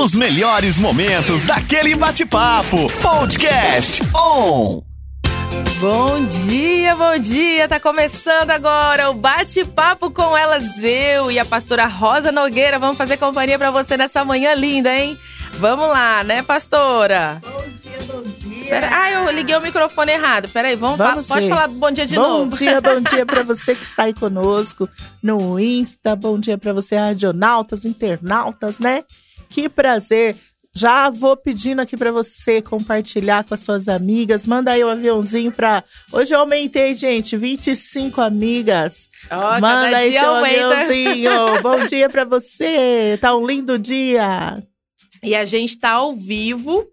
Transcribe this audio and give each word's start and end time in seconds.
Os 0.00 0.14
melhores 0.14 0.78
momentos 0.78 1.44
daquele 1.44 1.94
bate-papo. 1.96 2.90
Podcast 3.02 4.00
On. 4.14 4.80
Bom 5.80 6.24
dia, 6.26 6.94
bom 6.94 7.18
dia! 7.18 7.68
Tá 7.68 7.80
começando 7.80 8.50
agora 8.50 9.10
o 9.10 9.14
bate-papo 9.14 10.10
com 10.10 10.36
elas, 10.36 10.64
eu 10.82 11.30
e 11.30 11.38
a 11.38 11.44
pastora 11.44 11.86
Rosa 11.86 12.30
Nogueira. 12.30 12.78
Vamos 12.78 12.96
fazer 12.96 13.16
companhia 13.16 13.58
para 13.58 13.70
você 13.70 13.96
nessa 13.96 14.24
manhã 14.24 14.54
linda, 14.54 14.94
hein? 14.96 15.18
Vamos 15.54 15.88
lá, 15.88 16.22
né, 16.22 16.42
pastora? 16.42 17.40
Bom 17.42 17.58
dia, 17.82 17.98
bom 18.06 18.22
dia. 18.22 18.66
Pera, 18.68 18.88
ah, 18.92 19.10
eu 19.10 19.30
liguei 19.32 19.56
o 19.56 19.60
microfone 19.60 20.12
errado. 20.12 20.48
Peraí, 20.48 20.76
vamos, 20.76 20.96
Vamos 20.98 21.26
fa- 21.26 21.34
pode 21.34 21.48
falar 21.48 21.68
bom 21.68 21.90
dia 21.90 22.06
de 22.06 22.14
bom 22.14 22.22
novo. 22.44 22.56
dia, 22.56 22.80
bom 22.80 23.00
dia 23.00 23.26
para 23.26 23.42
você 23.44 23.74
que 23.74 23.84
está 23.84 24.04
aí 24.04 24.14
conosco 24.14 24.88
no 25.22 25.58
Insta. 25.58 26.14
Bom 26.16 26.38
dia 26.38 26.56
para 26.56 26.72
você, 26.72 26.96
radionautas, 26.96 27.84
internautas, 27.84 28.78
né? 28.78 29.02
Que 29.56 29.70
prazer. 29.70 30.36
Já 30.74 31.08
vou 31.08 31.34
pedindo 31.34 31.80
aqui 31.80 31.96
para 31.96 32.12
você 32.12 32.60
compartilhar 32.60 33.42
com 33.42 33.54
as 33.54 33.60
suas 33.60 33.88
amigas. 33.88 34.46
Manda 34.46 34.72
aí 34.72 34.84
o 34.84 34.90
aviãozinho 34.90 35.50
para. 35.50 35.82
Hoje 36.12 36.34
eu 36.34 36.40
aumentei, 36.40 36.94
gente, 36.94 37.38
25 37.38 38.20
amigas. 38.20 39.08
Ó, 39.30 39.58
Manda 39.58 39.96
aí 39.96 40.12
seu 40.12 40.26
aumenta. 40.26 40.80
aviãozinho. 40.82 41.30
bom 41.64 41.86
dia 41.86 42.06
para 42.10 42.26
você. 42.26 43.16
Tá 43.18 43.34
um 43.34 43.46
lindo 43.46 43.78
dia. 43.78 44.62
E 45.24 45.34
a 45.34 45.46
gente 45.46 45.78
tá 45.78 45.92
ao 45.92 46.14
vivo 46.14 46.86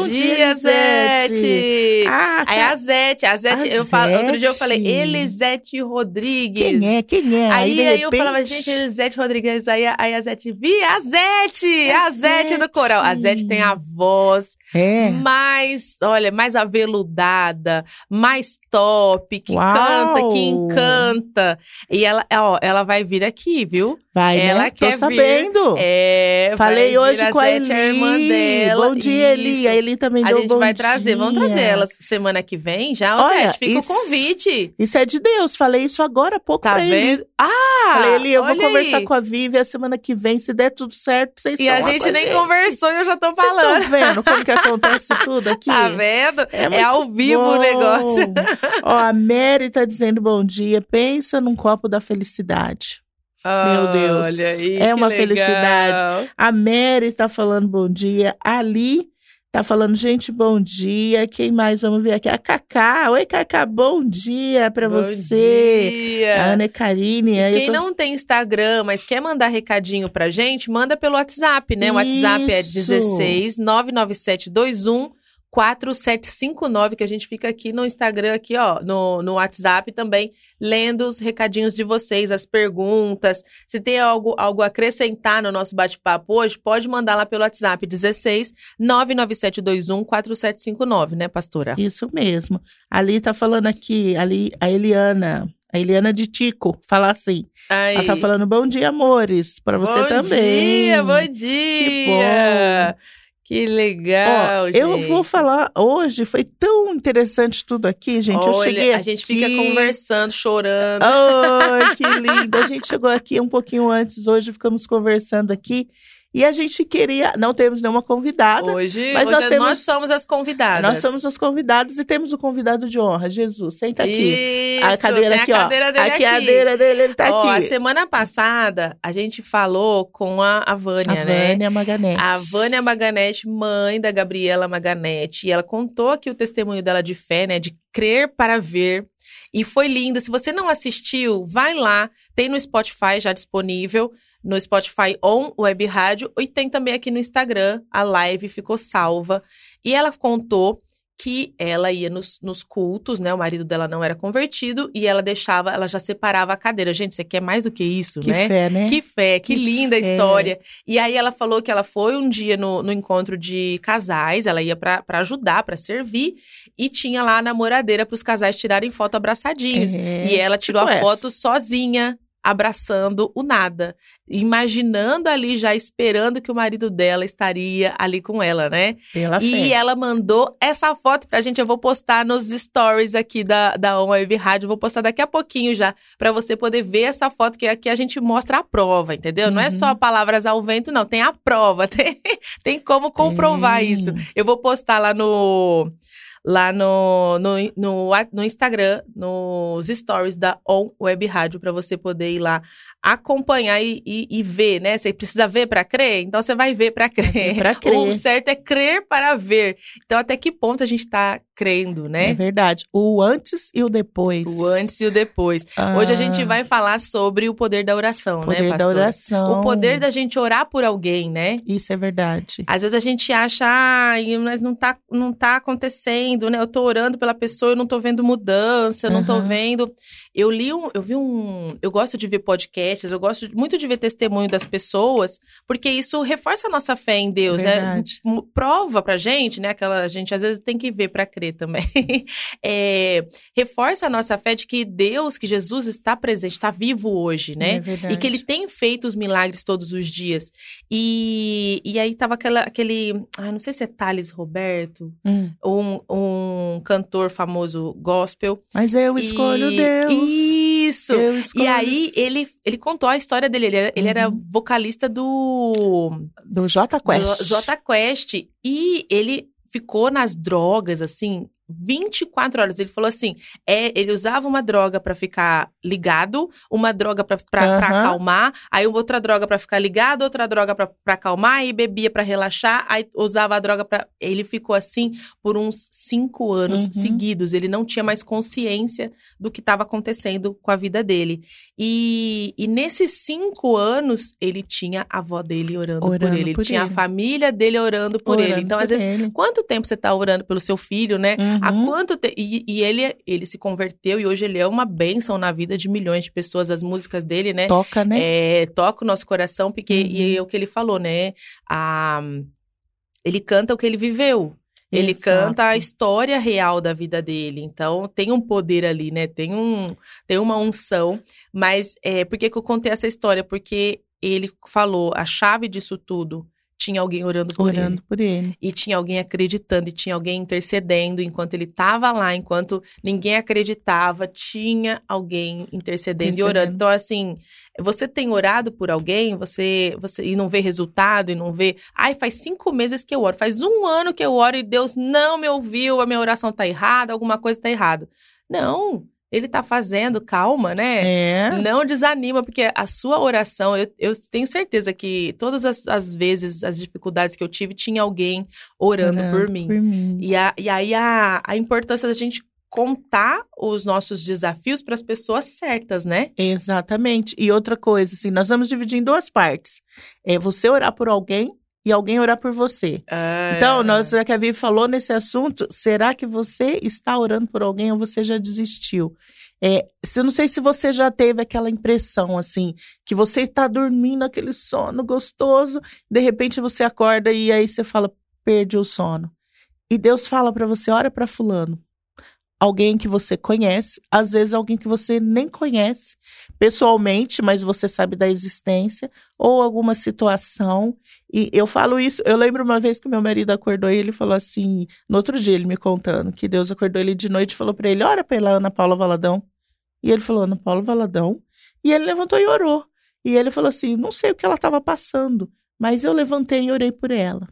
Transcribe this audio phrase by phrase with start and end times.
[0.07, 2.05] dia, Zete!
[2.07, 4.59] Ah, Aí a Zete, a Zete, A eu falo, outro dia eu Zete.
[4.59, 6.61] falei, Elisete Rodrigues.
[6.61, 7.01] quem é?
[7.03, 7.51] Quem é?
[7.51, 10.99] Aí, aí eu repente- falava, gente, Elisete Rodrigues, aí, a- aí a Zete, vi, a
[10.99, 13.01] Zete, a, A Zete do coral.
[13.03, 15.09] A Zete tem a voz É.
[15.11, 19.73] mais, olha, mais aveludada, mais top, que Uau!
[19.73, 21.59] canta, que encanta.
[21.89, 23.97] E ela, ó, ela vai vir aqui, viu?
[24.13, 24.69] Vai, Ela né?
[24.71, 24.97] Tô quer vir.
[24.97, 25.75] sabendo.
[25.77, 27.73] É, Falei vir hoje com a Zete, Eli.
[27.73, 28.87] a irmã dela.
[28.89, 29.59] Bom dia, Eli.
[29.59, 29.67] Isso.
[29.69, 31.63] A Eli também A deu gente bom vai trazer, vamos trazer dia.
[31.63, 33.15] ela semana que vem já.
[33.17, 34.73] Olha, Zete, fica isso- o convite.
[34.77, 35.55] Isso é de Deus.
[35.55, 36.91] Falei isso agora há pouco Tá pra Eli.
[37.17, 37.25] vendo?
[37.37, 37.93] Ah!
[37.93, 39.03] Falei, Eli, eu vou olha conversar aí.
[39.05, 40.37] com a Vivi a semana que vem.
[40.39, 42.35] Se der tudo certo, vocês E estão a lá gente nem gente.
[42.35, 43.81] conversou e eu já tô Vocês falando.
[43.83, 45.69] estão vendo como que acontece tudo aqui?
[45.69, 46.41] Tá vendo?
[46.51, 47.57] É, É, ao vivo o bom.
[47.59, 48.33] negócio.
[48.83, 50.81] Ó, a Mary tá dizendo bom dia.
[50.81, 53.01] Pensa num copo da felicidade.
[53.45, 54.25] Meu Deus.
[54.27, 55.27] Olha aí, É uma legal.
[55.27, 56.29] felicidade.
[56.37, 58.35] A Mary tá falando bom dia.
[58.43, 59.07] Ali
[59.51, 61.25] tá falando, gente, bom dia.
[61.25, 61.81] Quem mais?
[61.81, 62.29] Vamos ver aqui.
[62.29, 63.09] A Cacá.
[63.11, 65.89] Oi, Cacá, bom dia Bom você.
[65.89, 66.41] dia.
[66.41, 67.37] A Ana Karine.
[67.37, 71.75] eu Quem tô- não tem Instagram, mas quer mandar recadinho pra gente, manda pelo WhatsApp,
[71.75, 71.91] né?
[71.91, 72.73] O WhatsApp é Isso.
[72.73, 75.11] 16 99721
[75.51, 81.07] 4759, que a gente fica aqui no Instagram, aqui, ó, no, no WhatsApp também, lendo
[81.07, 83.41] os recadinhos de vocês, as perguntas.
[83.67, 87.85] Se tem algo, algo a acrescentar no nosso bate-papo hoje, pode mandar lá pelo WhatsApp
[87.85, 91.75] 16 99721 4759, né, pastora?
[91.77, 92.61] Isso mesmo.
[92.89, 95.47] Ali tá falando aqui, ali, a Eliana.
[95.71, 97.45] A Eliana de Tico, fala assim.
[97.69, 97.95] Aí.
[97.95, 100.85] Ela tá falando bom dia, amores, pra você bom também.
[100.85, 102.95] dia, bom dia!
[102.97, 103.18] Que
[103.65, 104.77] legal, Ó, gente.
[104.77, 108.45] eu vou falar hoje, foi tão interessante tudo aqui, gente.
[108.45, 111.03] eu Olha, cheguei a gente fica conversando, chorando.
[111.03, 112.57] Ai, que lindo.
[112.57, 115.87] A gente chegou aqui um pouquinho antes hoje, ficamos conversando aqui.
[116.31, 117.33] E a gente queria.
[117.37, 118.71] Não temos nenhuma convidada.
[118.71, 120.81] Hoje, mas hoje nós nós, temos- somos as convidadas.
[120.93, 123.79] Nós somos os convidados e temos o convidado de honra, Jesus.
[123.79, 124.11] Senta aqui.
[124.77, 125.59] Isso, a cadeira aqui, a ó.
[125.63, 126.25] cadeira dele aqui, aqui.
[126.25, 127.67] a cadeira dele, ele tá Ó, a aqui.
[127.67, 131.47] semana passada, a gente falou com a, a Vânia, A né?
[131.49, 132.21] Vânia Maganete.
[132.21, 137.15] A Vânia Maganete, mãe da Gabriela Maganete, e ela contou aqui o testemunho dela de
[137.15, 137.57] fé, né?
[137.57, 139.07] De crer para ver.
[139.51, 140.21] E foi lindo.
[140.21, 142.07] Se você não assistiu, vai lá.
[142.35, 144.11] Tem no Spotify já disponível.
[144.43, 146.31] No Spotify On Web Rádio.
[146.39, 147.81] E tem também aqui no Instagram.
[147.91, 149.43] A live ficou salva.
[149.83, 150.79] E ela contou
[151.21, 153.33] que ela ia nos, nos cultos, né?
[153.33, 156.93] O marido dela não era convertido e ela deixava, ela já separava a cadeira.
[156.93, 158.47] Gente, você quer mais do que isso, Que né?
[158.47, 158.87] fé, né?
[158.87, 160.13] Que fé, que, Que linda fé.
[160.13, 160.57] história.
[160.87, 164.61] E aí ela falou que ela foi um dia no, no encontro de casais, ela
[164.61, 166.35] ia pra pra ajudar, pra servir,
[166.77, 169.93] e tinha lá a namoradeira pros casais tirarem foto abraçadinhos.
[169.93, 171.03] É, E ela tirou tipo a essa.
[171.05, 172.17] foto sozinha.
[172.49, 173.95] Abraçando o nada,
[174.27, 178.95] imaginando ali já esperando que o marido dela estaria ali com ela, né?
[179.13, 179.69] Pela E fé.
[179.69, 181.59] ela mandou essa foto pra gente.
[181.59, 184.67] Eu vou postar nos stories aqui da, da On Web Rádio.
[184.67, 187.95] Vou postar daqui a pouquinho já, pra você poder ver essa foto, que aqui a
[187.95, 189.51] gente mostra a prova, entendeu?
[189.51, 189.77] Não é Uhum.
[189.77, 191.05] só palavras ao vento, não.
[191.05, 192.19] Tem a prova, tem,
[192.63, 194.11] tem como comprovar isso.
[194.35, 195.91] Eu vou postar lá no.
[196.49, 202.31] Lá no, no, no, no Instagram, nos stories da On Web Rádio, pra você poder
[202.31, 202.63] ir lá
[203.01, 204.97] acompanhar e, e, e ver, né?
[204.97, 206.23] Você precisa ver pra crer?
[206.23, 207.55] Então você vai ver pra crer.
[207.55, 207.97] Pra crer.
[207.97, 209.77] O certo é crer para ver.
[210.05, 212.33] Então, até que ponto a gente tá crendo, É né?
[212.33, 212.85] verdade.
[212.93, 214.45] O antes e o depois.
[214.47, 215.65] O antes e o depois.
[215.97, 218.95] Hoje a gente Ah, vai falar sobre o poder da oração, poder né, da pastor?
[218.95, 219.59] oração.
[219.59, 221.57] O poder da gente orar por alguém, né?
[221.67, 222.63] Isso é verdade.
[222.65, 226.59] Às vezes a gente acha, ai, mas não tá, não tá acontecendo, né?
[226.59, 229.91] Eu tô orando pela pessoa, eu não tô vendo mudança, eu não tô vendo.
[230.33, 232.39] Eu li um, eu vi um, eu gosto de ver
[233.11, 235.37] eu gosto muito de ver testemunho das pessoas,
[235.67, 238.19] porque isso reforça a nossa fé em Deus, Verdade.
[238.25, 238.41] né?
[238.53, 239.69] Prova pra gente, né?
[239.69, 241.83] Aquela a gente às vezes tem que ver pra crer também.
[242.63, 243.25] É,
[243.55, 247.81] reforça a nossa fé de que Deus, que Jesus está presente, está vivo hoje, né?
[248.03, 248.11] É.
[248.13, 250.51] E que ele tem feito os milagres todos os dias.
[250.91, 253.13] E, e aí tava aquela, aquele.
[253.37, 258.61] Ah, não sei se é Thales Roberto, Hum, um, um cantor famoso gospel.
[258.73, 260.13] Mas eu escolho E- Deus.
[260.89, 261.13] Isso!
[261.55, 263.67] E aí ele, ele contou a história dele.
[263.67, 264.39] Ele era, ele era Uhum.
[264.51, 266.11] vocalista do
[266.45, 267.37] Do J Quest.
[267.37, 268.33] J- Jota Quest.
[268.63, 272.79] E ele ficou nas drogas, assim, 24 horas.
[272.79, 273.35] Ele falou assim:
[273.67, 277.77] é, ele usava uma droga pra ficar ligado, uma droga pra Aham.
[277.77, 282.23] acalmar, aí outra droga pra ficar ligado, outra droga pra, pra acalmar, e bebia pra
[282.23, 284.07] relaxar, aí usava a droga pra.
[284.19, 285.11] Ele ficou assim
[285.41, 286.91] por uns cinco anos Uhum.
[286.93, 287.53] seguidos.
[287.53, 291.41] Ele não tinha mais consciência do que estava acontecendo com a vida dele.
[291.77, 296.39] E, e nesses cinco anos, ele tinha a avó dele orando, por Orando ele.
[296.49, 296.93] Ele por tinha a ele.
[296.93, 298.47] família dele orando por ele.
[298.53, 299.31] Orando Então, por às vezes, ele.
[299.31, 301.35] quanto tempo você tá orando pelo seu filho, né?
[301.58, 301.85] Há Uhum.
[301.85, 302.35] quanto tempo.
[302.37, 305.89] E, e ele, ele se converteu e hoje ele é uma bênção na vida de
[305.89, 306.71] milhões de pessoas.
[306.71, 307.67] As músicas dele, né?
[307.67, 308.17] Toca, né?
[308.19, 310.07] É, toca o nosso coração, porque Uhum.
[310.09, 311.33] e é o que ele falou, né?
[311.69, 312.21] A,
[313.23, 314.55] ele canta o que ele viveu.
[314.91, 315.23] Ele Exato.
[315.23, 317.61] canta a história real da vida dele.
[317.61, 319.27] Então, tem um poder ali, né?
[319.27, 319.95] Tem, um,
[320.25, 321.21] tem uma unção.
[321.53, 323.43] Mas é, por que, que eu contei essa história?
[323.43, 326.45] Porque ele falou, a chave disso tudo
[326.79, 327.77] tinha alguém orando por ele.
[327.77, 328.55] Orando por ele.
[328.61, 334.25] E tinha alguém acreditando, e tinha alguém intercedendo enquanto ele estava lá, enquanto ninguém acreditava,
[334.25, 336.71] tinha alguém intercedendo e orando.
[336.71, 336.75] Intercedendo.
[336.75, 337.37] Então, assim,
[337.77, 341.75] você tem orado por alguém, você, você e não vê resultado, e não vê.
[341.93, 344.95] Ai, faz cinco meses que eu oro, faz um ano que eu oro e Deus
[344.95, 348.07] não me ouviu, a minha oração tá errada, alguma coisa tá errada.
[348.49, 351.01] Não, ele tá fazendo, calma, né?
[351.03, 351.61] É.
[351.61, 356.63] Não desanima, porque a sua oração, eu, eu tenho certeza que todas as, as vezes,
[356.63, 358.47] as dificuldades que eu tive, tinha alguém
[358.77, 359.67] orando, por mim.
[359.67, 360.17] Por mim.
[360.21, 365.01] E, a, e aí a, a importância da gente contar os nossos desafios para as
[365.01, 366.31] pessoas certas, né?
[366.37, 367.35] Exatamente.
[367.37, 369.81] E outra coisa, assim, nós vamos dividir em duas partes.
[370.23, 371.51] É você orar por alguém
[371.85, 373.03] e alguém orar por você.
[373.09, 373.53] É.
[373.55, 377.61] Então, nós, já que a Vivi falou nesse assunto, será que você está orando por
[377.61, 379.15] alguém ou você já desistiu?
[379.61, 379.85] É,
[380.15, 382.73] eu não sei se você já teve aquela impressão, assim,
[383.05, 388.11] que você está dormindo aquele sono gostoso, de repente você acorda e aí você fala,
[388.43, 389.31] perdi o sono.
[389.91, 391.81] E Deus fala para você, ora para fulano.
[392.59, 396.17] Alguém que você conhece, às vezes alguém que você nem conhece
[396.57, 400.97] pessoalmente, mas você sabe da existência, ou alguma situação.
[401.33, 404.33] E eu falo isso, eu lembro uma vez que meu marido acordou e ele falou
[404.33, 407.73] assim, no outro dia ele me contando, que Deus acordou ele de noite e falou
[407.73, 409.41] para ele, ora pela Ana Paula Valadão.
[410.03, 411.41] E ele falou, Ana Paula Valadão?
[411.81, 412.85] E ele levantou e orou.
[413.23, 415.49] E ele falou assim, não sei o que ela estava passando,
[415.79, 417.47] mas eu levantei e orei por ela.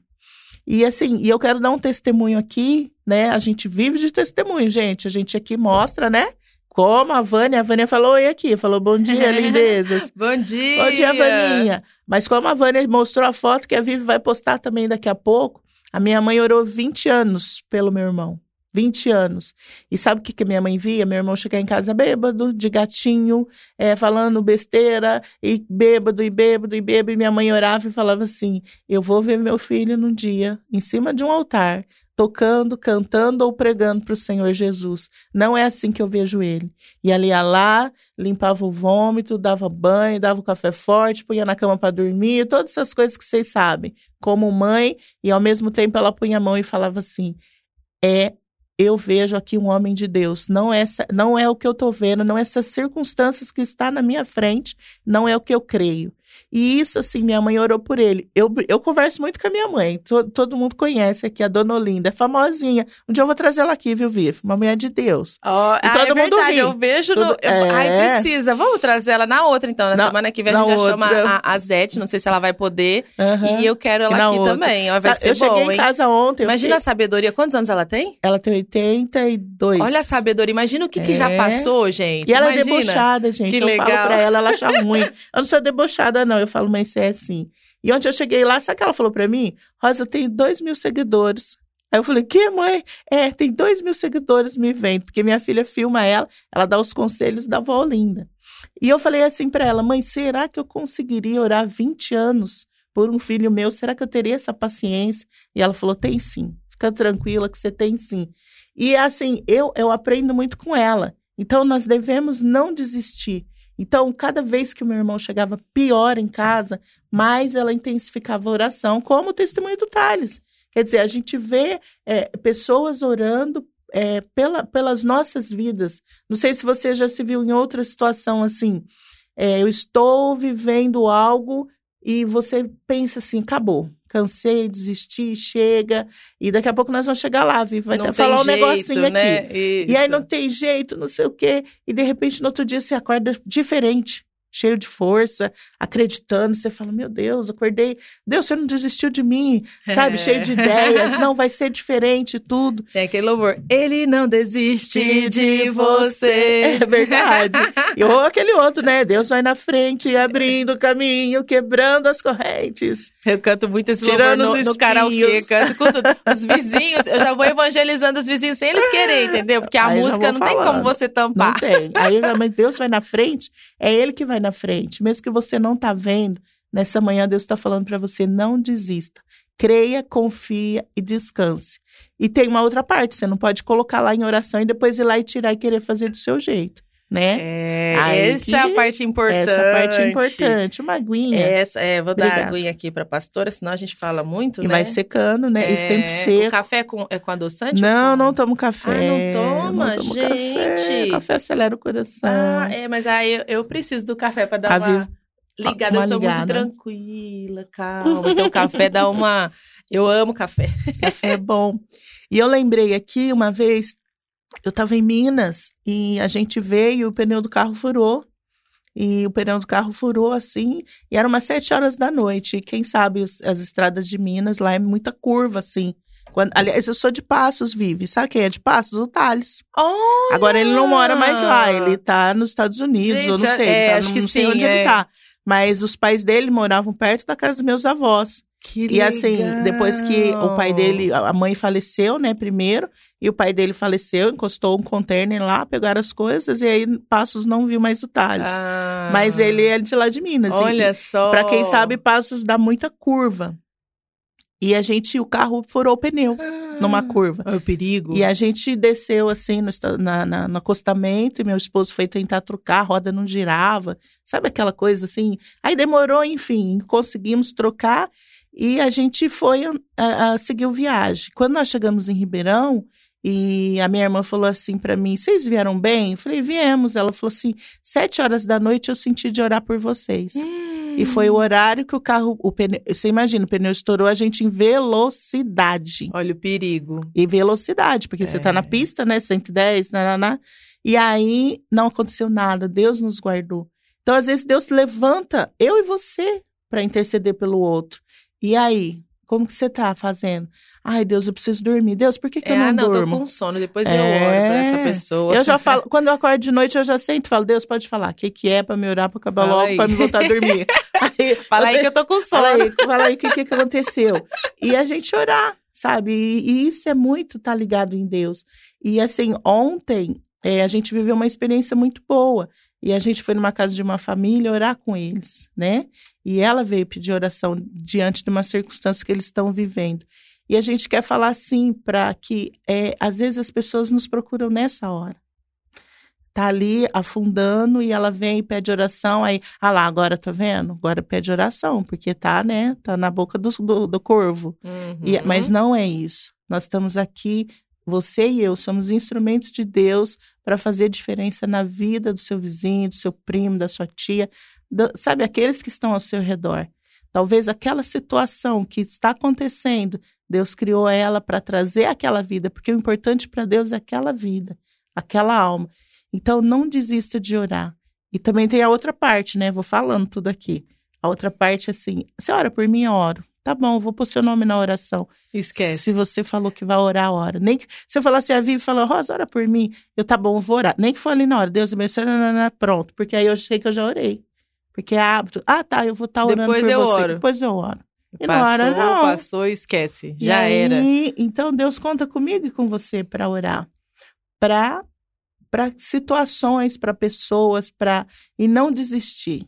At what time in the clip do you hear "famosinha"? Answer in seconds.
62.11-62.85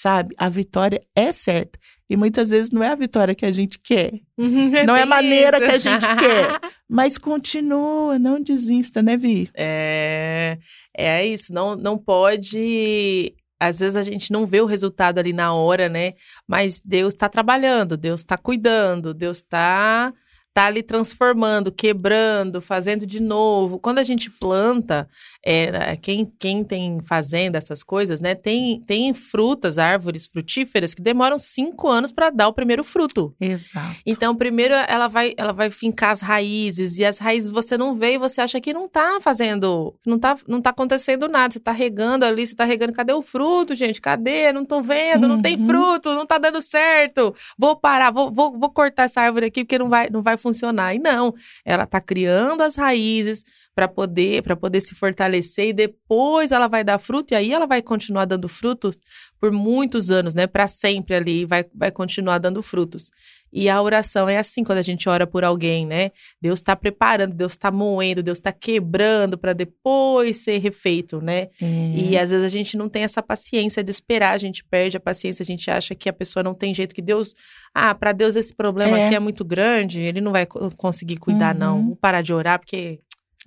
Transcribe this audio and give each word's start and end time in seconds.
sabe? 0.00 0.34
A 0.38 0.48
vitória 0.48 1.00
é 1.14 1.32
certa 1.32 1.78
e 2.08 2.16
muitas 2.16 2.50
vezes 2.50 2.70
não 2.70 2.82
é 2.82 2.88
a 2.88 2.94
vitória 2.94 3.34
que 3.34 3.44
a 3.44 3.50
gente 3.50 3.78
quer, 3.78 4.12
não 4.86 4.96
é 4.96 5.02
a 5.02 5.06
maneira 5.06 5.58
que 5.58 5.64
a 5.64 5.78
gente 5.78 6.06
quer, 6.06 6.60
mas 6.88 7.18
continua, 7.18 8.18
não 8.18 8.40
desista, 8.40 9.02
né, 9.02 9.16
Vi? 9.16 9.50
É, 9.54 10.58
é 10.96 11.26
isso, 11.26 11.52
não, 11.52 11.74
não 11.76 11.98
pode. 11.98 13.34
Às 13.60 13.80
vezes 13.80 13.96
a 13.96 14.02
gente 14.02 14.32
não 14.32 14.46
vê 14.46 14.60
o 14.60 14.66
resultado 14.66 15.18
ali 15.18 15.32
na 15.32 15.52
hora, 15.52 15.88
né? 15.88 16.12
Mas 16.46 16.80
Deus 16.80 17.12
está 17.12 17.28
trabalhando, 17.28 17.96
Deus 17.96 18.20
está 18.20 18.38
cuidando, 18.38 19.12
Deus 19.12 19.38
está 19.38 20.14
tá 20.58 20.64
ali 20.64 20.82
transformando, 20.82 21.70
quebrando, 21.70 22.60
fazendo 22.60 23.06
de 23.06 23.20
novo. 23.20 23.78
Quando 23.78 24.00
a 24.00 24.02
gente 24.02 24.28
planta, 24.28 25.08
é, 25.46 25.96
quem, 25.96 26.26
quem 26.36 26.64
tem 26.64 26.98
fazenda, 27.06 27.56
essas 27.58 27.84
coisas, 27.84 28.20
né? 28.20 28.34
Tem, 28.34 28.80
tem 28.80 29.14
frutas, 29.14 29.78
árvores 29.78 30.26
frutíferas 30.26 30.94
que 30.94 31.00
demoram 31.00 31.38
cinco 31.38 31.86
anos 31.86 32.10
para 32.10 32.30
dar 32.30 32.48
o 32.48 32.52
primeiro 32.52 32.82
fruto. 32.82 33.32
Exato. 33.40 33.98
Então, 34.04 34.34
primeiro 34.34 34.74
ela 34.74 35.06
vai, 35.06 35.32
ela 35.36 35.52
vai 35.52 35.70
fincar 35.70 36.10
as 36.10 36.20
raízes, 36.20 36.98
e 36.98 37.04
as 37.04 37.18
raízes 37.18 37.52
você 37.52 37.78
não 37.78 37.94
vê 37.96 38.14
e 38.14 38.18
você 38.18 38.40
acha 38.40 38.60
que 38.60 38.72
não 38.72 38.88
tá 38.88 39.20
fazendo, 39.20 39.94
não 40.04 40.18
tá, 40.18 40.36
não 40.48 40.60
tá 40.60 40.70
acontecendo 40.70 41.28
nada. 41.28 41.52
Você 41.52 41.60
tá 41.60 41.70
regando 41.70 42.24
ali, 42.24 42.44
você 42.44 42.56
tá 42.56 42.64
regando, 42.64 42.92
cadê 42.92 43.12
o 43.12 43.22
fruto, 43.22 43.76
gente? 43.76 44.00
Cadê? 44.00 44.52
Não 44.52 44.64
tô 44.64 44.82
vendo, 44.82 45.28
não 45.28 45.40
tem 45.40 45.56
Uhum. 45.56 45.66
fruto, 45.66 46.12
não 46.14 46.26
tá 46.26 46.36
dando 46.36 46.60
certo. 46.60 47.32
Vou 47.56 47.76
parar, 47.76 48.10
vou, 48.10 48.32
vou, 48.32 48.58
vou 48.58 48.70
cortar 48.70 49.04
essa 49.04 49.20
árvore 49.20 49.46
aqui 49.46 49.62
porque 49.62 49.78
não 49.78 49.88
vai, 49.88 50.10
não 50.10 50.20
vai 50.20 50.36
funcionar. 50.36 50.47
E 50.94 50.98
não, 50.98 51.34
ela 51.64 51.86
tá 51.86 52.00
criando 52.00 52.62
as 52.62 52.76
raízes 52.76 53.44
para 53.78 53.86
poder, 53.86 54.42
para 54.42 54.56
poder 54.56 54.80
se 54.80 54.92
fortalecer 54.96 55.68
e 55.68 55.72
depois 55.72 56.50
ela 56.50 56.66
vai 56.66 56.82
dar 56.82 56.98
fruto 56.98 57.32
e 57.32 57.36
aí 57.36 57.52
ela 57.52 57.64
vai 57.64 57.80
continuar 57.80 58.24
dando 58.24 58.48
frutos 58.48 58.98
por 59.38 59.52
muitos 59.52 60.10
anos, 60.10 60.34
né? 60.34 60.48
Para 60.48 60.66
sempre 60.66 61.14
ali, 61.14 61.44
vai, 61.44 61.64
vai 61.72 61.92
continuar 61.92 62.38
dando 62.38 62.60
frutos. 62.60 63.08
E 63.52 63.68
a 63.68 63.80
oração 63.80 64.28
é 64.28 64.36
assim, 64.36 64.64
quando 64.64 64.78
a 64.78 64.82
gente 64.82 65.08
ora 65.08 65.28
por 65.28 65.44
alguém, 65.44 65.86
né? 65.86 66.10
Deus 66.42 66.58
está 66.58 66.74
preparando, 66.74 67.34
Deus 67.36 67.52
está 67.52 67.70
moendo, 67.70 68.20
Deus 68.20 68.38
está 68.38 68.50
quebrando 68.50 69.38
para 69.38 69.52
depois 69.52 70.38
ser 70.38 70.58
refeito, 70.58 71.20
né? 71.22 71.46
É. 71.62 71.92
E 71.94 72.18
às 72.18 72.30
vezes 72.30 72.44
a 72.44 72.48
gente 72.48 72.76
não 72.76 72.88
tem 72.88 73.04
essa 73.04 73.22
paciência 73.22 73.84
de 73.84 73.92
esperar, 73.92 74.32
a 74.32 74.38
gente 74.38 74.64
perde 74.64 74.96
a 74.96 75.00
paciência, 75.00 75.44
a 75.44 75.46
gente 75.46 75.70
acha 75.70 75.94
que 75.94 76.08
a 76.08 76.12
pessoa 76.12 76.42
não 76.42 76.52
tem 76.52 76.74
jeito, 76.74 76.92
que 76.92 77.00
Deus. 77.00 77.32
Ah, 77.72 77.94
para 77.94 78.10
Deus 78.10 78.34
esse 78.34 78.52
problema 78.52 78.98
É. 78.98 79.06
aqui 79.06 79.14
é 79.14 79.20
muito 79.20 79.44
grande, 79.44 80.00
ele 80.00 80.20
não 80.20 80.32
vai 80.32 80.46
co- 80.46 80.68
conseguir 80.76 81.18
cuidar, 81.18 81.54
não. 81.54 81.78
Uhum. 81.78 81.86
Vou 81.88 81.96
parar 81.96 82.22
de 82.22 82.32
orar, 82.32 82.58
porque 82.58 82.98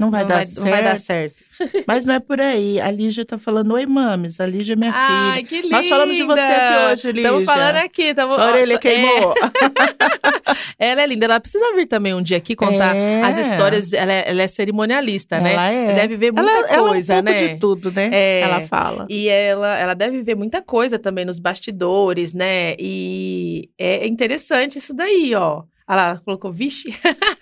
não 0.01 0.11
vai 0.11 0.21
não, 0.21 0.27
dar 0.29 0.35
vai, 0.35 0.45
certo. 0.45 0.63
não 0.63 0.69
vai 0.71 0.83
dar 0.83 0.99
certo. 0.99 1.43
Mas 1.85 2.05
não 2.07 2.15
é 2.15 2.19
por 2.19 2.41
aí. 2.41 2.81
A 2.81 2.89
Lígia 2.89 3.23
tá 3.23 3.37
falando, 3.37 3.73
oi, 3.75 3.85
mames. 3.85 4.39
A 4.39 4.47
Lígia 4.47 4.73
é 4.73 4.75
minha 4.75 4.91
Ai, 4.93 5.33
filha. 5.33 5.47
que 5.47 5.61
linda! 5.61 5.77
Nós 5.77 5.87
falamos 5.89 6.15
de 6.15 6.23
você 6.23 6.39
aqui 6.39 6.91
hoje, 6.93 7.07
Lígia. 7.11 7.21
Estamos 7.29 7.45
falando 7.45 7.75
aqui. 7.77 8.13
Tamo, 8.15 8.33
Sua 8.33 8.47
orelha 8.47 8.79
queimou. 8.79 9.33
é, 10.79 10.87
ela 10.89 11.01
é 11.03 11.05
linda. 11.05 11.25
Ela 11.25 11.39
precisa 11.39 11.75
vir 11.75 11.85
também 11.87 12.13
um 12.15 12.21
dia 12.21 12.37
aqui 12.37 12.55
contar 12.55 12.95
É. 12.95 13.21
as 13.21 13.37
histórias. 13.37 13.93
Ela 13.93 14.11
é, 14.11 14.29
ela 14.31 14.41
é 14.41 14.47
cerimonialista, 14.47 15.39
né? 15.39 15.53
Ela 15.53 15.69
é. 15.69 15.93
Deve 15.93 16.15
ver 16.15 16.31
muita 16.31 16.49
ela, 16.49 16.67
ela 16.67 16.89
coisa, 16.89 17.13
é 17.13 17.19
um 17.19 17.23
pouco 17.23 17.39
né? 17.39 17.47
de 17.47 17.59
tudo, 17.59 17.91
né? 17.91 18.09
É. 18.11 18.39
Ela 18.41 18.61
fala. 18.61 19.05
E 19.07 19.27
ela, 19.29 19.77
ela 19.77 19.93
deve 19.93 20.23
ver 20.23 20.35
muita 20.35 20.61
coisa 20.63 20.97
também 20.97 21.25
nos 21.25 21.37
bastidores, 21.37 22.33
né? 22.33 22.75
E 22.79 23.69
é 23.77 24.07
interessante 24.07 24.77
isso 24.79 24.95
daí, 24.95 25.35
ó. 25.35 25.61
Olha 25.91 26.01
lá, 26.01 26.07
ela 26.11 26.21
colocou, 26.23 26.53
vixe. 26.53 26.89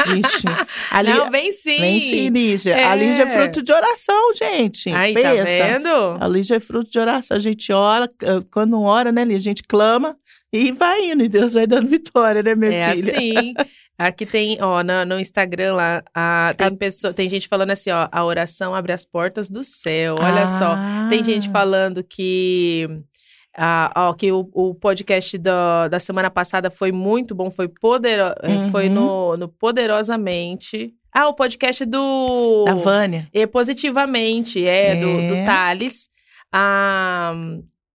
Vixe. 0.08 0.48
A 0.90 1.02
Lí- 1.04 1.14
Não, 1.14 1.30
vem 1.30 1.52
sim. 1.52 1.78
Vem 1.80 2.00
sim, 2.00 2.30
Lígia. 2.30 2.76
A 2.76 2.96
É. 2.96 2.98
Lígia 2.98 3.24
é 3.24 3.28
fruto 3.28 3.62
de 3.62 3.72
oração, 3.72 4.34
gente. 4.34 4.90
Aí, 4.90 5.14
Pensa. 5.14 5.36
tá 5.38 5.44
vendo? 5.44 5.90
A 6.20 6.28
Lígia 6.28 6.56
é 6.56 6.60
fruto 6.60 6.90
de 6.90 6.98
oração. 6.98 7.38
A 7.38 7.40
gente 7.40 7.72
ora, 7.72 8.10
eh, 8.24 8.42
quando 8.52 8.82
ora, 8.82 9.12
né, 9.12 9.24
Lígia? 9.24 9.38
A 9.38 9.44
gente 9.54 9.62
clama 9.62 10.18
e 10.52 10.72
vai 10.72 11.12
indo. 11.12 11.24
E 11.24 11.28
Deus 11.30 11.54
vai 11.54 11.68
dando 11.68 11.88
vitória, 11.90 12.42
né, 12.42 12.56
minha 12.56 12.72
É 12.72 12.96
filha? 12.96 13.12
assim. 13.14 13.54
Aqui 14.00 14.26
tem, 14.26 14.58
ó, 14.62 14.82
no, 14.82 15.06
no 15.06 15.20
Instagram 15.20 15.74
lá, 15.76 16.02
a- 16.16 16.52
tem, 16.58 16.74
pessoa, 16.76 17.14
tem 17.14 17.28
gente 17.30 17.48
falando 17.50 17.72
assim, 17.72 17.92
ó, 17.92 18.08
a 18.12 18.24
oração 18.26 18.74
abre 18.74 18.94
as 18.94 19.04
portas 19.06 19.48
do 19.50 19.62
céu. 19.64 20.16
Olha 20.20 20.48
só. 20.48 20.76
Tem 21.10 21.24
gente 21.24 21.50
Ah. 21.50 21.52
falando 21.52 22.04
que. 22.04 22.88
Ah, 23.58 24.14
que 24.18 24.32
o, 24.32 24.50
o 24.54 24.76
podcast 24.76 25.38
da, 25.38 25.88
da 25.88 26.00
semana 26.00 26.30
passada 26.30 26.70
foi 26.70 26.92
muito 26.92 27.34
bom, 27.36 27.50
foi, 27.52 27.68
podero, 27.68 28.34
eh, 28.44 28.48
Uhum. 28.56 28.72
foi 28.72 28.90
no, 28.90 29.36
no 29.38 29.48
Poderosamente. 29.50 30.94
Ah, 31.14 31.28
o 31.28 31.34
podcast 31.34 31.86
do. 31.86 32.66
Da 32.66 32.76
Vânia. 32.76 33.28
É, 33.34 33.48
positivamente, 33.48 34.66
é, 34.66 34.96
do, 34.96 35.08
É. 35.10 35.28
do 35.28 35.34
Thales. 35.46 36.08
A, 36.52 37.34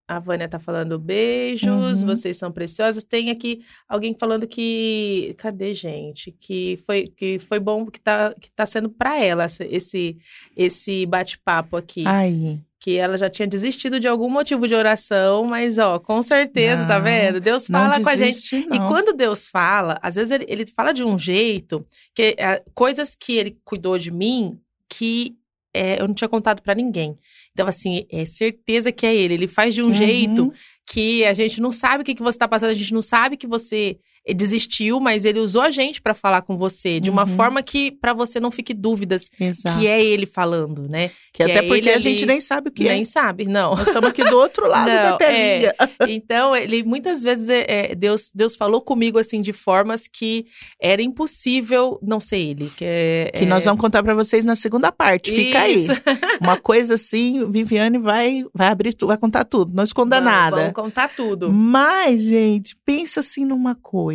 a 0.09 0.19
Vânia 0.19 0.49
tá 0.49 0.59
falando 0.59 0.99
beijos, 0.99 2.03
Uhum. 2.03 2.07
vocês 2.09 2.37
são 2.37 2.51
preciosas. 2.51 3.05
Tem 3.05 3.31
aqui 3.31 3.61
alguém 3.89 4.17
falando 4.19 4.47
que. 4.49 5.35
Cadê, 5.39 5.75
gente? 5.75 6.33
Que 6.41 6.77
foi, 6.85 7.07
que 7.09 7.39
foi 7.39 7.61
bom 7.61 7.87
que 7.87 8.01
tá, 8.01 8.35
que 8.41 8.51
tá 8.53 8.67
sendo 8.67 8.89
pra 8.91 9.19
ela 9.23 9.47
esse, 9.47 10.17
esse 10.57 11.07
bate-papo 11.07 11.77
aqui. 11.77 12.05
Aí. 12.07 12.59
Que 12.85 12.97
ela 12.99 13.17
já 13.17 13.31
tinha 13.31 13.49
desistido 13.49 13.99
de 13.99 14.07
algum 14.07 14.29
motivo 14.29 14.69
de 14.69 14.75
oração, 14.75 15.45
mas, 15.45 15.79
ó, 15.79 15.99
com 15.99 16.21
certeza, 16.21 16.85
tá 16.85 16.99
Não, 16.99 17.05
vendo? 17.05 17.41
Deus 17.41 17.67
Não 17.69 17.81
fala 17.81 17.99
com 18.03 18.09
a 18.11 18.17
gente. 18.17 18.35
desiste, 18.35 18.57
E 18.71 18.79
não. 18.79 18.89
quando 18.89 19.17
Deus 19.17 19.49
fala, 19.49 19.99
às 20.03 20.17
vezes 20.17 20.31
ele, 20.33 20.45
ele 20.49 20.67
fala 20.67 20.93
de 20.93 21.03
um 21.03 21.19
jeito 21.19 21.87
que 22.15 22.35
é, 22.39 22.63
coisas 22.75 23.17
que 23.19 23.37
ele 23.37 23.57
cuidou 23.65 23.97
de 23.97 24.11
mim 24.11 24.59
que 24.89 25.35
é, 25.73 25.99
eu 26.01 26.07
não 26.07 26.15
tinha 26.15 26.29
contado 26.29 26.61
pra 26.63 26.75
ninguém. 26.75 27.17
Então, 27.53 27.67
assim, 27.67 28.05
é 28.13 28.25
certeza 28.27 28.93
que 28.93 29.07
é 29.07 29.15
ele. 29.15 29.33
Ele 29.35 29.49
faz 29.49 29.75
de 29.75 29.81
um 29.83 29.87
Uhum. 29.87 29.93
jeito 29.95 30.53
que 30.87 31.25
a 31.25 31.33
gente 31.33 31.61
não 31.63 31.73
sabe 31.73 32.03
o 32.03 32.05
que, 32.05 32.15
que 32.15 32.23
você 32.23 32.39
tá 32.39 32.47
passando, 32.47 32.69
a 32.71 32.75
gente 32.75 32.93
não 32.93 33.01
sabe 33.03 33.37
que 33.39 33.47
você 33.47 33.97
desistiu, 34.33 35.01
mas 35.01 35.25
ele 35.25 35.39
usou 35.41 35.61
a 35.61 35.71
gente 35.71 36.01
pra 36.01 36.15
falar 36.15 36.41
com 36.43 36.57
você 36.57 36.99
de 37.01 37.11
uma 37.11 37.23
Uhum. 37.25 37.37
forma 37.37 37.63
que 37.63 37.91
pra 37.91 38.13
você 38.15 38.41
não 38.41 38.51
fique 38.51 38.73
dúvidas 38.73 39.29
Exato. 39.39 39.79
que 39.79 39.87
é 39.87 40.03
ele 40.03 40.25
falando, 40.25 40.89
né? 40.89 41.09
Que 41.33 41.43
que 41.45 41.51
até 41.51 41.57
é 41.57 41.63
porque 41.69 41.91
a 41.91 41.99
gente 41.99 42.25
nem 42.25 42.41
sabe 42.41 42.69
o 42.69 42.73
que 42.73 42.85
Nem 42.85 43.03
é. 43.03 43.05
sabe, 43.05 43.45
não. 43.47 43.75
Nós 43.75 43.89
estamos 43.89 44.09
aqui 44.09 44.23
do 44.25 44.37
outro 44.39 44.69
lado 44.69 44.87
da 44.87 45.11
Não, 45.11 45.19
telinha. 45.19 45.75
Então, 46.09 46.55
ele 46.55 46.85
muitas 46.85 47.25
vezes 47.25 47.49
é, 47.49 47.65
é, 47.91 47.95
Deus, 47.97 48.31
Deus 48.33 48.55
falou 48.55 48.81
comigo 48.81 49.19
assim 49.19 49.41
de 49.43 49.53
formas 49.53 50.07
que 50.07 50.47
era 50.81 51.03
impossível 51.03 51.99
não 52.01 52.21
ser 52.21 52.37
ele. 52.39 52.71
Que, 52.77 52.85
é, 52.87 53.33
Que 53.35 53.45
nós 53.47 53.65
vamos 53.65 53.81
contar 53.81 54.03
pra 54.05 54.15
vocês 54.15 54.45
na 54.45 54.55
segunda 54.55 54.93
parte. 54.93 55.33
Fica 55.35 55.69
Isso. 55.69 55.91
aí. 55.93 55.99
Uma 56.41 56.57
coisa 56.57 56.95
assim, 56.95 57.51
Viviane 57.51 57.99
vai, 57.99 58.45
vai 58.55 58.69
abrir 58.69 58.93
tudo, 58.95 59.09
vai 59.09 59.19
contar 59.19 59.45
tudo. 59.45 59.75
Não 59.75 59.83
esconda 59.83 60.17
Vamos- 60.21 60.33
nada. 60.33 60.57
Vamos 60.57 60.73
contar 60.73 61.09
tudo. 61.15 61.53
Mas, 61.53 62.23
gente, 62.23 62.77
pensa 62.87 63.19
assim 63.21 63.45
numa 63.45 63.75
coisa. 63.75 64.14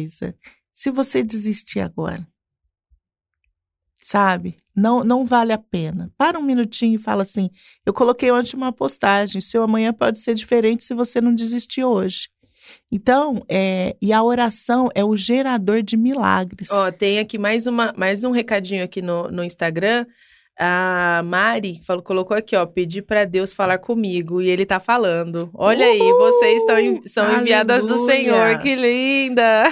Se 0.74 0.90
você 0.92 1.24
desistir 1.24 1.80
agora, 1.80 2.26
sabe? 4.00 4.56
Não, 4.76 5.04
não 5.04 5.26
vale 5.26 5.52
a 5.52 5.58
pena. 5.58 6.12
Para 6.18 6.40
um 6.40 6.42
minutinho 6.42 6.96
e 6.96 7.02
fala 7.02 7.24
assim: 7.24 7.50
eu 7.86 7.94
coloquei 7.94 8.32
ontem 8.32 8.56
uma 8.56 8.72
postagem. 8.72 9.42
Seu 9.42 9.64
amanhã 9.64 9.94
pode 9.94 10.20
ser 10.20 10.34
diferente 10.34 10.84
se 10.84 10.94
você 10.94 11.20
não 11.20 11.36
desistir 11.36 11.84
hoje. 11.84 12.30
Então, 12.92 13.42
é, 13.48 13.96
e 14.02 14.14
a 14.14 14.24
oração 14.24 14.90
é 14.94 15.04
o 15.04 15.16
gerador 15.16 15.82
de 15.82 15.98
milagres. 15.98 16.70
Ó, 16.72 16.92
tem 16.92 17.20
aqui 17.20 17.38
mais, 17.38 17.68
uma, 17.68 17.94
mais 17.98 18.24
um 18.24 18.32
recadinho 18.32 18.84
aqui 18.84 19.02
no, 19.02 19.30
no 19.30 19.44
Instagram. 19.44 20.06
A 20.62 21.22
Mari 21.24 21.80
falou, 21.86 22.04
colocou 22.04 22.36
aqui, 22.36 22.54
ó, 22.54 22.66
pedi 22.66 23.02
pra 23.02 23.24
Deus 23.24 23.54
falar 23.54 23.78
comigo 23.78 24.42
e 24.42 24.50
ele 24.50 24.66
tá 24.66 24.78
falando. 24.78 25.50
Olha 25.54 25.86
aí, 25.86 26.02
Uhul! 26.02 26.18
vocês 26.18 26.62
estão 26.62 27.02
são 27.06 27.40
enviadas 27.40 27.86
do 27.86 27.94
Aleluia! 27.94 28.14
Senhor, 28.14 28.60
que 28.60 28.76
linda! 28.76 29.64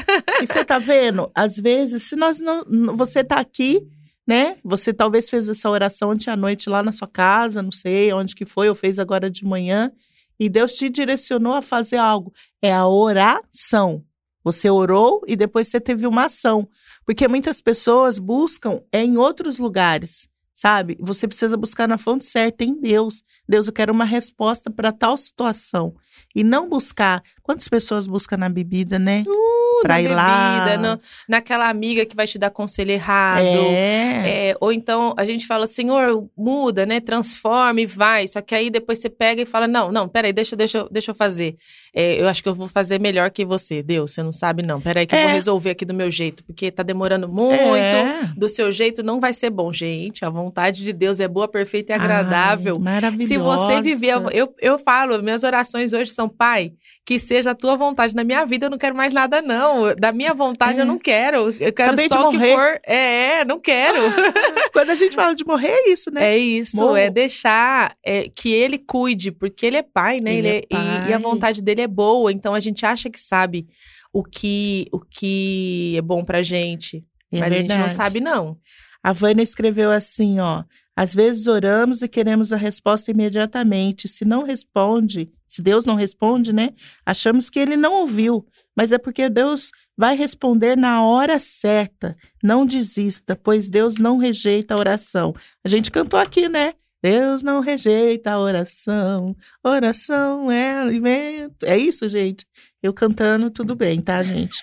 E 0.41 0.47
você 0.47 0.63
tá 0.63 0.79
vendo? 0.79 1.29
Às 1.35 1.57
vezes, 1.57 2.03
se 2.03 2.15
nós 2.15 2.39
não, 2.39 2.63
você 2.95 3.21
tá 3.21 3.35
aqui, 3.35 3.85
né? 4.25 4.55
Você 4.63 4.93
talvez 4.93 5.29
fez 5.29 5.49
essa 5.49 5.69
oração 5.69 6.11
ontem 6.11 6.29
à 6.29 6.37
noite 6.37 6.69
lá 6.69 6.81
na 6.81 6.93
sua 6.93 7.07
casa, 7.07 7.61
não 7.61 7.71
sei 7.71 8.13
onde 8.13 8.33
que 8.33 8.45
foi, 8.45 8.69
ou 8.69 8.75
fez 8.75 8.97
agora 8.97 9.29
de 9.29 9.43
manhã, 9.43 9.91
e 10.39 10.47
Deus 10.47 10.73
te 10.73 10.89
direcionou 10.89 11.53
a 11.53 11.61
fazer 11.61 11.97
algo. 11.97 12.31
É 12.61 12.71
a 12.73 12.87
oração. 12.87 14.05
Você 14.41 14.69
orou 14.69 15.21
e 15.27 15.35
depois 15.35 15.67
você 15.67 15.81
teve 15.81 16.07
uma 16.07 16.27
ação. 16.27 16.65
Porque 17.05 17.27
muitas 17.27 17.59
pessoas 17.59 18.19
buscam 18.19 18.81
é 18.89 19.03
em 19.03 19.17
outros 19.17 19.59
lugares, 19.59 20.29
sabe? 20.57 20.97
Você 20.99 21.27
precisa 21.27 21.55
buscar 21.55 21.87
na 21.87 21.99
fonte 21.99 22.25
certa, 22.25 22.63
em 22.63 22.81
Deus. 22.81 23.21
Deus, 23.47 23.67
eu 23.67 23.73
quero 23.73 23.93
uma 23.93 24.05
resposta 24.05 24.71
para 24.71 24.91
tal 24.91 25.15
situação. 25.15 25.93
E 26.35 26.43
não 26.43 26.69
buscar. 26.69 27.21
Quantas 27.41 27.67
pessoas 27.67 28.07
buscam 28.07 28.37
na 28.37 28.49
bebida, 28.49 28.99
né? 28.99 29.23
Uh, 29.25 29.81
Pra 29.81 29.95
na 29.95 30.01
ir 30.01 30.07
lá. 30.09 30.59
bebida, 30.65 30.77
no- 30.95 31.01
naquela 31.29 31.69
amiga 31.69 32.05
que 32.05 32.15
vai 32.15 32.27
te 32.27 32.37
dar 32.37 32.49
conselho 32.49 32.91
errado. 32.91 33.45
É. 33.45 34.49
É, 34.49 34.57
ou 34.59 34.71
então 34.71 35.13
a 35.17 35.23
gente 35.25 35.45
fala, 35.47 35.65
Senhor, 35.67 36.27
muda, 36.37 36.85
né? 36.85 36.99
Transforma 36.99 37.79
e 37.81 37.85
vai. 37.85 38.27
Só 38.27 38.41
que 38.41 38.53
aí 38.55 38.69
depois 38.69 38.99
você 38.99 39.09
pega 39.09 39.41
e 39.41 39.45
fala: 39.45 39.67
Não, 39.67 39.91
não, 39.91 40.07
peraí, 40.07 40.33
deixa, 40.33 40.55
deixa, 40.55 40.79
eu- 40.79 40.89
deixa 40.91 41.11
eu 41.11 41.15
fazer. 41.15 41.55
É, 41.93 42.21
eu 42.21 42.27
acho 42.27 42.43
que 42.43 42.49
eu 42.49 42.53
vou 42.55 42.67
fazer 42.67 42.99
melhor 42.99 43.31
que 43.31 43.45
você. 43.45 43.81
Deus, 43.81 44.11
você 44.11 44.21
não 44.21 44.31
sabe, 44.31 44.61
não. 44.61 44.79
Peraí, 44.81 45.05
que 45.07 45.15
eu 45.15 45.19
vou 45.19 45.29
É. 45.29 45.33
resolver 45.33 45.69
aqui 45.71 45.85
do 45.85 45.93
meu 45.93 46.11
jeito, 46.11 46.43
porque 46.43 46.69
tá 46.71 46.83
demorando 46.83 47.27
muito. 47.27 47.57
É. 47.75 48.29
Do 48.35 48.47
seu 48.47 48.71
jeito 48.71 49.01
não 49.03 49.19
vai 49.19 49.31
ser 49.33 49.49
bom, 49.49 49.71
gente. 49.73 50.23
A 50.25 50.29
vontade 50.29 50.83
de 50.83 50.91
Deus 50.93 51.19
é 51.19 51.27
boa, 51.27 51.47
perfeita 51.47 51.93
e 51.93 51.95
agradável. 51.95 52.75
Ai, 52.77 52.81
maravilhosa. 52.81 53.27
Se 53.33 53.37
você 53.37 53.81
viver, 53.81 54.13
eu, 54.33 54.53
eu 54.59 54.77
falo, 54.77 55.21
minhas 55.23 55.43
orações 55.43 55.93
hoje 55.93 56.06
são, 56.11 56.27
Pai, 56.29 56.73
que 57.05 57.17
seja 57.19 57.51
a 57.51 57.55
tua 57.55 57.75
vontade 57.75 58.15
na 58.15 58.23
minha 58.23 58.45
vida, 58.45 58.65
eu 58.65 58.69
não 58.69 58.77
quero 58.77 58.95
mais 58.95 59.13
nada, 59.13 59.41
não. 59.41 59.93
Da 59.95 60.11
minha 60.11 60.33
vontade, 60.33 60.79
É. 60.79 60.81
eu 60.81 60.85
não 60.85 60.97
quero. 60.97 61.49
Eu 61.59 61.73
quero 61.73 61.89
Acabei 61.91 62.07
só 62.07 62.27
o 62.29 62.31
que 62.31 62.37
for. 62.39 62.79
É, 62.85 63.39
é, 63.39 63.45
não 63.45 63.59
quero. 63.59 63.97
Quando 64.73 64.89
a 64.89 64.95
gente 64.95 65.15
fala 65.15 65.33
de 65.35 65.45
morrer, 65.45 65.69
é 65.69 65.89
isso, 65.91 66.11
né? 66.11 66.33
É 66.33 66.37
isso, 66.37 66.77
Morro. 66.77 66.95
é 66.97 67.09
deixar 67.09 67.95
é, 68.05 68.29
que 68.29 68.51
ele 68.51 68.77
cuide, 68.77 69.31
porque 69.31 69.65
ele 69.65 69.77
é 69.77 69.83
pai, 69.83 70.19
né? 70.19 70.35
Ele 70.35 70.47
é 70.47 70.57
e- 70.71 71.09
E, 71.09 71.13
a 71.13 71.19
pai. 71.19 71.19
vontade 71.19 71.61
dele 71.61 71.81
é 71.81 71.87
boa, 71.87 72.31
então 72.31 72.53
a 72.53 72.59
gente 72.59 72.85
acha 72.85 73.09
que 73.09 73.19
sabe 73.19 73.67
o 74.13 74.23
que, 74.23 74.87
o 74.91 74.99
que 74.99 75.95
é 75.97 76.01
bom 76.01 76.23
pra 76.23 76.41
gente. 76.41 77.03
É 77.31 77.39
mas 77.39 77.51
a 77.53 77.55
gente 77.57 77.67
não 77.69 77.75
verdade. 77.77 77.93
sabe, 77.95 78.19
não. 78.19 78.57
A 79.03 79.11
Vânia 79.13 79.43
escreveu 79.43 79.91
assim, 79.91 80.39
ó. 80.39 80.63
Às 80.95 81.13
vezes 81.13 81.45
oramos 81.45 82.01
e 82.01 82.07
queremos 82.07 82.51
a 82.51 82.55
resposta 82.57 83.11
imediatamente. 83.11 84.07
Se 84.07 84.25
não 84.25 84.41
responde, 84.43 85.29
se 85.47 85.61
Deus 85.61 85.85
não 85.85 85.95
responde, 85.95 86.51
né? 86.51 86.71
Achamos 87.05 87.49
que 87.49 87.59
ele 87.59 87.77
não 87.77 87.93
ouviu. 87.93 88.45
Mas 88.75 88.91
é 88.91 88.97
porque 88.97 89.27
Deus 89.27 89.71
vai 89.97 90.15
responder 90.15 90.77
na 90.77 91.03
hora 91.03 91.39
certa. 91.39 92.15
Não 92.43 92.65
desista, 92.65 93.35
pois 93.35 93.69
Deus 93.69 93.97
não 93.97 94.17
rejeita 94.17 94.75
a 94.75 94.77
oração. 94.77 95.33
A 95.63 95.69
gente 95.69 95.89
cantou 95.89 96.19
aqui, 96.19 96.47
né? 96.47 96.73
Deus 97.01 97.43
não 97.43 97.59
rejeita 97.59 98.31
a 98.31 98.39
oração. 98.39 99.35
Oração 99.63 100.51
é 100.51 100.79
alimento. 100.79 101.63
É 101.63 101.77
isso, 101.77 102.09
gente? 102.09 102.45
Eu 102.81 102.93
cantando, 102.93 103.49
tudo 103.49 103.75
bem, 103.75 103.99
tá, 104.01 104.21
gente? 104.21 104.53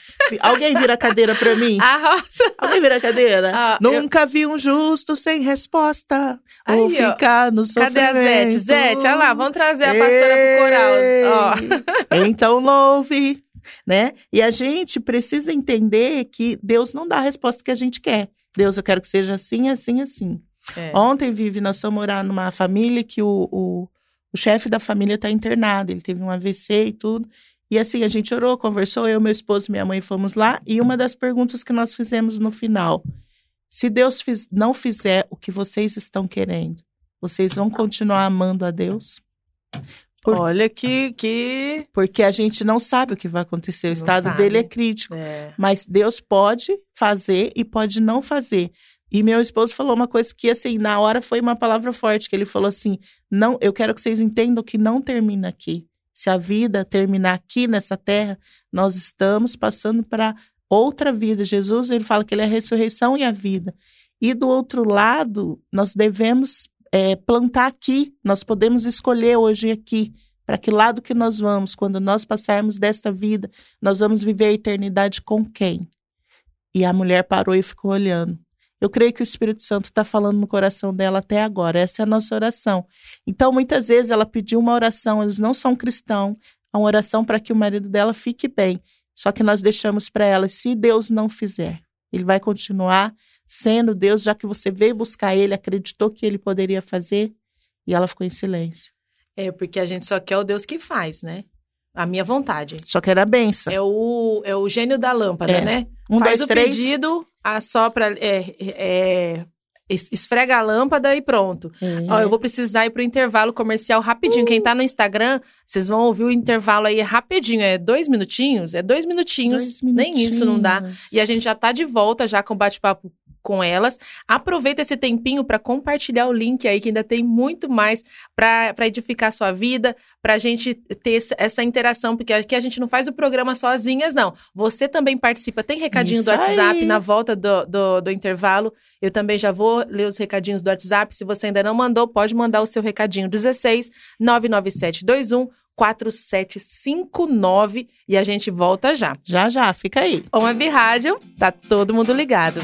Alguém 0.40 0.74
vira 0.76 0.94
a 0.94 0.96
cadeira 0.96 1.34
pra 1.34 1.56
mim? 1.56 1.78
A 1.80 1.96
roça. 2.12 2.54
Alguém 2.58 2.80
vira 2.80 2.96
a 2.96 3.00
cadeira? 3.00 3.50
Ah, 3.54 3.78
eu- 3.82 4.02
Nunca 4.02 4.24
vi 4.24 4.46
um 4.46 4.56
justo 4.58 5.16
sem 5.16 5.42
resposta. 5.42 6.38
Aí, 6.64 6.78
ou 6.78 6.88
ficar 6.88 7.50
no 7.50 7.64
Cadê 7.74 8.00
a 8.00 8.12
Zete? 8.12 8.52
sofrimento. 8.52 8.58
Zete, 8.64 9.06
olha 9.06 9.14
lá, 9.16 9.34
vamos 9.34 9.52
trazer 9.52 9.84
a 9.84 9.94
pastora 9.94 10.34
pro 10.36 10.64
coral. 10.64 10.92
Ó. 12.12 12.24
Então 12.26 12.60
louve, 12.60 13.42
né? 13.86 14.12
E 14.32 14.40
a 14.40 14.50
gente 14.52 15.00
precisa 15.00 15.52
entender 15.52 16.26
que 16.26 16.56
Deus 16.62 16.92
não 16.92 17.08
dá 17.08 17.16
a 17.16 17.20
resposta 17.20 17.64
que 17.64 17.70
a 17.70 17.74
gente 17.76 18.00
quer. 18.00 18.28
Deus, 18.56 18.76
eu 18.76 18.82
quero 18.84 19.00
que 19.00 19.08
seja 19.08 19.34
assim, 19.34 19.68
assim, 19.68 20.00
assim. 20.00 20.40
É. 20.76 20.96
Ontem, 20.96 21.32
Vivi, 21.32 21.60
nós 21.60 21.80
fomos 21.80 21.96
morar 21.96 22.22
numa 22.22 22.50
família 22.52 23.02
que 23.02 23.20
o, 23.20 23.48
o, 23.50 23.88
o 24.32 24.36
chefe 24.36 24.68
da 24.68 24.78
família 24.78 25.16
está 25.16 25.28
internado. 25.28 25.90
Ele 25.92 26.00
teve 26.00 26.22
um 26.22 26.30
AVC 26.30 26.84
e 26.86 26.92
tudo. 26.92 27.28
E 27.70 27.78
assim, 27.78 28.02
a 28.04 28.08
gente 28.08 28.32
orou, 28.34 28.56
conversou, 28.58 29.08
eu, 29.08 29.20
meu 29.20 29.32
esposo 29.32 29.66
e 29.68 29.72
minha 29.72 29.84
mãe 29.84 30.00
fomos 30.00 30.34
lá. 30.34 30.60
E 30.66 30.80
uma 30.80 30.96
das 30.96 31.14
perguntas 31.14 31.64
que 31.64 31.72
nós 31.72 31.94
fizemos 31.94 32.38
no 32.38 32.50
final: 32.50 33.02
se 33.70 33.88
Deus 33.90 34.20
fiz- 34.20 34.48
não 34.52 34.72
fizer 34.74 35.26
o 35.30 35.36
que 35.36 35.50
vocês 35.50 35.96
estão 35.96 36.28
querendo, 36.28 36.82
vocês 37.20 37.54
vão 37.54 37.70
continuar 37.70 38.24
amando 38.26 38.64
a 38.64 38.70
Deus? 38.70 39.20
Por- 40.22 40.38
Olha 40.38 40.68
que. 40.70 41.12
que... 41.12 41.86
Porque 41.92 42.22
a 42.22 42.30
gente 42.30 42.64
não 42.64 42.80
sabe 42.80 43.12
o 43.12 43.16
que 43.16 43.28
vai 43.28 43.42
acontecer. 43.42 43.88
O 43.88 43.90
Não 43.90 43.92
estado 43.94 44.22
sabe. 44.24 44.36
dele 44.38 44.58
é 44.58 44.64
crítico. 44.64 45.14
É. 45.14 45.52
Mas 45.58 45.84
Deus 45.86 46.18
pode 46.18 46.78
fazer 46.94 47.52
e 47.54 47.62
pode 47.64 48.00
não 48.00 48.22
fazer. 48.22 48.70
E 49.12 49.22
meu 49.22 49.40
esposo 49.40 49.74
falou 49.74 49.94
uma 49.94 50.08
coisa 50.08 50.34
que, 50.36 50.48
assim, 50.50 50.78
na 50.78 50.98
hora 50.98 51.20
foi 51.20 51.40
uma 51.40 51.54
palavra 51.54 51.92
forte, 51.92 52.28
que 52.28 52.34
ele 52.34 52.46
falou 52.46 52.68
assim, 52.68 52.98
não, 53.30 53.58
eu 53.60 53.72
quero 53.72 53.94
que 53.94 54.00
vocês 54.00 54.18
entendam 54.18 54.64
que 54.64 54.78
não 54.78 55.00
termina 55.00 55.48
aqui. 55.48 55.86
Se 56.14 56.30
a 56.30 56.38
vida 56.38 56.84
terminar 56.84 57.34
aqui 57.34 57.66
nessa 57.66 57.96
terra, 57.96 58.38
nós 58.72 58.94
estamos 58.94 59.56
passando 59.56 60.08
para 60.08 60.36
outra 60.70 61.12
vida. 61.12 61.44
Jesus, 61.44 61.90
ele 61.90 62.04
fala 62.04 62.24
que 62.24 62.34
ele 62.34 62.42
é 62.42 62.44
a 62.44 62.48
ressurreição 62.48 63.16
e 63.16 63.24
a 63.24 63.32
vida. 63.32 63.74
E 64.20 64.32
do 64.32 64.48
outro 64.48 64.88
lado, 64.88 65.60
nós 65.72 65.92
devemos 65.94 66.68
é, 66.92 67.16
plantar 67.16 67.66
aqui. 67.66 68.14
Nós 68.22 68.44
podemos 68.44 68.86
escolher 68.86 69.36
hoje 69.36 69.72
aqui 69.72 70.14
para 70.46 70.56
que 70.56 70.70
lado 70.70 71.02
que 71.02 71.14
nós 71.14 71.38
vamos. 71.38 71.74
Quando 71.74 71.98
nós 71.98 72.24
passarmos 72.24 72.78
desta 72.78 73.10
vida, 73.10 73.50
nós 73.82 73.98
vamos 73.98 74.22
viver 74.22 74.46
a 74.46 74.52
eternidade 74.52 75.20
com 75.20 75.44
quem? 75.44 75.88
E 76.72 76.84
a 76.84 76.92
mulher 76.92 77.24
parou 77.24 77.54
e 77.54 77.62
ficou 77.62 77.90
olhando. 77.90 78.43
Eu 78.84 78.90
creio 78.90 79.12
que 79.12 79.22
o 79.22 79.24
Espírito 79.24 79.62
Santo 79.62 79.86
está 79.86 80.04
falando 80.04 80.38
no 80.38 80.46
coração 80.46 80.92
dela 80.94 81.20
até 81.20 81.42
agora. 81.42 81.78
Essa 81.80 82.02
é 82.02 82.04
a 82.04 82.06
nossa 82.06 82.34
oração. 82.34 82.86
Então, 83.26 83.50
muitas 83.50 83.88
vezes 83.88 84.10
ela 84.10 84.26
pediu 84.26 84.58
uma 84.58 84.74
oração, 84.74 85.22
eles 85.22 85.38
não 85.38 85.54
são 85.54 85.74
cristãos, 85.74 86.36
é 86.72 86.76
uma 86.76 86.84
oração 86.86 87.24
para 87.24 87.40
que 87.40 87.52
o 87.52 87.56
marido 87.56 87.88
dela 87.88 88.12
fique 88.12 88.46
bem. 88.46 88.78
Só 89.14 89.32
que 89.32 89.42
nós 89.42 89.62
deixamos 89.62 90.10
para 90.10 90.26
ela, 90.26 90.48
se 90.48 90.74
Deus 90.74 91.08
não 91.08 91.28
fizer, 91.28 91.80
ele 92.12 92.24
vai 92.24 92.38
continuar 92.38 93.14
sendo 93.46 93.94
Deus, 93.94 94.22
já 94.22 94.34
que 94.34 94.46
você 94.46 94.70
veio 94.70 94.94
buscar 94.94 95.34
ele, 95.36 95.54
acreditou 95.54 96.10
que 96.10 96.26
ele 96.26 96.38
poderia 96.38 96.82
fazer, 96.82 97.32
e 97.86 97.94
ela 97.94 98.08
ficou 98.08 98.26
em 98.26 98.30
silêncio. 98.30 98.92
É, 99.36 99.52
porque 99.52 99.78
a 99.80 99.86
gente 99.86 100.04
só 100.06 100.18
quer 100.20 100.38
o 100.38 100.44
Deus 100.44 100.64
que 100.64 100.78
faz, 100.78 101.22
né? 101.22 101.44
A 101.94 102.06
minha 102.06 102.24
vontade. 102.24 102.76
Só 102.84 103.00
que 103.00 103.08
era 103.10 103.24
benção. 103.24 103.72
É 103.72 103.80
o, 103.80 104.42
é 104.44 104.56
o 104.56 104.68
gênio 104.68 104.98
da 104.98 105.12
lâmpada, 105.12 105.52
É. 105.52 105.60
né? 105.64 105.86
Um, 106.10 106.18
Faz 106.18 106.38
dois, 106.38 106.40
o 106.42 106.46
três. 106.46 106.76
pedido, 106.76 107.26
assopra, 107.44 108.16
é, 108.18 108.54
é, 108.58 109.44
es- 109.88 110.08
esfrega 110.10 110.56
a 110.56 110.62
lâmpada 110.62 111.14
e 111.14 111.20
pronto. 111.20 111.70
É. 111.80 112.06
Ó, 112.10 112.20
eu 112.20 112.28
vou 112.30 112.38
precisar 112.38 112.86
ir 112.86 112.90
pro 112.90 113.02
intervalo 113.02 113.52
comercial 113.52 114.00
rapidinho. 114.00 114.46
Quem 114.46 114.60
tá 114.60 114.74
no 114.74 114.82
Instagram, 114.82 115.40
vocês 115.66 115.86
vão 115.86 116.00
ouvir 116.04 116.24
o 116.24 116.30
intervalo 116.30 116.86
aí 116.86 117.00
rapidinho. 117.02 117.60
É 117.62 117.76
dois 117.76 118.08
minutinhos? 118.08 118.72
É 118.74 118.82
dois 118.82 119.04
minutinhos. 119.04 119.80
Dois 119.80 119.94
Nem 119.94 120.14
isso 120.14 120.44
não 120.44 120.58
dá. 120.58 120.80
minutinhos. 120.80 121.12
E 121.12 121.20
a 121.20 121.24
gente 121.24 121.42
já 121.44 121.54
tá 121.54 121.70
de 121.70 121.84
volta 121.84 122.26
já 122.26 122.42
com 122.42 122.54
o 122.54 122.56
bate-papo 122.56 123.12
com 123.44 123.62
elas. 123.62 124.00
Aproveita 124.26 124.82
esse 124.82 124.96
tempinho 124.96 125.44
para 125.44 125.58
compartilhar 125.58 126.26
o 126.26 126.32
link 126.32 126.66
aí, 126.66 126.80
que 126.80 126.88
ainda 126.88 127.04
tem 127.04 127.22
muito 127.22 127.68
mais 127.68 128.02
para 128.34 128.74
edificar 128.86 129.28
a 129.28 129.30
sua 129.30 129.52
vida, 129.52 129.94
pra 130.20 130.38
gente 130.38 130.74
ter 130.74 131.22
essa 131.36 131.62
interação, 131.62 132.16
porque 132.16 132.32
aqui 132.32 132.56
a 132.56 132.60
gente 132.60 132.80
não 132.80 132.88
faz 132.88 133.06
o 133.06 133.12
programa 133.12 133.54
sozinhas, 133.54 134.14
não. 134.14 134.34
Você 134.54 134.88
também 134.88 135.16
participa. 135.16 135.62
Tem 135.62 135.78
recadinho 135.78 136.20
Isso 136.20 136.24
do 136.24 136.30
WhatsApp 136.30 136.80
aí. 136.80 136.84
na 136.86 136.98
volta 136.98 137.36
do, 137.36 137.66
do, 137.66 138.00
do 138.00 138.10
intervalo. 138.10 138.72
Eu 139.00 139.10
também 139.10 139.36
já 139.38 139.52
vou 139.52 139.84
ler 139.86 140.06
os 140.06 140.16
recadinhos 140.16 140.62
do 140.62 140.68
WhatsApp. 140.68 141.14
Se 141.14 141.24
você 141.24 141.48
ainda 141.48 141.62
não 141.62 141.74
mandou, 141.74 142.08
pode 142.08 142.34
mandar 142.34 142.62
o 142.62 142.66
seu 142.66 142.82
recadinho. 142.82 143.28
16 143.28 143.90
99721 144.18 145.48
4759 145.76 147.88
e 148.08 148.16
a 148.16 148.22
gente 148.22 148.50
volta 148.50 148.94
já. 148.94 149.16
Já, 149.24 149.50
já, 149.50 149.72
fica 149.72 150.00
aí. 150.00 150.24
On 150.32 150.44
Web 150.44 150.68
Rádio, 150.68 151.18
tá 151.38 151.50
todo 151.50 151.94
mundo 151.94 152.12
ligado. 152.12 152.60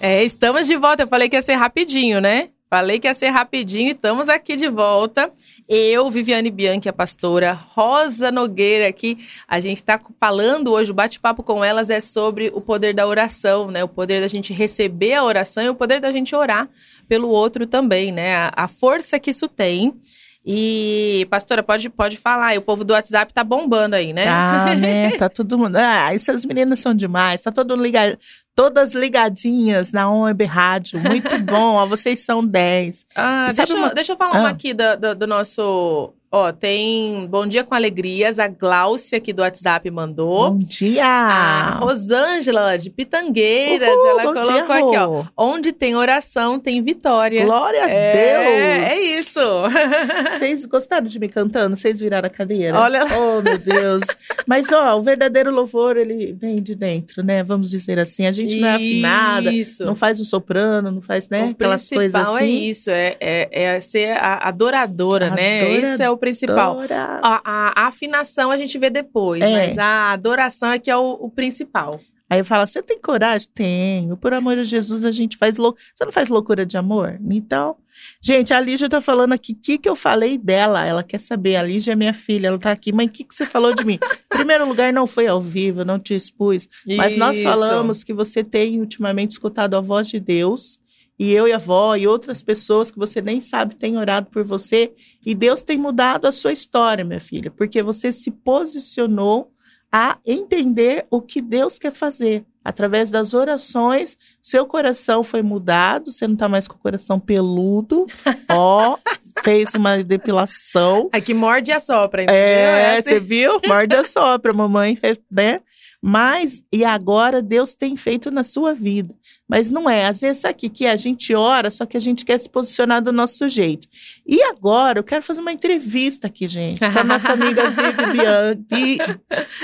É, 0.00 0.24
estamos 0.24 0.66
de 0.66 0.76
volta. 0.76 1.04
Eu 1.04 1.08
falei 1.08 1.28
que 1.28 1.36
ia 1.36 1.42
ser 1.42 1.54
rapidinho, 1.54 2.20
né? 2.20 2.50
Falei 2.68 2.98
que 2.98 3.06
ia 3.06 3.14
ser 3.14 3.28
rapidinho 3.28 3.88
e 3.88 3.92
estamos 3.92 4.28
aqui 4.28 4.56
de 4.56 4.68
volta. 4.68 5.32
Eu, 5.68 6.10
Viviane 6.10 6.50
Bianchi, 6.50 6.88
a 6.88 6.92
pastora, 6.92 7.52
Rosa 7.52 8.32
Nogueira 8.32 8.88
aqui. 8.88 9.18
A 9.46 9.60
gente 9.60 9.76
está 9.76 10.00
falando 10.18 10.72
hoje, 10.72 10.90
o 10.90 10.94
bate-papo 10.94 11.44
com 11.44 11.64
elas 11.64 11.90
é 11.90 12.00
sobre 12.00 12.50
o 12.52 12.60
poder 12.60 12.92
da 12.92 13.06
oração, 13.06 13.70
né? 13.70 13.84
O 13.84 13.88
poder 13.88 14.20
da 14.20 14.26
gente 14.26 14.52
receber 14.52 15.14
a 15.14 15.22
oração 15.22 15.62
e 15.62 15.68
o 15.68 15.76
poder 15.76 16.00
da 16.00 16.10
gente 16.10 16.34
orar 16.34 16.68
pelo 17.08 17.28
outro 17.28 17.68
também, 17.68 18.10
né? 18.10 18.34
A, 18.34 18.52
a 18.56 18.68
força 18.68 19.18
que 19.20 19.30
isso 19.30 19.46
tem. 19.46 19.94
E, 20.48 21.26
pastora, 21.28 21.60
pode, 21.62 21.90
pode 21.90 22.16
falar. 22.16 22.54
E 22.54 22.58
o 22.58 22.62
povo 22.62 22.84
do 22.84 22.92
WhatsApp 22.92 23.34
tá 23.34 23.42
bombando 23.42 23.96
aí, 23.96 24.12
né? 24.12 24.24
Tá, 24.24 24.74
né? 24.76 25.10
Tá 25.18 25.28
todo 25.28 25.58
mundo. 25.58 25.74
Ah, 25.76 26.14
essas 26.14 26.44
meninas 26.44 26.78
são 26.80 26.94
demais. 26.94 27.42
Tá 27.42 27.50
todo 27.50 27.74
liga... 27.74 28.16
Todas 28.54 28.94
ligadinhas 28.94 29.92
na 29.92 30.10
Web 30.10 30.44
Rádio. 30.44 30.98
Muito 31.00 31.36
bom. 31.44 31.74
Ó, 31.74 31.84
vocês 31.86 32.20
são 32.24 32.46
10. 32.46 33.04
Ah, 33.14 33.48
deixa, 33.54 33.72
eu- 33.72 33.76
uma- 33.76 33.92
deixa 33.94 34.12
eu 34.12 34.16
falar 34.16 34.38
uma 34.38 34.48
Ah. 34.48 34.52
aqui 34.52 34.72
do, 34.72 34.96
do, 34.96 35.14
do 35.14 35.26
nosso 35.26 36.14
Ó, 36.36 36.52
tem 36.52 37.26
Bom 37.28 37.46
Dia 37.46 37.64
com 37.64 37.74
Alegrias, 37.74 38.38
a 38.38 38.46
Gláucia 38.46 39.16
aqui 39.16 39.32
do 39.32 39.40
WhatsApp 39.40 39.90
mandou. 39.90 40.50
Bom 40.50 40.58
dia! 40.58 41.02
A 41.02 41.70
Rosângela 41.78 42.76
de 42.76 42.90
Pitangueiras, 42.90 43.88
Uhul, 43.88 44.06
ela 44.06 44.22
colocou 44.24 44.52
dia, 44.52 44.62
aqui, 44.64 44.96
ó. 44.98 45.24
Onde 45.34 45.72
tem 45.72 45.96
oração, 45.96 46.60
tem 46.60 46.82
vitória. 46.82 47.42
Glória 47.42 47.82
a 47.82 47.88
é, 47.88 48.12
Deus! 48.12 48.92
É 48.92 49.00
isso. 49.18 49.40
Vocês 50.36 50.66
gostaram 50.66 51.06
de 51.06 51.18
me 51.18 51.26
cantando? 51.26 51.74
Vocês 51.74 52.00
viraram 52.00 52.26
a 52.26 52.30
cadeira? 52.30 52.78
Olha. 52.78 53.00
Oh, 53.16 53.40
meu 53.40 53.56
Deus. 53.56 54.04
Mas, 54.46 54.70
ó, 54.70 54.98
o 54.98 55.02
verdadeiro 55.02 55.50
louvor, 55.50 55.96
ele 55.96 56.34
vem 56.38 56.62
de 56.62 56.74
dentro, 56.74 57.24
né? 57.24 57.42
Vamos 57.42 57.70
dizer 57.70 57.98
assim. 57.98 58.26
A 58.26 58.32
gente 58.32 58.60
não 58.60 58.68
é 58.68 58.74
afinada, 58.74 59.50
Isso. 59.50 59.86
não 59.86 59.96
faz 59.96 60.20
um 60.20 60.24
soprano, 60.24 60.90
não 60.90 61.00
faz, 61.00 61.30
né? 61.30 61.44
O 61.46 61.50
Aquelas 61.52 61.88
coisas 61.88 62.12
principal 62.12 62.36
assim. 62.36 62.44
é 62.44 62.48
isso, 62.48 62.90
é, 62.90 63.16
é, 63.20 63.48
é 63.50 63.80
ser 63.80 64.18
a 64.18 64.46
adoradora, 64.46 65.30
né? 65.30 65.62
Adoradora. 65.62 65.92
Isso 65.94 66.02
é 66.02 66.10
o 66.10 66.25
principal. 66.30 66.80
A, 66.90 67.40
a- 67.44 67.72
a 67.84 67.86
afinação 67.88 68.50
a 68.50 68.56
gente 68.56 68.76
vê 68.78 68.90
depois, 68.90 69.42
É. 69.42 69.68
mas 69.68 69.78
a 69.78 70.12
adoração 70.12 70.70
é 70.72 70.78
que 70.78 70.90
é 70.90 70.96
o, 70.96 71.12
o 71.12 71.30
principal. 71.30 72.00
Aí 72.28 72.42
fala, 72.42 72.66
você 72.66 72.82
tem 72.82 73.00
coragem? 73.00 73.48
Tenho. 73.54 74.16
Por 74.16 74.34
amor 74.34 74.56
de 74.56 74.64
Jesus, 74.64 75.04
a 75.04 75.12
gente 75.12 75.36
faz 75.36 75.56
loucura. 75.56 75.84
Você 75.94 76.04
não 76.04 76.10
faz 76.12 76.28
loucura 76.28 76.66
de 76.66 76.76
amor? 76.76 77.20
Então, 77.30 77.76
gente, 78.20 78.52
a 78.52 78.58
Lígia 78.60 78.88
tá 78.88 79.00
falando 79.00 79.32
aqui, 79.32 79.52
o 79.52 79.56
que, 79.62 79.78
que 79.78 79.88
eu 79.88 79.94
falei 79.94 80.36
dela? 80.36 80.84
Ela 80.84 81.04
quer 81.04 81.20
saber, 81.20 81.54
a 81.54 81.62
Lígia 81.62 81.92
é 81.92 81.94
minha 81.94 82.12
filha, 82.12 82.48
ela 82.48 82.58
tá 82.58 82.72
aqui. 82.72 82.90
Mãe, 82.92 83.06
o 83.06 83.10
que, 83.10 83.22
que 83.22 83.32
você 83.32 83.46
falou 83.46 83.72
de 83.72 83.84
mim? 83.84 83.96
Em 84.02 84.26
primeiro 84.38 84.66
lugar, 84.66 84.92
não 84.92 85.06
foi 85.06 85.28
ao 85.28 85.40
vivo, 85.40 85.82
eu 85.82 85.84
não 85.84 86.00
te 86.00 86.14
expus. 86.14 86.68
Mas 86.96 87.16
nós 87.16 87.36
Isso. 87.36 87.44
falamos 87.44 88.02
que 88.02 88.12
você 88.12 88.42
tem 88.42 88.80
ultimamente 88.80 89.30
escutado 89.30 89.74
a 89.76 89.80
voz 89.80 90.08
de 90.08 90.18
Deus. 90.18 90.80
E 91.18 91.32
eu 91.32 91.48
e 91.48 91.52
a 91.52 91.56
avó 91.56 91.96
e 91.96 92.06
outras 92.06 92.42
pessoas 92.42 92.90
que 92.90 92.98
você 92.98 93.22
nem 93.22 93.40
sabe 93.40 93.74
têm 93.74 93.96
orado 93.96 94.30
por 94.30 94.44
você. 94.44 94.92
E 95.24 95.34
Deus 95.34 95.62
tem 95.62 95.78
mudado 95.78 96.26
a 96.26 96.32
sua 96.32 96.52
história, 96.52 97.04
minha 97.04 97.20
filha. 97.20 97.50
Porque 97.50 97.82
você 97.82 98.12
se 98.12 98.30
posicionou 98.30 99.50
a 99.90 100.18
entender 100.26 101.06
o 101.10 101.22
que 101.22 101.40
Deus 101.40 101.78
quer 101.78 101.92
fazer. 101.92 102.44
Através 102.62 103.10
das 103.10 103.32
orações, 103.32 104.18
seu 104.42 104.66
coração 104.66 105.22
foi 105.22 105.40
mudado. 105.40 106.12
Você 106.12 106.26
não 106.26 106.36
tá 106.36 106.48
mais 106.48 106.66
com 106.66 106.74
o 106.74 106.80
coração 106.80 107.18
peludo. 107.18 108.06
Ó, 108.50 108.98
fez 109.44 109.74
uma 109.74 110.02
depilação. 110.02 111.08
Aqui 111.12 111.32
morde 111.32 111.70
e 111.70 111.74
assopra, 111.74 112.24
entendeu? 112.24 112.42
É, 112.42 112.98
assim. 112.98 113.08
você 113.08 113.20
viu? 113.20 113.60
Morde 113.66 113.94
a 113.94 114.04
sopra, 114.04 114.52
mamãe, 114.52 114.96
fez, 114.96 115.18
né? 115.30 115.60
Mas, 116.08 116.62
e 116.72 116.84
agora 116.84 117.42
Deus 117.42 117.74
tem 117.74 117.96
feito 117.96 118.30
na 118.30 118.44
sua 118.44 118.72
vida. 118.72 119.12
Mas 119.48 119.72
não 119.72 119.90
é, 119.90 120.06
às 120.06 120.20
vezes 120.20 120.44
aqui 120.44 120.68
que 120.68 120.86
a 120.86 120.96
gente 120.96 121.34
ora, 121.34 121.68
só 121.68 121.84
que 121.84 121.96
a 121.96 122.00
gente 122.00 122.24
quer 122.24 122.38
se 122.38 122.48
posicionar 122.48 123.02
do 123.02 123.12
nosso 123.12 123.48
jeito. 123.48 123.88
E 124.24 124.40
agora 124.40 125.00
eu 125.00 125.02
quero 125.02 125.24
fazer 125.24 125.40
uma 125.40 125.52
entrevista 125.52 126.28
aqui, 126.28 126.46
gente, 126.46 126.78
com 126.78 126.96
a 126.96 127.02
nossa 127.02 127.32
amiga 127.32 127.68
Vivi 127.70 128.12
Bianchi. 128.12 128.98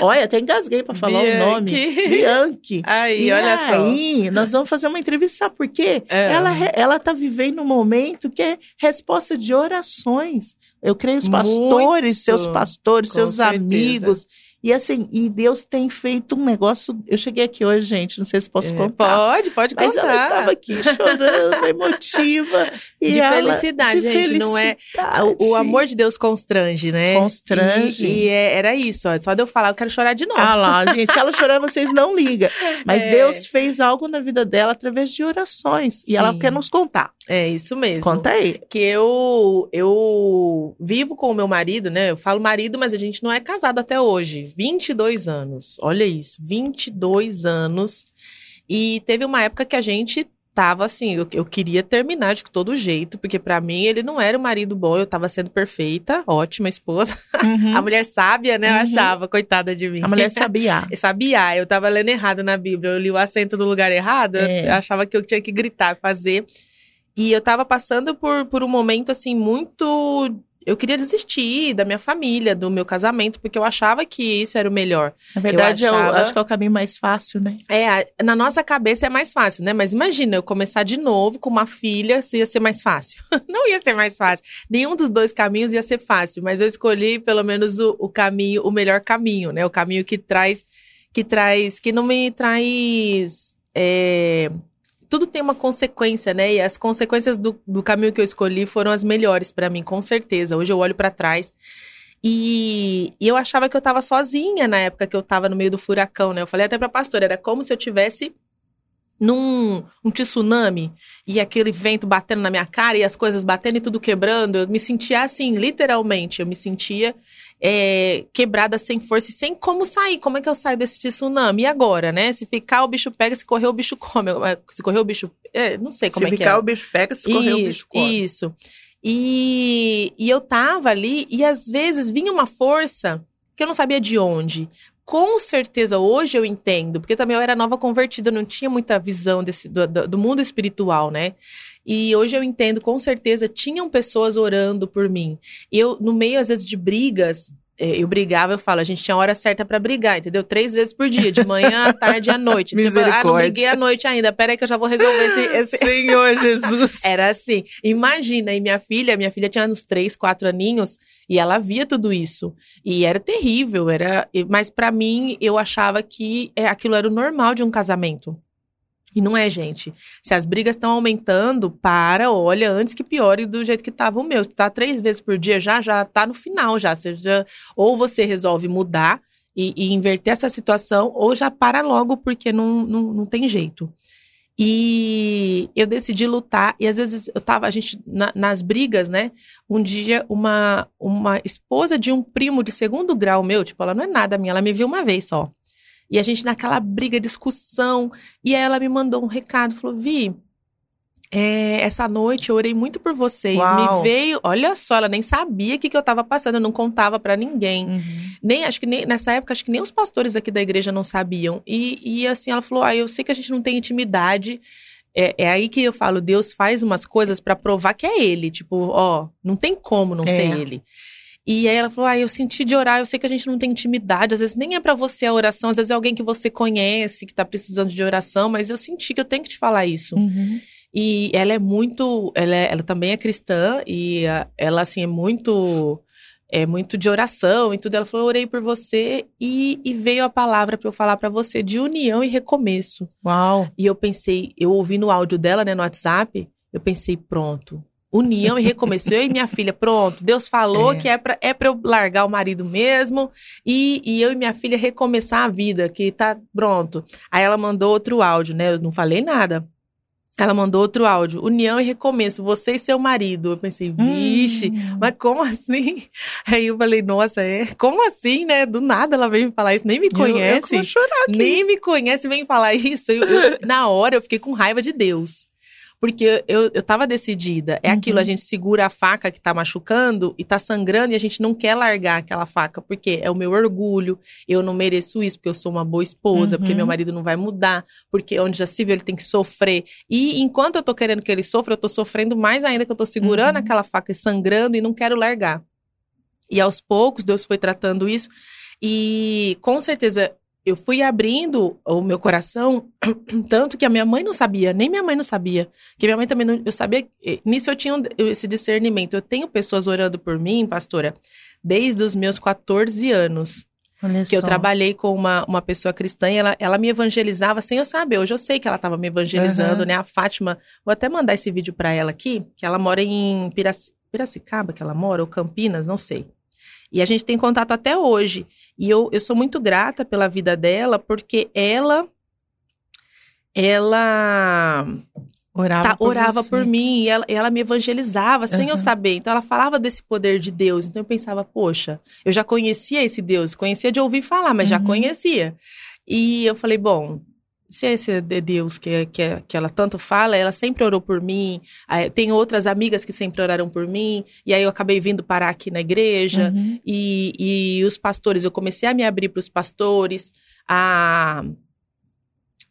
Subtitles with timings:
[0.01, 1.71] Olha, até engasguei para falar o nome.
[1.71, 2.09] Bianchi.
[2.09, 2.81] Bianchi.
[2.85, 3.85] Aí, e olha só.
[3.85, 6.03] aí, nós vamos fazer uma entrevista, sabe por quê?
[6.09, 6.33] É.
[6.33, 10.57] Ela, ela tá vivendo um momento que é resposta de orações.
[10.81, 13.63] Eu creio os pastores, seus pastores, com seus certeza.
[13.63, 14.27] amigos.
[14.63, 16.97] E assim, e Deus tem feito um negócio.
[17.05, 19.17] Eu cheguei aqui hoje, gente, não sei se posso É, contar.
[19.17, 20.07] Pode, pode Mas contar.
[20.09, 22.71] ela estava aqui chorando, emotiva.
[23.01, 25.35] De ela- felicidade, de gente, não é- felicidade.
[25.41, 27.15] O, o amor de Deus constrange, né?
[27.15, 28.05] Constrange.
[28.05, 29.17] E, e é- era isso, ó.
[29.17, 30.39] Só de eu falar, eu quero chorar de novo.
[30.39, 32.49] Ah lá, gente, se ela chorar, vocês não ligam.
[32.85, 33.09] Mas É.
[33.11, 36.03] Deus fez algo na vida dela através de orações.
[36.07, 36.39] E ela Sim.
[36.39, 37.11] quer nos contar.
[37.27, 38.01] É isso mesmo.
[38.03, 38.61] Conta aí.
[38.69, 42.11] que eu eu vivo com o meu marido, né?
[42.11, 44.52] Eu falo marido, mas a gente não é casado até hoje.
[44.55, 45.77] 22 anos.
[45.81, 48.05] Olha isso, 22 anos.
[48.69, 52.75] E teve uma época que a gente tava assim, eu, eu queria terminar de todo
[52.75, 56.69] jeito, porque pra mim ele não era o marido bom, eu tava sendo perfeita, ótima
[56.69, 57.17] esposa.
[57.75, 58.67] A mulher sábia, né?
[58.69, 58.79] Eu Uhum.
[58.81, 60.01] achava, coitada de mim.
[60.03, 60.87] A mulher sabia.
[60.95, 62.91] Sabia, eu tava lendo errado na Bíblia.
[62.91, 64.67] Eu li o acento no lugar errado, eu- É.
[64.69, 66.45] eu achava que eu tinha que gritar, fazer.
[67.17, 70.35] E eu tava passando por, por um momento, assim, muito.
[70.65, 74.67] Eu queria desistir da minha família, do meu casamento, porque eu achava que isso era
[74.69, 75.13] o melhor.
[75.35, 77.57] Na verdade, eu, achava- acho que é o caminho mais fácil, né?
[77.69, 79.73] É, na nossa cabeça é mais fácil, né?
[79.73, 83.23] Mas imagina eu começar de novo com uma filha, se ia ser mais fácil.
[83.49, 84.45] Não ia ser mais fácil.
[84.69, 88.61] Nenhum dos dois caminhos ia ser fácil, mas eu escolhi pelo menos o, o caminho,
[88.63, 89.65] o melhor caminho, né?
[89.65, 90.63] O caminho que traz,
[91.13, 93.53] que traz, que não me traz.
[93.75, 94.49] é,
[95.13, 96.55] tudo tem uma consequência, né?
[96.55, 100.01] E as consequências do, do caminho que eu escolhi foram as melhores pra mim, com
[100.01, 100.57] certeza.
[100.57, 101.53] Hoje eu olho pra trás.
[102.23, 105.69] E, e eu achava que eu tava sozinha na época que eu tava no meio
[105.69, 106.41] do furacão, né?
[106.41, 108.33] Eu falei até pra pastora, era como se eu tivesse
[109.19, 110.91] num um tsunami
[111.27, 114.57] e aquele vento batendo na minha cara e as coisas batendo e tudo quebrando.
[114.57, 116.41] Eu me sentia assim, literalmente.
[116.41, 117.13] Eu me sentia
[117.65, 120.17] é, quebrada sem força e sem como sair.
[120.17, 121.61] Como é que eu saio desse tsunami?
[121.61, 122.33] E agora, né?
[122.33, 124.31] Se ficar, o bicho pega, se correr, o bicho come.
[124.69, 125.31] Se correr, o bicho.
[125.53, 126.57] é, não sei como se é que ficar, é.
[126.57, 128.23] o bicho pega, se correr, o bicho Isso, come.
[128.23, 128.53] Isso.
[129.05, 133.23] E, e eu tava ali e às vezes vinha uma força
[133.55, 134.69] que eu não sabia de onde.
[135.05, 139.43] Com certeza hoje eu entendo, porque também eu era nova convertida, não tinha muita visão
[139.43, 141.35] desse, do- do mundo espiritual, né?
[141.85, 145.37] E hoje eu entendo, com certeza, tinham pessoas orando por mim.
[145.71, 149.17] Eu, no meio, às vezes, de brigas, eh, eu brigava, eu falo, a gente tinha
[149.17, 150.43] hora certa pra brigar, entendeu?
[150.43, 152.75] Três vezes por dia, de manhã, à tarde e à noite.
[152.77, 155.77] Tipo, ah, não briguei à noite ainda, peraí que eu já vou resolver esse- esse,
[155.77, 157.01] Senhor Jesus.
[157.03, 157.63] era assim.
[157.83, 162.13] Imagina, e minha filha, minha filha tinha uns três, quatro aninhos, e ela via tudo
[162.13, 162.53] isso.
[162.85, 164.29] E era terrível, era.
[164.47, 168.37] Mas pra mim, eu achava que é, aquilo era o normal de um casamento.
[169.15, 169.93] E não é, gente.
[170.21, 174.23] Se as brigas estão aumentando, para, olha, antes que piore do jeito que tava o
[174.23, 174.43] meu.
[174.43, 176.93] Se tá três vezes por dia, já, já tá no final, já
[177.75, 179.21] ou você resolve mudar
[179.55, 183.91] e, e inverter essa situação, ou já para logo, porque não, não, não tem jeito.
[184.57, 189.31] E eu decidi lutar, e às vezes eu tava, a gente, na- nas brigas, né?
[189.67, 194.03] Um dia, uma, uma esposa de um primo de segundo grau meu, tipo, ela não
[194.03, 195.49] é nada minha, ela me viu uma vez só.
[196.13, 198.11] E a gente naquela briga, discussão,
[198.43, 200.31] e aí ela me mandou um recado, falou, Vi,
[201.35, 203.57] É, essa noite eu orei muito por vocês.
[203.57, 203.97] Uau.
[203.97, 206.71] Me veio, olha só, ela nem sabia o que, que eu tava passando, eu não
[206.71, 207.87] contava pra ninguém.
[207.87, 208.01] Uhum.
[208.43, 211.01] Nem, acho que nem, nessa época, acho que nem os pastores aqui da igreja não
[211.01, 211.63] sabiam.
[211.65, 214.61] E, e assim, ela falou: Ah, eu sei que a gente não tem intimidade.
[215.15, 218.51] É, é aí que eu falo, Deus faz umas coisas pra provar que é ele.
[218.51, 220.27] Tipo, ó, não tem como não É.
[220.27, 220.83] ser ele.
[221.45, 223.57] E aí ela falou: Ah, eu senti de orar, eu sei que a gente não
[223.57, 226.23] tem intimidade, às vezes nem é pra você a oração, às vezes é alguém que
[226.23, 229.57] você conhece, que tá precisando de oração, mas eu senti que eu tenho que te
[229.57, 230.15] falar isso.
[230.15, 230.59] Uhum.
[230.93, 232.31] E ela é muito.
[232.35, 235.99] Ela, é- ela também é cristã e ah, ela, assim, é muito.
[236.55, 237.95] É muito de oração e tudo.
[237.95, 241.27] Ela falou: Eu orei por você e, e veio a palavra pra eu falar pra
[241.27, 243.07] você de união e recomeço.
[243.25, 243.67] Uau.
[243.75, 247.83] E eu pensei, eu ouvi no áudio dela, né, no WhatsApp, eu pensei: pronto.
[248.13, 249.11] União e recomeço.
[249.13, 250.23] Eu e minha filha, pronto.
[250.23, 250.95] Deus falou É.
[250.97, 253.31] que é pra, é pra eu largar o marido mesmo
[253.65, 257.03] e, e eu e minha filha recomeçar a vida, que tá pronto.
[257.31, 258.73] Aí ela mandou outro áudio, né?
[258.73, 259.67] Eu não falei nada.
[260.35, 261.43] Ela mandou outro áudio.
[261.45, 262.41] União e recomeço.
[262.43, 263.51] Você e seu marido.
[263.51, 264.97] Eu pensei, vixe, Hum.
[264.99, 266.03] mas como assim?
[266.47, 267.67] Aí eu falei, nossa, é?
[267.77, 268.65] Como assim, né?
[268.65, 269.87] Do nada ela veio me falar isso.
[269.87, 270.75] Nem me Eu- Eu, conhece.
[270.75, 271.37] vou chorar aqui.
[271.37, 273.11] Nem me conhece, vem falar isso.
[273.11, 275.45] Eu- eu- na hora eu fiquei com raiva de Deus.
[276.03, 277.79] Porque eu, eu tava decidida.
[277.81, 277.95] É Uhum.
[277.97, 281.41] aquilo, a gente segura a faca que tá machucando e tá sangrando e a gente
[281.41, 282.81] não quer largar aquela faca.
[282.81, 286.57] Porque é o meu orgulho, eu não mereço isso, porque eu sou uma boa esposa,
[286.57, 286.77] porque Uhum.
[286.79, 289.85] meu marido não vai mudar, porque onde já se viu ele tem que sofrer.
[290.09, 292.97] E enquanto eu tô querendo que ele sofra, eu tô sofrendo mais ainda que eu
[292.97, 293.61] tô segurando Uhum.
[293.61, 295.63] aquela faca e sangrando e não quero largar.
[296.51, 298.27] E aos poucos, Deus foi tratando isso.
[298.81, 302.87] E com certeza eu fui abrindo o meu coração,
[303.49, 305.67] tanto que a minha mãe não sabia, nem minha mãe não sabia.
[305.97, 306.61] Que minha mãe também não.
[306.65, 307.05] Eu sabia.
[307.25, 309.13] eh, Nisso eu tinha esse discernimento.
[309.13, 311.13] Eu tenho pessoas orando por mim, pastora,
[311.63, 313.65] desde os meus 14 anos.
[314.01, 314.47] Olha Que eu só.
[314.47, 318.17] trabalhei com uma, uma pessoa cristã e ela, ela me evangelizava sem eu saber.
[318.17, 319.85] Hoje eu sei que ela estava me evangelizando, Aham.
[319.85, 319.95] né?
[319.95, 323.91] A Fátima, vou até mandar esse vídeo para ela aqui, que ela mora em Piraci-
[324.11, 326.27] Piracicaba, que ela mora, ou Campinas, não sei.
[326.91, 328.45] E a gente tem contato até hoje.
[328.77, 332.07] E eu, eu sou muito grata pela vida dela, porque ela.
[333.55, 334.85] Ela
[335.53, 339.15] Orava, tá- por, orava por mim e ela, ela me evangelizava sem eu saber.
[339.17, 340.87] Então ela falava desse poder de Deus.
[340.87, 344.79] Então eu pensava, poxa, eu já conhecia esse Deus, conhecia de ouvir falar, mas já
[344.79, 344.85] Uhum.
[344.85, 345.55] conhecia.
[346.07, 347.21] E eu falei, bom,
[347.73, 351.19] se esse é de Deus que, que, que ela tanto fala, ela sempre orou por
[351.19, 351.59] mim.
[352.13, 354.23] Tem outras amigas que sempre oraram por mim.
[354.45, 356.53] E aí eu acabei vindo parar aqui na igreja.
[356.55, 356.79] Uhum.
[356.85, 360.31] E, e os pastores, eu comecei a me abrir para os pastores,
[360.69, 361.43] a,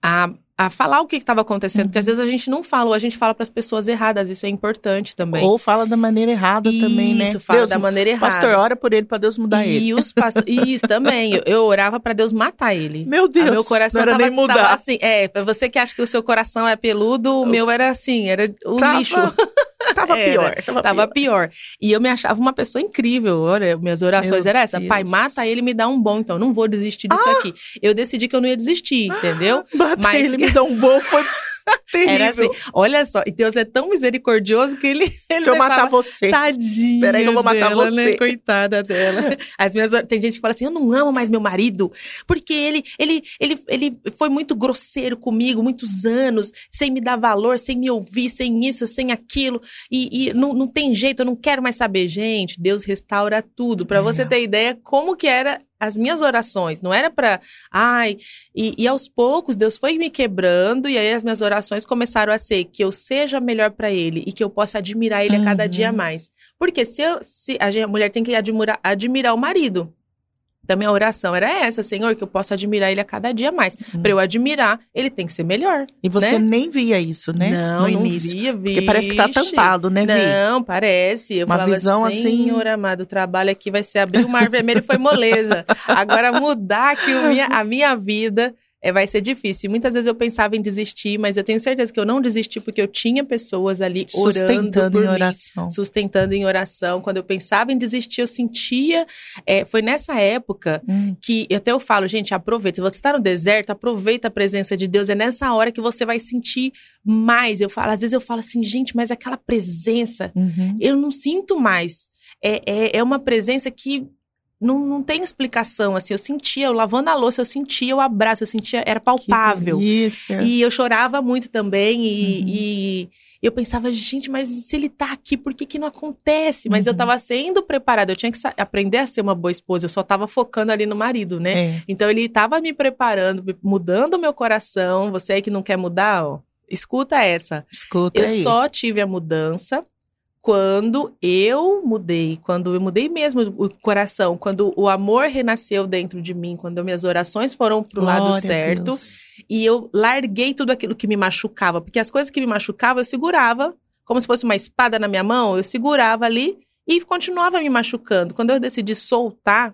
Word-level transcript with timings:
a, 0.00 0.32
a 0.66 0.70
falar 0.70 1.00
o 1.00 1.06
que 1.06 1.16
estava 1.16 1.40
acontecendo, 1.40 1.86
porque 1.86 1.98
às 1.98 2.06
vezes 2.06 2.20
a 2.20 2.26
gente 2.26 2.48
não 2.50 2.62
fala, 2.62 2.88
ou 2.90 2.94
a 2.94 2.98
gente 2.98 3.16
fala 3.16 3.34
para 3.34 3.42
as 3.42 3.48
pessoas 3.48 3.88
erradas, 3.88 4.28
isso 4.30 4.44
é 4.46 4.48
importante 4.48 5.14
também. 5.16 5.44
Ou 5.44 5.56
fala 5.58 5.86
da 5.86 5.96
maneira 5.96 6.32
errada 6.32 6.70
também, 6.70 7.14
né? 7.14 7.24
Isso, 7.24 7.40
fala 7.40 7.60
Deus, 7.60 7.70
da 7.70 7.78
maneira 7.78 8.10
errada. 8.10 8.32
Pastor, 8.34 8.54
ora 8.56 8.76
por 8.76 8.92
ele 8.92 9.06
pra 9.06 9.18
Deus 9.18 9.38
mudar 9.38 9.64
e 9.66 9.76
ele. 9.76 9.94
os 9.94 10.12
pastores, 10.12 10.48
isso 10.66 10.86
também, 10.86 11.34
eu, 11.34 11.42
eu 11.46 11.64
orava 11.64 11.98
para 12.00 12.12
Deus 12.12 12.32
matar 12.32 12.74
ele. 12.74 13.04
Meu 13.06 13.28
Deus, 13.28 13.48
Ah, 13.48 13.50
meu 13.52 13.64
coração 13.64 13.98
não 14.00 14.02
era 14.02 14.12
tava, 14.12 14.22
nem 14.28 14.30
mudar. 14.36 14.54
tava 14.54 14.74
assim, 14.74 14.98
é, 15.00 15.28
pra 15.28 15.44
você 15.44 15.68
que 15.68 15.78
acha 15.78 15.94
que 15.94 16.02
o 16.02 16.06
seu 16.06 16.22
coração 16.22 16.66
é 16.66 16.76
peludo, 16.76 17.40
o 17.40 17.46
meu 17.46 17.70
era 17.70 17.90
assim, 17.90 18.28
era 18.28 18.52
o 18.64 18.76
Tava- 18.76 18.98
lixo. 18.98 19.16
Tava 19.94 20.18
Era, 20.18 20.30
pior, 20.30 20.62
tava, 20.62 20.82
Tava 20.82 21.08
pior. 21.08 21.48
pior. 21.48 21.50
E 21.80 21.92
eu 21.92 22.00
me 22.00 22.08
achava 22.08 22.40
uma 22.40 22.52
pessoa 22.52 22.82
incrível. 22.82 23.40
Olha, 23.40 23.76
minhas 23.76 24.02
orações 24.02 24.46
eram 24.46 24.60
essa. 24.60 24.80
Pai, 24.80 25.04
mata 25.04 25.46
ele 25.46 25.62
me 25.62 25.74
dá 25.74 25.86
um 25.88 26.00
bom. 26.00 26.18
Então, 26.20 26.36
eu 26.36 26.40
não 26.40 26.52
vou 26.52 26.66
desistir 26.68 27.08
disso 27.08 27.28
aqui. 27.30 27.54
Eu 27.80 27.94
decidi 27.94 28.26
que 28.28 28.34
eu 28.36 28.40
não 28.40 28.48
ia 28.48 28.56
desistir, 28.56 29.06
entendeu? 29.06 29.64
Bata 29.74 29.96
Mas- 30.02 30.24
ele 30.24 30.38
me 30.38 30.50
dá 30.50 30.62
um 30.62 30.74
bom, 30.78 31.00
foi 31.00 31.24
terrível. 31.90 32.14
Era 32.14 32.30
assim. 32.30 32.48
Olha 32.72 33.04
só, 33.04 33.22
e 33.26 33.32
Deus 33.32 33.56
é 33.56 33.64
tão 33.64 33.88
misericordioso 33.88 34.76
que 34.76 34.86
ele. 34.86 35.04
ele 35.04 35.12
Deixa 35.28 35.50
eu 35.50 35.56
matar 35.56 35.88
você. 35.88 36.30
Tadinha. 36.30 37.00
Peraí 37.00 37.24
eu 37.24 37.32
vou 37.32 37.42
matar 37.42 37.68
dela, 37.70 37.90
você. 37.90 38.10
Né? 38.10 38.16
Coitada 38.16 38.82
dela. 38.82 39.36
As 39.58 39.74
minhas, 39.74 39.90
tem 40.08 40.20
gente 40.20 40.34
que 40.34 40.40
fala 40.40 40.52
assim: 40.52 40.64
eu 40.64 40.70
não 40.70 40.92
amo 40.92 41.12
mais 41.12 41.28
meu 41.28 41.40
marido, 41.40 41.90
porque 42.26 42.52
ele, 42.52 42.82
ele, 42.98 43.22
ele, 43.40 43.58
ele 43.68 43.98
foi 44.16 44.28
muito 44.28 44.54
grosseiro 44.54 45.16
comigo, 45.16 45.62
muitos 45.62 46.04
anos, 46.04 46.50
sem 46.70 46.90
me 46.90 47.00
dar 47.00 47.16
valor, 47.16 47.58
sem 47.58 47.76
me 47.76 47.90
ouvir, 47.90 48.28
sem 48.28 48.66
isso, 48.66 48.86
sem 48.86 49.12
aquilo. 49.12 49.60
E, 49.90 50.28
e 50.28 50.34
não, 50.34 50.52
não 50.52 50.66
tem 50.66 50.94
jeito, 50.94 51.20
eu 51.20 51.26
não 51.26 51.36
quero 51.36 51.62
mais 51.62 51.76
saber. 51.76 52.08
Gente, 52.08 52.60
Deus 52.60 52.84
restaura 52.84 53.42
tudo. 53.42 53.86
Pra 53.86 53.98
É. 53.98 54.02
você 54.02 54.24
ter 54.26 54.42
ideia 54.42 54.78
como 54.82 55.16
que 55.16 55.26
era 55.26 55.60
as 55.82 55.98
minhas 55.98 56.22
orações. 56.22 56.80
Não 56.80 56.94
era 56.94 57.10
pra. 57.10 57.40
Ai. 57.70 58.16
E, 58.54 58.74
e 58.78 58.86
aos 58.86 59.08
poucos, 59.08 59.56
Deus 59.56 59.76
foi 59.76 59.98
me 59.98 60.08
quebrando, 60.10 60.88
e 60.88 60.96
aí 60.96 61.12
as 61.12 61.22
minhas 61.22 61.40
orações 61.42 61.84
começaram 61.84 62.32
a 62.32 62.38
ser 62.38 62.64
que 62.64 62.84
eu 62.84 62.92
seja 62.92 63.40
melhor 63.40 63.70
pra 63.72 63.90
ele 63.90 64.22
e 64.26 64.32
que 64.32 64.42
eu 64.44 64.48
possa 64.50 64.78
admirar 64.78 65.24
ele 65.24 65.36
a 65.36 65.42
cada 65.44 65.64
Uhum. 65.64 65.68
dia 65.70 65.92
mais. 65.92 66.30
Porque 66.58 66.84
se, 66.84 67.02
eu, 67.02 67.18
se 67.22 67.58
a 67.60 67.86
mulher 67.88 68.08
tem 68.10 68.22
que 68.22 68.34
admirar, 68.34 68.78
admirar 68.82 69.34
o 69.34 69.38
marido. 69.38 69.92
Então, 70.64 70.76
minha 70.76 70.92
oração 70.92 71.34
era 71.34 71.50
essa, 71.50 71.82
Senhor, 71.82 72.14
que 72.14 72.22
eu 72.22 72.26
possa 72.28 72.54
admirar 72.54 72.90
ele 72.90 73.00
a 73.00 73.04
cada 73.04 73.32
dia 73.32 73.50
mais. 73.50 73.74
Hum. 73.94 74.00
Pra 74.00 74.12
eu 74.12 74.18
admirar, 74.18 74.78
ele 74.94 75.10
tem 75.10 75.26
que 75.26 75.32
ser 75.32 75.42
melhor. 75.42 75.86
E 76.02 76.08
você 76.08 76.32
né? 76.32 76.38
nem 76.38 76.70
via 76.70 77.00
isso, 77.00 77.32
né? 77.36 77.50
Não, 77.50 77.82
no 77.82 77.88
não 77.90 78.06
início. 78.06 78.38
via, 78.38 78.52
Porque 78.54 78.82
parece 78.82 79.08
que 79.08 79.16
tá 79.16 79.28
tampado, 79.28 79.90
né, 79.90 80.06
Vi? 80.06 80.12
Não, 80.12 80.62
parece. 80.62 81.34
Eu 81.34 81.46
Uma 81.46 81.54
falava, 81.56 81.74
visão 81.74 82.04
assim- 82.04 82.22
Senhor 82.22 82.66
amado, 82.68 83.00
o 83.02 83.06
trabalho 83.06 83.50
aqui 83.50 83.70
vai 83.72 83.82
ser 83.82 83.98
abrir 83.98 84.24
o 84.24 84.28
mar 84.28 84.48
vermelho 84.48 84.78
e 84.78 84.82
foi 84.82 84.98
moleza. 84.98 85.64
Agora 85.86 86.32
mudar 86.32 86.92
aqui 86.92 87.12
minha, 87.12 87.46
a 87.46 87.64
minha 87.64 87.96
vida 87.96 88.54
é, 88.82 88.92
vai 88.92 89.06
ser 89.06 89.20
difícil. 89.20 89.70
Muitas 89.70 89.94
vezes 89.94 90.06
eu 90.06 90.14
pensava 90.14 90.56
em 90.56 90.60
desistir, 90.60 91.18
mas 91.18 91.36
eu 91.36 91.44
tenho 91.44 91.60
certeza 91.60 91.92
que 91.92 92.00
eu 92.00 92.06
não 92.06 92.20
desisti 92.20 92.60
porque 92.60 92.82
eu 92.82 92.88
tinha 92.88 93.24
pessoas 93.24 93.80
ali 93.80 94.06
orando 94.14 94.32
Sustentando 94.32 94.90
por 94.92 95.04
em 95.04 95.06
mim 95.06 95.12
oração. 95.12 95.70
sustentando 95.70 96.34
em 96.34 96.44
oração. 96.44 97.00
Quando 97.00 97.18
eu 97.18 97.24
pensava 97.24 97.72
em 97.72 97.78
desistir, 97.78 98.20
eu 98.22 98.26
sentia. 98.26 99.06
é, 99.46 99.64
foi 99.64 99.82
nessa 99.82 100.18
época 100.18 100.82
Hum, 100.88 101.14
que 101.22 101.46
até 101.54 101.70
eu 101.70 101.78
falo, 101.78 102.06
gente, 102.06 102.34
aproveita. 102.34 102.76
Se 102.76 102.80
você 102.80 103.00
tá 103.00 103.12
no 103.12 103.20
deserto, 103.20 103.70
aproveita 103.70 104.28
a 104.28 104.30
presença 104.30 104.76
de 104.76 104.88
Deus. 104.88 105.08
É 105.08 105.14
nessa 105.14 105.52
hora 105.52 105.70
que 105.70 105.80
você 105.80 106.04
vai 106.04 106.18
sentir 106.18 106.72
mais. 107.04 107.60
Eu 107.60 107.68
falo, 107.70 107.92
às 107.92 108.00
vezes 108.00 108.12
eu 108.12 108.20
falo 108.20 108.40
assim, 108.40 108.62
gente, 108.64 108.96
mas 108.96 109.10
aquela 109.10 109.36
presença, 109.36 110.32
uhum. 110.34 110.76
eu 110.80 110.96
não 110.96 111.10
sinto 111.10 111.58
mais. 111.58 112.08
É, 112.42 112.62
é, 112.66 112.96
é 112.98 113.02
uma 113.02 113.18
presença 113.18 113.70
que. 113.70 114.06
Não, 114.62 114.78
não 114.78 115.02
tem 115.02 115.22
explicação, 115.22 115.96
assim, 115.96 116.14
eu 116.14 116.18
sentia, 116.18 116.66
eu 116.66 116.72
lavando 116.72 117.10
a 117.10 117.14
louça, 117.14 117.40
eu 117.40 117.44
sentia 117.44 117.96
o 117.96 118.00
abraço, 118.00 118.42
eu 118.42 118.46
sentia, 118.46 118.82
era 118.86 119.00
palpável. 119.00 119.76
Delícia. 119.78 120.40
E 120.42 120.60
eu 120.60 120.70
chorava 120.70 121.20
muito 121.20 121.48
também. 121.50 122.04
E, 122.06 122.40
Uhum. 122.40 122.48
e 122.48 123.10
eu 123.42 123.50
pensava, 123.50 123.90
gente, 123.90 124.30
mas 124.30 124.48
se 124.48 124.76
ele 124.76 124.88
tá 124.88 125.10
aqui, 125.12 125.36
por 125.36 125.52
que, 125.52 125.66
que 125.66 125.78
não 125.78 125.88
acontece? 125.88 126.68
Mas 126.68 126.86
eu 126.86 126.92
Uhum. 126.92 126.96
tava 126.98 127.18
sendo 127.18 127.60
preparada. 127.62 128.12
Eu 128.12 128.16
tinha 128.16 128.30
que 128.30 128.38
aprender 128.56 128.98
a 128.98 129.06
ser 129.08 129.20
uma 129.20 129.34
boa 129.34 129.50
esposa. 129.50 129.86
Eu 129.86 129.88
só 129.90 130.02
tava 130.02 130.28
focando 130.28 130.70
ali 130.70 130.86
no 130.86 130.94
marido, 130.94 131.40
né? 131.40 131.52
É. 131.78 131.82
Então 131.88 132.08
ele 132.08 132.28
tava 132.28 132.60
me 132.60 132.72
preparando, 132.72 133.44
mudando 133.62 134.14
o 134.14 134.18
meu 134.20 134.32
coração. 134.32 135.10
Você 135.10 135.32
aí 135.32 135.42
que 135.42 135.50
não 135.50 135.62
quer 135.62 135.76
mudar, 135.76 136.24
ó. 136.24 136.38
escuta 136.70 137.16
essa. 137.22 137.66
Escuta 137.70 138.20
Eu 138.20 138.26
aí. 138.26 138.42
só 138.44 138.68
tive 138.68 139.00
a 139.00 139.06
mudança 139.06 139.84
quando 140.42 141.16
eu 141.22 141.82
mudei, 141.86 142.36
quando 142.42 142.74
eu 142.74 142.80
mudei 142.80 143.08
mesmo 143.08 143.42
o 143.56 143.70
coração, 143.70 144.36
quando 144.36 144.74
o 144.76 144.88
amor 144.88 145.28
renasceu 145.28 145.86
dentro 145.86 146.20
de 146.20 146.34
mim, 146.34 146.56
quando 146.56 146.84
minhas 146.84 147.04
orações 147.04 147.54
foram 147.54 147.80
pro 147.80 148.02
lado 148.02 148.22
Glória 148.22 148.38
a 148.38 148.42
certo 148.42 148.92
e 149.48 149.64
eu 149.64 149.88
larguei 149.94 150.52
tudo 150.52 150.72
aquilo 150.72 150.96
que 150.96 151.06
me 151.06 151.16
machucava, 151.16 151.80
porque 151.80 152.00
as 152.00 152.10
coisas 152.10 152.28
que 152.28 152.40
me 152.40 152.46
machucavam 152.46 153.00
eu 153.00 153.04
segurava, 153.04 153.72
como 154.04 154.20
se 154.20 154.26
fosse 154.26 154.44
uma 154.44 154.56
espada 154.56 154.98
na 154.98 155.06
minha 155.06 155.22
mão, 155.22 155.56
eu 155.56 155.62
segurava 155.62 156.24
ali 156.24 156.58
e 156.88 157.00
continuava 157.00 157.60
me 157.60 157.70
machucando. 157.70 158.34
Quando 158.34 158.50
eu 158.50 158.58
decidi 158.58 158.96
soltar, 158.96 159.72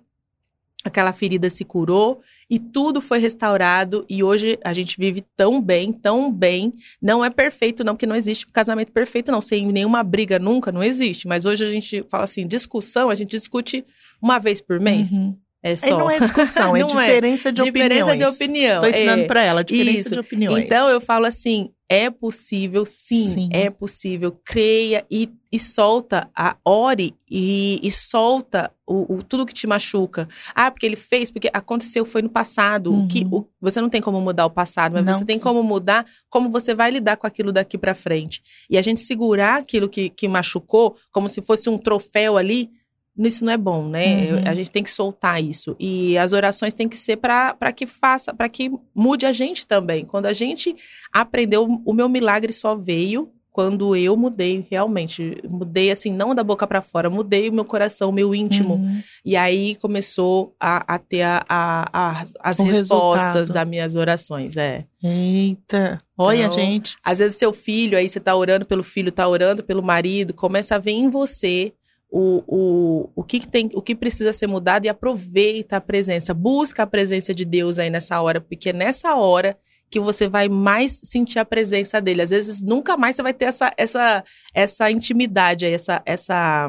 aquela 0.88 1.12
ferida 1.12 1.48
se 1.48 1.64
curou 1.64 2.20
e 2.50 2.58
tudo 2.58 3.00
foi 3.00 3.18
restaurado 3.18 4.04
e 4.08 4.22
hoje 4.22 4.58
a 4.64 4.72
gente 4.72 4.96
vive 4.98 5.24
tão 5.36 5.62
bem, 5.62 5.92
tão 5.92 6.32
bem. 6.32 6.72
Não 7.00 7.24
é 7.24 7.30
perfeito 7.30 7.84
não, 7.84 7.94
porque 7.94 8.06
não 8.06 8.16
existe 8.16 8.46
casamento 8.46 8.90
perfeito 8.92 9.30
não, 9.30 9.40
sem 9.40 9.66
nenhuma 9.70 10.02
briga 10.02 10.38
nunca, 10.38 10.72
não 10.72 10.82
existe. 10.82 11.28
Mas 11.28 11.44
hoje 11.44 11.64
a 11.64 11.70
gente 11.70 12.04
fala 12.08 12.24
assim, 12.24 12.46
discussão, 12.46 13.10
a 13.10 13.14
gente 13.14 13.30
discute 13.30 13.84
uma 14.20 14.38
vez 14.38 14.60
por 14.60 14.80
mês. 14.80 15.12
Uhum. 15.12 15.36
É 15.62 15.72
E 15.72 15.76
só. 15.76 15.98
não 15.98 16.08
é 16.10 16.20
discussão, 16.20 16.74
é 16.76 16.80
é. 16.80 16.84
diferença 16.84 17.50
de 17.52 17.62
Diferença 17.62 18.04
opiniões. 18.06 18.18
de 18.18 18.24
opinião. 18.44 18.80
Tô 18.80 18.86
ensinando 18.88 19.22
é. 19.22 19.26
pra 19.26 19.42
ela, 19.42 19.64
diferença 19.64 19.98
Isso. 20.00 20.10
de 20.14 20.18
opiniões. 20.20 20.64
Então 20.64 20.88
eu 20.88 21.00
falo 21.00 21.26
assim, 21.26 21.70
é 21.88 22.10
possível, 22.10 22.84
sim, 22.86 23.28
Sim. 23.28 23.48
é 23.52 23.68
possível. 23.70 24.38
Creia 24.44 25.04
e, 25.10 25.28
e 25.50 25.58
solta, 25.58 26.28
a, 26.36 26.56
ore 26.64 27.14
e, 27.28 27.80
e 27.82 27.90
solta 27.90 28.70
o, 28.86 29.14
o- 29.16 29.22
tudo 29.22 29.44
que 29.46 29.52
te 29.54 29.66
machuca. 29.66 30.28
Ah, 30.54 30.70
porque 30.70 30.84
ele 30.86 30.96
fez, 30.96 31.30
porque 31.30 31.50
aconteceu, 31.52 32.04
foi 32.04 32.22
no 32.22 32.28
passado. 32.28 32.94
O 32.94 33.08
que, 33.08 33.24
Uhum. 33.24 33.38
o- 33.38 33.46
você 33.60 33.80
não 33.80 33.88
tem 33.88 34.00
como 34.02 34.20
mudar 34.20 34.46
o 34.46 34.50
passado, 34.50 34.92
mas 34.92 35.04
Não 35.04 35.14
você 35.18 35.24
tem 35.24 35.38
como 35.40 35.62
mudar 35.62 36.06
como 36.30 36.50
você 36.50 36.72
vai 36.74 36.90
lidar 36.90 37.16
com 37.16 37.26
aquilo 37.26 37.50
daqui 37.50 37.76
pra 37.78 37.94
frente. 37.96 38.42
E 38.70 38.78
a 38.78 38.82
gente 38.82 39.00
segurar 39.00 39.56
aquilo 39.56 39.88
que, 39.88 40.08
que 40.10 40.28
machucou, 40.28 40.94
como 41.10 41.28
se 41.28 41.42
fosse 41.42 41.68
um 41.70 41.78
troféu 41.78 42.36
ali, 42.36 42.70
isso 43.26 43.44
não 43.44 43.52
é 43.52 43.56
bom, 43.56 43.88
né? 43.88 44.32
Uhum. 44.32 44.42
A 44.46 44.54
gente 44.54 44.70
tem 44.70 44.82
que 44.82 44.90
soltar 44.90 45.42
isso. 45.42 45.74
E 45.80 46.16
as 46.18 46.32
orações 46.32 46.72
têm 46.74 46.88
que 46.88 46.96
ser 46.96 47.16
para 47.16 47.72
que 47.74 47.86
faça, 47.86 48.32
para 48.32 48.48
que 48.48 48.70
mude 48.94 49.26
a 49.26 49.32
gente 49.32 49.66
também. 49.66 50.04
Quando 50.04 50.26
a 50.26 50.32
gente 50.32 50.76
aprendeu, 51.12 51.66
o 51.84 51.92
meu 51.92 52.08
milagre 52.08 52.52
só 52.52 52.74
veio 52.76 53.30
quando 53.50 53.96
eu 53.96 54.16
mudei, 54.16 54.64
realmente. 54.70 55.36
Mudei 55.50 55.90
assim, 55.90 56.12
não 56.12 56.32
da 56.32 56.44
boca 56.44 56.64
para 56.64 56.80
fora, 56.80 57.10
mudei 57.10 57.48
o 57.48 57.52
meu 57.52 57.64
coração, 57.64 58.10
o 58.10 58.12
meu 58.12 58.32
íntimo. 58.32 58.74
Uhum. 58.74 59.02
E 59.24 59.34
aí 59.34 59.74
começou 59.76 60.54
a, 60.60 60.94
a 60.94 60.96
ter 60.96 61.22
a, 61.22 61.44
a- 61.48 62.22
as 62.40 62.58
O 62.60 62.62
respostas 62.62 63.24
resultado. 63.34 63.52
das 63.52 63.68
minhas 63.68 63.96
orações. 63.96 64.56
É. 64.56 64.84
Eita, 65.02 66.00
olha, 66.16 66.42
Então, 66.44 66.52
gente. 66.52 66.96
Às 67.02 67.18
vezes 67.18 67.36
seu 67.36 67.52
filho, 67.52 67.98
aí 67.98 68.08
você 68.08 68.20
tá 68.20 68.34
orando 68.36 68.64
pelo 68.64 68.82
filho, 68.84 69.10
tá 69.10 69.26
orando 69.26 69.64
pelo 69.64 69.82
marido, 69.82 70.32
começa 70.32 70.76
a 70.76 70.78
ver 70.78 70.92
em 70.92 71.08
você 71.10 71.72
o, 72.10 72.42
o, 72.46 73.10
o, 73.14 73.22
que, 73.22 73.46
tem, 73.46 73.68
o 73.74 73.82
que 73.82 73.94
precisa 73.94 74.32
ser 74.32 74.46
mudado 74.46 74.86
e 74.86 74.88
aproveita 74.88 75.76
a 75.76 75.80
presença. 75.80 76.32
Busca 76.32 76.82
a 76.82 76.86
presença 76.86 77.34
de 77.34 77.44
Deus 77.44 77.78
aí 77.78 77.90
nessa 77.90 78.20
hora, 78.20 78.40
porque 78.40 78.70
é 78.70 78.72
nessa 78.72 79.14
hora 79.14 79.58
que 79.90 80.00
você 80.00 80.28
vai 80.28 80.48
mais 80.48 81.00
sentir 81.02 81.38
a 81.38 81.44
presença 81.44 82.00
dele. 82.00 82.22
Às 82.22 82.30
vezes 82.30 82.62
nunca 82.62 82.96
mais 82.96 83.16
você 83.16 83.22
vai 83.22 83.34
ter 83.34 83.46
essa, 83.46 83.72
essa, 83.76 84.24
essa 84.54 84.90
intimidade, 84.90 85.64
aí, 85.64 85.72
essa, 85.72 86.02
essa, 86.04 86.68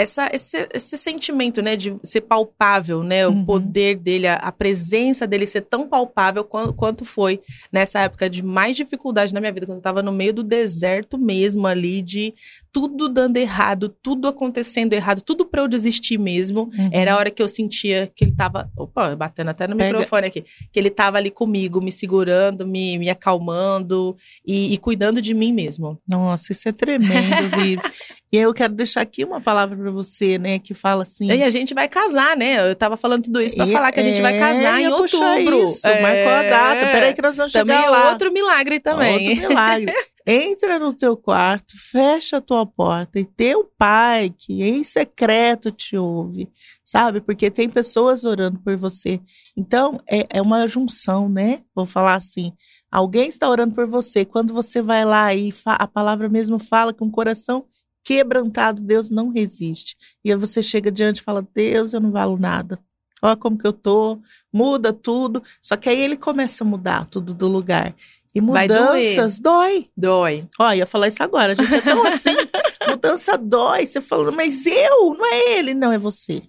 essa, 0.00 0.28
esse, 0.32 0.68
esse 0.72 0.96
sentimento, 0.96 1.60
né, 1.60 1.74
de 1.74 1.96
ser 2.04 2.20
palpável, 2.22 3.02
né, 3.02 3.26
o 3.26 3.32
Uhum. 3.32 3.44
poder 3.44 3.96
dele, 3.96 4.26
a, 4.28 4.34
a 4.36 4.52
presença 4.52 5.26
dele 5.26 5.46
ser 5.46 5.62
tão 5.62 5.88
palpável 5.88 6.44
quanto, 6.44 6.72
quanto 6.72 7.04
foi 7.04 7.40
nessa 7.72 8.00
época 8.00 8.30
de 8.30 8.42
mais 8.42 8.76
dificuldade 8.76 9.34
na 9.34 9.40
minha 9.40 9.52
vida, 9.52 9.66
quando 9.66 9.78
eu 9.78 9.82
tava 9.82 10.02
no 10.02 10.12
meio 10.12 10.32
do 10.32 10.42
deserto 10.44 11.18
mesmo 11.18 11.66
ali, 11.66 12.00
de 12.00 12.32
tudo 12.70 13.08
dando 13.08 13.38
errado, 13.38 13.88
tudo 13.88 14.28
acontecendo 14.28 14.92
errado, 14.92 15.20
tudo 15.22 15.44
pra 15.44 15.62
eu 15.62 15.68
desistir 15.68 16.16
mesmo. 16.18 16.70
Uhum. 16.78 16.90
Era 16.92 17.14
a 17.14 17.16
hora 17.16 17.30
que 17.30 17.42
eu 17.42 17.48
sentia 17.48 18.10
que 18.14 18.22
ele 18.24 18.32
tava, 18.32 18.70
opa, 18.76 19.16
batendo 19.16 19.48
até 19.50 19.66
no 19.66 19.74
Pega- 19.76 19.98
microfone 19.98 20.26
aqui, 20.28 20.44
que 20.70 20.78
ele 20.78 20.90
tava 20.90 21.16
ali 21.16 21.30
comigo, 21.30 21.80
me 21.80 21.90
segurando, 21.90 22.64
me, 22.66 22.98
me 22.98 23.08
acalmando 23.10 24.16
e, 24.46 24.72
e 24.74 24.78
cuidando 24.78 25.20
de 25.20 25.34
mim 25.34 25.52
mesmo. 25.52 25.98
Nossa, 26.08 26.52
isso 26.52 26.68
é 26.68 26.72
tremendo, 26.72 27.48
Vivi. 27.50 27.80
e 28.30 28.36
eu 28.36 28.52
quero 28.52 28.74
deixar 28.74 29.00
aqui 29.00 29.24
uma 29.24 29.40
palavra 29.40 29.76
pra 29.76 29.90
você, 29.90 30.36
né, 30.38 30.58
que 30.58 30.74
fala 30.74 31.02
assim. 31.02 31.26
E 31.30 31.42
a 31.42 31.50
gente 31.50 31.72
vai 31.74 31.88
casar, 31.88 32.36
né? 32.36 32.70
Eu 32.70 32.74
tava 32.76 32.96
falando 32.96 33.24
tudo 33.24 33.40
isso 33.40 33.56
pra 33.56 33.66
E- 33.66 33.72
falar 33.72 33.90
que 33.92 34.00
a 34.00 34.02
gente 34.02 34.20
vai 34.20 34.36
é, 34.36 34.38
casar 34.38 34.80
em 34.80 34.84
ia 34.84 34.96
puxar 34.96 35.18
outubro. 35.38 35.64
Isso, 35.64 35.86
marcou 35.86 36.32
a 36.32 36.42
data. 36.42 36.80
Peraí 36.92 37.14
que 37.14 37.22
nós 37.22 37.36
vamos 37.36 37.52
Também 37.52 37.76
chegar 37.76 37.86
é 37.86 37.90
lá. 37.90 38.10
outro 38.10 38.32
milagre 38.32 38.80
também. 38.80 39.28
Outro 39.30 39.48
milagre. 39.48 39.92
Entra 40.30 40.78
no 40.78 40.92
teu 40.92 41.16
quarto, 41.16 41.72
fecha 41.90 42.36
a 42.36 42.40
tua 42.42 42.66
porta 42.66 43.18
e 43.18 43.24
teu 43.24 43.64
pai, 43.78 44.30
que 44.36 44.62
em 44.62 44.84
secreto 44.84 45.70
te 45.70 45.96
ouve, 45.96 46.50
sabe? 46.84 47.22
Porque 47.22 47.50
tem 47.50 47.66
pessoas 47.66 48.24
orando 48.24 48.58
por 48.58 48.76
você. 48.76 49.20
Então, 49.56 49.98
é, 50.06 50.26
é 50.34 50.42
uma 50.42 50.66
junção, 50.68 51.30
né? 51.30 51.60
Vou 51.74 51.86
falar 51.86 52.12
assim. 52.14 52.52
Alguém 52.92 53.28
está 53.30 53.48
orando 53.48 53.74
por 53.74 53.86
você. 53.86 54.22
Quando 54.26 54.52
você 54.52 54.82
vai 54.82 55.02
lá 55.02 55.34
e 55.34 55.50
a 55.64 55.86
palavra 55.86 56.28
mesmo 56.28 56.58
fala 56.58 56.92
que 56.92 57.02
um 57.02 57.10
coração 57.10 57.64
quebrantado, 58.08 58.80
Deus 58.80 59.10
não 59.10 59.28
resiste. 59.28 59.94
E 60.24 60.32
aí 60.32 60.38
você 60.38 60.62
chega 60.62 60.90
diante 60.90 61.18
e 61.18 61.22
fala: 61.22 61.46
Deus, 61.54 61.92
eu 61.92 62.00
não 62.00 62.10
valo 62.10 62.38
nada. 62.38 62.78
Olha 63.20 63.36
como 63.36 63.58
que 63.58 63.66
eu 63.66 63.72
tô, 63.72 64.18
muda 64.50 64.94
tudo. 64.94 65.42
Só 65.60 65.76
que 65.76 65.90
aí 65.90 66.00
ele 66.00 66.16
começa 66.16 66.64
a 66.64 66.66
mudar 66.66 67.06
tudo 67.06 67.34
do 67.34 67.46
lugar. 67.46 67.94
E 68.34 68.40
mudanças 68.40 69.38
dói. 69.40 69.90
Dói. 69.94 70.46
Ó, 70.58 70.72
ia 70.72 70.86
falar 70.86 71.08
isso 71.08 71.22
agora. 71.22 71.52
A 71.52 71.54
gente 71.54 71.74
é 71.74 71.80
tão 71.82 72.06
assim. 72.06 72.34
mudança 72.88 73.36
dói. 73.36 73.86
Você 73.86 74.00
falando, 74.00 74.32
mas 74.32 74.64
eu, 74.64 75.14
não 75.14 75.26
é 75.26 75.58
ele, 75.58 75.74
não, 75.74 75.92
é 75.92 75.98
você. 75.98 76.42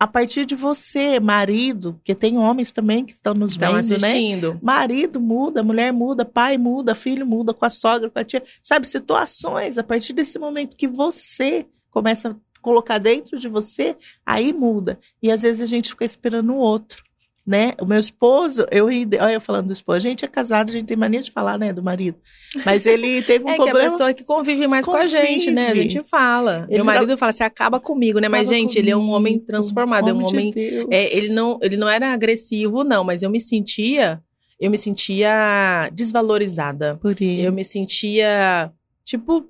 A 0.00 0.06
partir 0.06 0.46
de 0.46 0.54
você, 0.54 1.20
marido, 1.20 1.92
porque 1.92 2.14
tem 2.14 2.38
homens 2.38 2.72
também 2.72 3.04
que 3.04 3.12
estão 3.12 3.34
nos 3.34 3.52
Estão 3.52 3.74
vendo, 3.74 3.90
né? 3.90 3.96
assistindo. 3.96 4.58
Marido 4.62 5.20
muda, 5.20 5.62
mulher 5.62 5.92
muda, 5.92 6.24
pai 6.24 6.56
muda, 6.56 6.94
filho 6.94 7.26
muda, 7.26 7.52
com 7.52 7.66
a 7.66 7.70
sogra, 7.70 8.08
com 8.08 8.18
a 8.18 8.24
tia. 8.24 8.42
Sabe, 8.62 8.88
situações. 8.88 9.76
A 9.76 9.82
partir 9.82 10.14
desse 10.14 10.38
momento 10.38 10.74
que 10.74 10.88
você 10.88 11.66
começa 11.90 12.30
a 12.30 12.34
colocar 12.62 12.96
dentro 12.96 13.38
de 13.38 13.46
você, 13.46 13.94
aí 14.24 14.54
muda. 14.54 14.98
E 15.22 15.30
às 15.30 15.42
vezes 15.42 15.60
a 15.60 15.66
gente 15.66 15.90
fica 15.90 16.06
esperando 16.06 16.54
o 16.54 16.58
outro. 16.58 17.04
Né? 17.46 17.72
O 17.80 17.86
meu 17.86 17.98
esposo, 17.98 18.66
eu 18.70 18.86
ri, 18.86 19.04
de- 19.06 19.16
olha 19.18 19.32
eu 19.32 19.40
falando 19.40 19.68
do 19.68 19.72
esposo, 19.72 19.96
a 19.96 20.00
gente 20.10 20.24
é 20.24 20.28
casado, 20.28 20.68
a 20.68 20.72
gente 20.72 20.86
tem 20.86 20.96
mania 20.96 21.22
de 21.22 21.30
falar, 21.32 21.58
né, 21.58 21.72
do 21.72 21.82
marido. 21.82 22.18
Mas 22.66 22.84
ele 22.84 23.22
teve 23.24 23.44
um 23.44 23.48
é 23.48 23.54
que 23.54 23.62
a 23.62 23.64
problema. 23.64 23.90
pessoa 23.90 24.12
que 24.14 24.22
convive 24.22 24.66
mais 24.68 24.84
com 24.84 24.94
a 24.94 25.06
gente, 25.06 25.50
né? 25.50 25.64
A 25.64 25.68
Convive. 25.68 25.88
gente 25.90 26.08
fala. 26.08 26.66
Ele 26.68 26.76
Meu 26.76 26.84
marido 26.84 27.16
fala, 27.16 27.32
você 27.32 27.42
acaba 27.42 27.80
comigo, 27.80 28.20
né? 28.20 28.28
Mas, 28.28 28.46
gente, 28.48 28.78
ele 28.78 28.90
é 28.90 28.96
um 28.96 29.10
homem 29.10 29.32
comigo, 29.34 29.46
transformado, 29.46 30.10
é 30.10 30.12
um 30.12 30.18
de 30.18 30.24
homem. 30.34 30.52
Deus. 30.52 30.86
é, 30.90 31.16
ele, 31.16 31.30
não, 31.30 31.58
ele 31.62 31.76
não 31.78 31.88
era 31.88 32.12
agressivo, 32.12 32.84
não, 32.84 33.02
mas 33.02 33.22
eu 33.22 33.30
me 33.30 33.40
sentia. 33.40 34.20
Eu 34.60 34.70
me 34.70 34.76
sentia 34.76 35.88
desvalorizada. 35.92 36.98
Por 37.00 37.12
ele. 37.20 37.40
Eu 37.42 37.52
me 37.52 37.64
sentia, 37.64 38.70
tipo, 39.04 39.49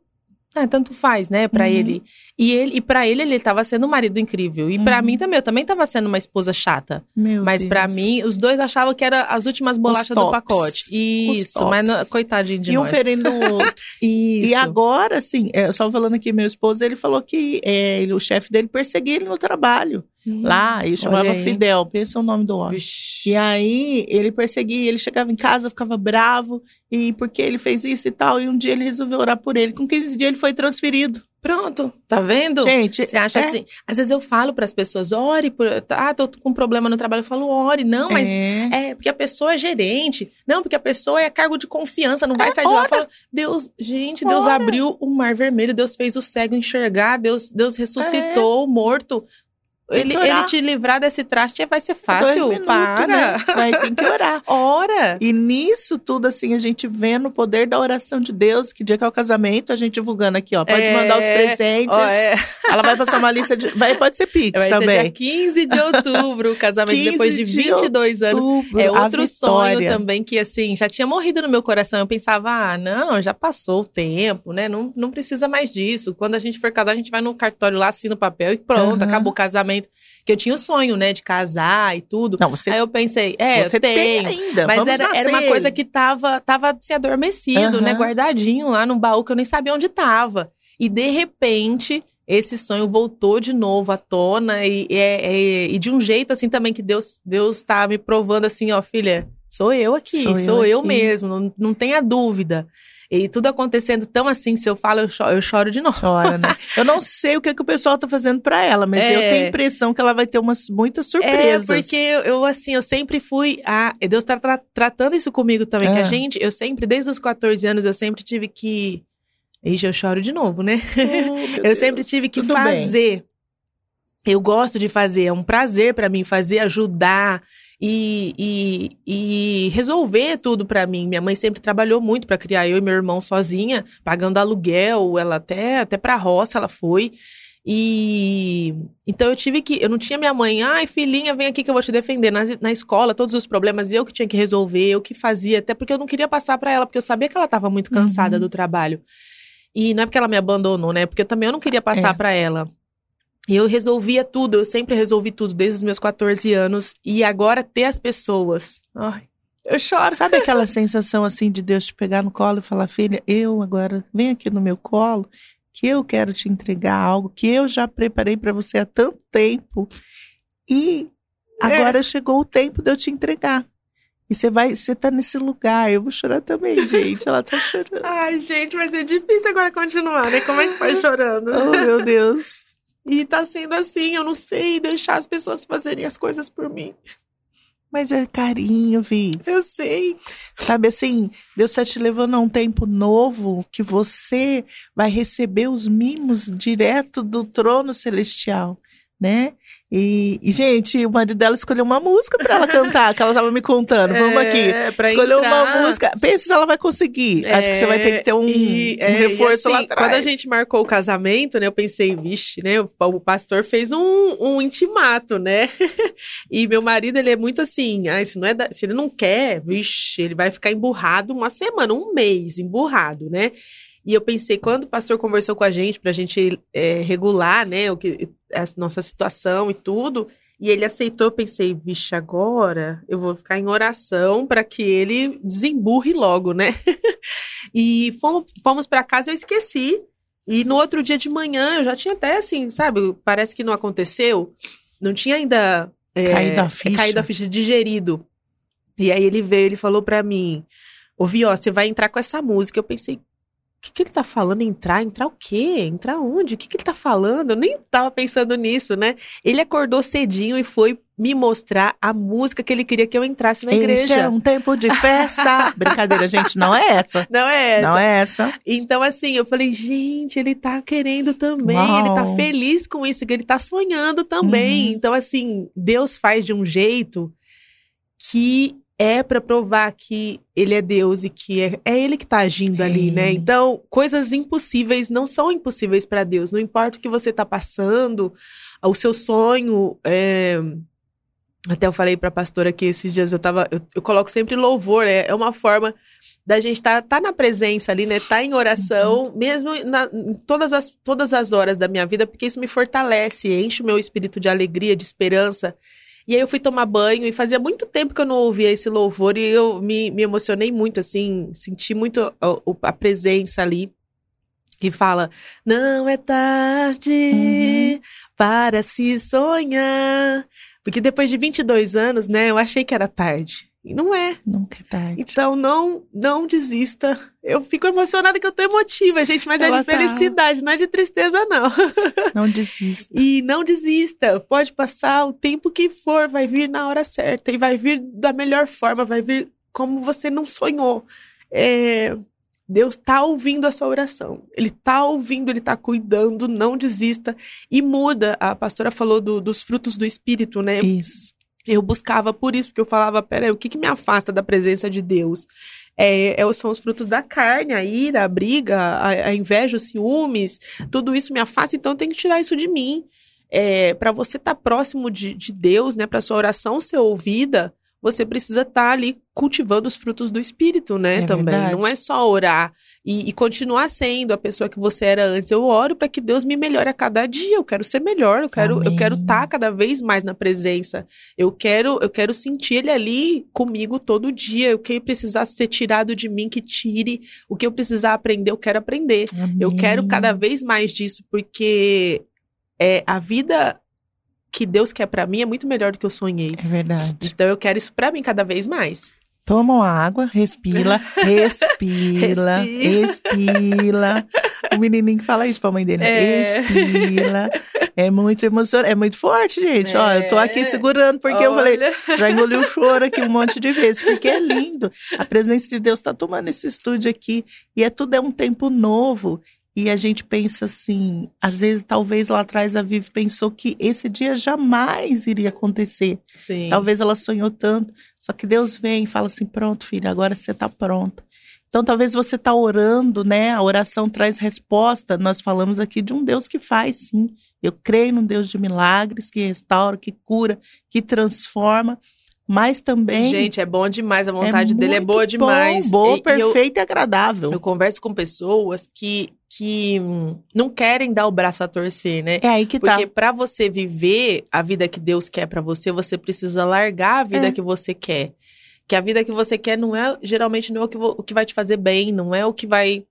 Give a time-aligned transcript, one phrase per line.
[0.55, 1.71] ah, tanto faz, né, Pra Uhum.
[1.71, 2.03] ele.
[2.39, 4.71] E ele e para ele ele tava sendo um marido incrível.
[4.71, 5.05] E pra Uhum.
[5.05, 7.05] mim também, eu também tava sendo uma esposa chata.
[7.15, 7.95] Meu Mas pra Deus.
[7.95, 10.85] mim, os dois achavam que era as últimas bolachas do pacote.
[10.91, 12.09] Isso, mas não, tops.
[12.11, 12.91] coitadinho de E um nós.
[12.91, 13.75] ferindo o outro.
[14.03, 14.49] Isso.
[14.49, 18.13] E agora, assim, é, eu só falando aqui, meu esposo, ele falou que é, ele-
[18.15, 20.03] o chefe dele perseguia ele no trabalho.
[20.27, 21.35] Hum, Lá, ele chamava.
[21.35, 22.73] Fidel, pensa o nome do homem.
[22.75, 23.31] Vixe.
[23.31, 28.07] E aí, ele perseguia, ele chegava em casa, ficava bravo, e porque ele fez isso
[28.09, 29.73] e tal, e um dia ele resolveu orar por ele.
[29.73, 31.23] Com 15 dias ele foi transferido.
[31.41, 32.64] Pronto, tá vendo?
[32.64, 33.64] Gente, Você acha é, assim?
[33.87, 35.66] Às vezes eu falo pras pessoas, ore por.
[35.89, 37.21] Ah, tô com um problema no trabalho.
[37.21, 37.83] Eu falo, ore.
[37.83, 40.31] Não, mas é, É, porque a pessoa é gerente.
[40.47, 42.81] Não, porque a pessoa é cargo de confiança, não vai É, sair de lá.
[42.81, 42.89] ora.
[42.91, 47.75] Fala, Deus, gente, Deus abriu o mar vermelho, Deus fez o cego enxergar, Deus, Deus
[47.75, 48.64] ressuscitou É.
[48.64, 49.25] o morto.
[49.91, 52.49] Tem ele, ele te livrar desse traste vai ser fácil.
[52.49, 53.07] minutos, Para.
[53.07, 53.38] né?
[53.55, 54.43] Vai ter que orar.
[54.47, 55.18] Ora.
[55.20, 58.97] E nisso tudo, assim, a gente vê no poder da oração de Deus, que dia
[58.97, 60.64] que é o casamento, a gente divulgando aqui, ó.
[60.64, 61.97] Pode É, mandar os presentes.
[61.97, 62.34] Ó, é.
[62.70, 63.68] Ela vai passar uma lista de.
[63.68, 65.01] Vai, pode ser Pix Vai ser também.
[65.03, 68.45] dia 15 de outubro, o casamento 15 depois de de 22 anos.
[68.45, 71.99] Outubro, É outro sonho também que, assim, já tinha morrido no meu coração.
[71.99, 74.68] Eu pensava, ah, não, já passou o tempo, né?
[74.68, 76.14] Não, não precisa mais disso.
[76.14, 78.59] Quando a gente for casar, a gente vai no cartório lá, assina o papel e
[78.59, 79.05] pronto, Aham.
[79.05, 79.80] acabou o casamento.
[80.24, 82.37] Que eu tinha o sonho, né, de casar e tudo.
[82.41, 84.28] Não, você, Aí eu pensei, é, você eu tem tenho.
[84.28, 84.66] ainda.
[84.66, 87.81] Mas vamos era, era uma coisa que tava, tava assim, adormecido, Aham.
[87.81, 87.93] né?
[87.95, 90.51] Guardadinho lá no baú, que eu nem sabia onde tava.
[90.78, 94.64] E de repente, esse sonho voltou de novo à tona.
[94.64, 98.45] E, e, é- e de um jeito assim também que Deus, Deus tá me provando
[98.45, 100.89] assim, ó, filha, sou eu aqui, Sou sou, eu eu, aqui.
[100.89, 102.66] mesmo, não, não tenha dúvida.
[103.11, 106.01] E tudo acontecendo tão assim, se eu falo, eu choro, eu choro de novo.
[106.01, 106.55] Chora, né?
[106.77, 109.17] Eu não sei o que, que o pessoal tá fazendo pra ela, mas É.
[109.17, 111.69] eu tenho a impressão que ela vai ter umas muitas surpresas.
[111.69, 113.61] É, porque eu, eu, assim, eu sempre fui.
[113.67, 115.93] A, Deus tá tra- tratando isso comigo também.
[115.93, 116.03] Que Ah.
[116.03, 119.03] a gente, eu sempre, desde os 14 anos, eu sempre tive que.
[119.65, 120.81] Ixi, eu choro de novo, né?
[120.97, 121.79] Oh, eu Deus.
[121.79, 122.63] sempre tive que Tudo bem.
[122.85, 123.25] fazer.
[124.25, 127.43] Eu gosto de fazer, é um prazer pra mim fazer, ajudar
[127.81, 131.09] e, e, e resolver tudo pra mim.
[131.09, 135.37] Minha mãe sempre trabalhou muito pra criar eu e meu irmão sozinha, pagando aluguel, ela
[135.37, 137.12] até até para roça ela foi.
[137.66, 138.74] E
[139.07, 141.74] então eu tive que, eu não tinha minha mãe, ai filhinha, vem aqui que eu
[141.74, 145.01] vou te defender na, na escola, todos os problemas eu que tinha que resolver, eu
[145.01, 147.47] que fazia, até porque eu não queria passar pra ela, porque eu sabia que ela
[147.49, 148.41] tava muito cansada Uhum.
[148.41, 149.01] do trabalho.
[149.74, 151.07] E não é porque ela me abandonou, né?
[151.07, 152.14] Porque eu também eu não queria passar É.
[152.14, 152.68] pra ela.
[153.57, 157.85] Eu resolvia tudo, eu sempre resolvi tudo desde os meus 14 anos e agora ter
[157.85, 158.81] as pessoas.
[158.95, 159.23] Ai,
[159.65, 160.15] eu choro.
[160.15, 164.05] Sabe aquela sensação assim de Deus te pegar no colo e falar, filha, eu agora
[164.13, 165.29] vem aqui no meu colo,
[165.73, 169.89] que eu quero te entregar algo que eu já preparei pra você há tanto tempo
[170.69, 171.09] e
[171.61, 173.67] agora chegou o tempo de eu te entregar.
[174.31, 175.93] E você vai, você tá nesse lugar.
[175.93, 177.29] Eu vou chorar também, gente.
[177.29, 178.05] Ela tá chorando.
[178.05, 180.41] Ai, gente, vai ser difícil agora continuar, né?
[180.43, 181.51] Como é que vai chorando?
[181.51, 182.67] Oh, meu Deus.
[183.07, 186.95] E tá sendo assim, eu não sei deixar as pessoas fazerem as coisas por mim.
[187.91, 189.33] Mas é carinho, Vi.
[189.45, 190.17] Eu sei.
[190.57, 195.89] Sabe assim, Deus está te levando a um tempo novo que você vai receber os
[195.89, 198.79] mimos direto do trono celestial,
[199.21, 199.55] né?
[199.93, 203.51] E, e, gente, o marido dela escolheu uma música para ela cantar, que ela tava
[203.51, 204.14] me contando.
[204.14, 204.70] Vamos aqui.
[204.70, 205.64] É, pra Escolheu entrar.
[205.78, 206.12] uma música.
[206.20, 207.45] Pensa se ela vai conseguir.
[207.47, 210.01] Acho que você vai ter que ter um, E- um é, reforço lá assim, atrás.
[210.09, 211.66] Quando a gente marcou o casamento, né?
[211.66, 212.80] Eu pensei, vixe, né?
[212.80, 215.68] O, o pastor fez um, um intimato, né?
[216.49, 219.09] e meu marido, ele é muito assim, ah, se, não é da- se ele não
[219.09, 223.51] quer, vixe, ele vai ficar emburrado uma semana, um mês emburrado, né?
[224.11, 227.93] E eu pensei, quando o pastor conversou com a gente, pra gente é, regular, né,
[227.93, 230.27] o que, a nossa situação e tudo,
[230.59, 235.39] e ele aceitou, eu pensei, vixe, agora eu vou ficar em oração para que ele
[235.45, 236.75] desemburre logo, né?
[237.73, 240.03] e fomos, fomos para casa, eu esqueci.
[240.45, 243.15] E no outro dia de manhã, eu já tinha até assim, sabe?
[243.25, 244.53] Parece que não aconteceu.
[245.01, 246.97] Não tinha ainda é, Caído a ficha.
[246.97, 248.27] caído a ficha digerido.
[248.99, 250.65] E aí ele veio, ele falou pra mim:
[251.17, 252.79] Ouvi, ó, você vai entrar com essa música.
[252.79, 253.21] Eu pensei,
[253.81, 254.61] o que, que ele tá falando?
[254.61, 255.03] Entrar?
[255.03, 255.76] Entrar o quê?
[255.78, 256.55] Entrar onde?
[256.55, 257.53] O que, que ele tá falando?
[257.53, 259.16] Eu nem tava pensando nisso, né?
[259.43, 263.64] Ele acordou cedinho e foi me mostrar a música que ele queria que eu entrasse
[263.64, 264.16] na igreja.
[264.16, 265.72] é um tempo de festa.
[265.78, 267.26] Brincadeira, gente, não é essa.
[267.31, 267.89] Não é essa.
[267.89, 268.55] Não é essa.
[268.66, 272.01] Então, assim, eu falei, gente, ele tá querendo também, Uau.
[272.01, 274.89] ele tá feliz com isso, que ele tá sonhando também.
[274.89, 274.95] Uhum.
[274.95, 277.33] Então, assim, Deus faz de um jeito
[278.18, 282.41] que é pra provar que ele é Deus e que é, é ele que tá
[282.41, 283.29] agindo É ali, né?
[283.29, 283.39] ele.
[283.39, 286.51] Então, coisas impossíveis não são impossíveis pra Deus.
[286.51, 288.31] Não importa o que você tá passando,
[288.85, 289.97] o seu sonho.
[290.05, 290.61] é,
[291.67, 293.67] Até eu falei pra pastora que esses dias eu tava.
[293.71, 295.95] Eu, eu coloco sempre louvor, é, é uma forma
[296.45, 298.21] da gente tá, tá na presença ali, né?
[298.21, 302.45] Tá em oração, mesmo na, em todas, as, todas as horas da minha vida, porque
[302.45, 305.75] isso me fortalece, enche o meu espírito de alegria, de esperança.
[306.31, 308.89] E aí eu fui tomar banho e fazia muito tempo que eu não ouvia esse
[308.89, 312.57] louvor e eu me, me emocionei muito, assim, senti muito a,
[312.89, 313.91] a presença ali.
[314.78, 315.28] Que fala,
[315.66, 318.01] não é tarde Uhum.
[318.37, 320.47] para se sonhar.
[320.85, 323.70] Porque depois de 22 anos, né, eu achei que era tarde.
[323.83, 324.37] E não é.
[324.47, 325.22] Nunca é tarde.
[325.22, 327.18] Então não, não desista.
[327.43, 329.97] Eu fico emocionada que eu tô emotiva, gente, mas é Ela de tá.
[329.97, 331.70] felicidade, não é de tristeza, não.
[332.35, 333.12] Não desista.
[333.18, 334.39] E não desista.
[334.39, 337.51] Pode passar o tempo que for, vai vir na hora certa.
[337.51, 341.05] E vai vir da melhor forma, vai vir como você não sonhou.
[341.51, 342.16] É,
[342.68, 344.45] Deus tá ouvindo a sua oração.
[344.57, 347.35] Ele tá ouvindo, ele tá cuidando, não desista
[347.70, 348.37] e muda.
[348.39, 350.81] A pastora falou do- dos frutos do espírito, né?
[350.81, 351.33] Isso.
[351.67, 354.89] Eu buscava por isso, porque eu falava, peraí, o que, que me afasta da presença
[354.89, 355.47] de Deus?
[355.97, 359.85] É, é- são os frutos da carne, a ira, a briga, a, a inveja, os
[359.91, 360.59] ciúmes,
[360.91, 363.05] tudo isso me afasta, então tenho que tirar isso de mim.
[363.51, 368.25] É, para você estar próximo de, de Deus, né, para sua oração ser ouvida, você
[368.25, 371.55] precisa estar ali cultivando os frutos do Espírito, né, É também.
[371.55, 371.73] verdade.
[371.75, 372.73] Não é só orar
[373.05, 375.51] e, e continuar sendo a pessoa que você era antes.
[375.51, 377.57] Eu oro para que Deus me melhore a cada dia.
[377.57, 378.97] Eu quero ser melhor, eu quero eu Amém.
[378.97, 381.07] quero estar cada vez mais na presença.
[381.37, 384.75] Eu quero, eu quero sentir ele ali comigo todo dia.
[384.75, 387.21] O que precisar ser tirado de mim, que tire.
[387.49, 389.27] O que eu precisar aprender, eu quero aprender.
[389.59, 389.77] Eu Amém.
[389.77, 392.23] quero cada vez mais disso, porque
[392.79, 393.79] é, a vida
[394.53, 396.55] que Deus quer pra mim é muito melhor do que eu sonhei.
[396.59, 397.31] É verdade.
[397.33, 399.13] Então eu quero isso pra mim cada vez mais.
[399.45, 404.27] Toma uma água, respira, respira, respira.
[404.73, 405.99] O menininho que fala isso pra mãe dele.
[406.03, 406.11] né?
[406.11, 406.61] É.
[406.61, 407.51] Respira.
[407.97, 409.97] É muito emocionante, é muito forte, gente.
[409.97, 410.65] Ó, eu tô aqui É.
[410.65, 411.93] segurando porque eu falei, Olha.
[412.19, 414.91] já engoli o choro aqui um monte de vezes, porque é lindo.
[415.19, 417.45] A presença de Deus tá tomando esse estúdio aqui
[417.77, 419.41] e é tudo é um tempo novo.
[419.77, 424.09] E a gente pensa assim, às vezes, talvez lá atrás a Vivi pensou que esse
[424.09, 426.18] dia jamais iria acontecer.
[426.37, 426.68] Sim.
[426.68, 430.51] Talvez ela sonhou tanto, só que Deus vem e fala assim: pronto, filha, agora você
[430.51, 431.23] está pronta.
[431.68, 433.53] Então, talvez você está orando, né?
[433.53, 435.16] A oração traz resposta.
[435.16, 437.29] Nós falamos aqui de um Deus que faz, sim.
[437.62, 440.59] Eu creio num Deus de milagres, que restaura, que cura,
[440.91, 441.97] que transforma,
[442.45, 443.31] mas também.
[443.31, 444.27] Gente, é bom demais.
[444.27, 445.89] A vontade dele é boa bom, demais.
[445.89, 447.53] boa, E- e eu- perfeita e agradável.
[447.53, 452.39] Eu converso com pessoas que, que hum, não querem dar o braço a torcer, né?
[452.41, 452.93] É aí que tá.
[452.93, 457.25] Porque pra você viver a vida que Deus quer pra você, você precisa largar a
[457.25, 457.53] vida É.
[457.53, 458.33] que você quer.
[458.87, 461.35] Que a vida que você quer não é, geralmente não é o que, o que
[461.35, 463.05] vai te fazer bem, não é o que vai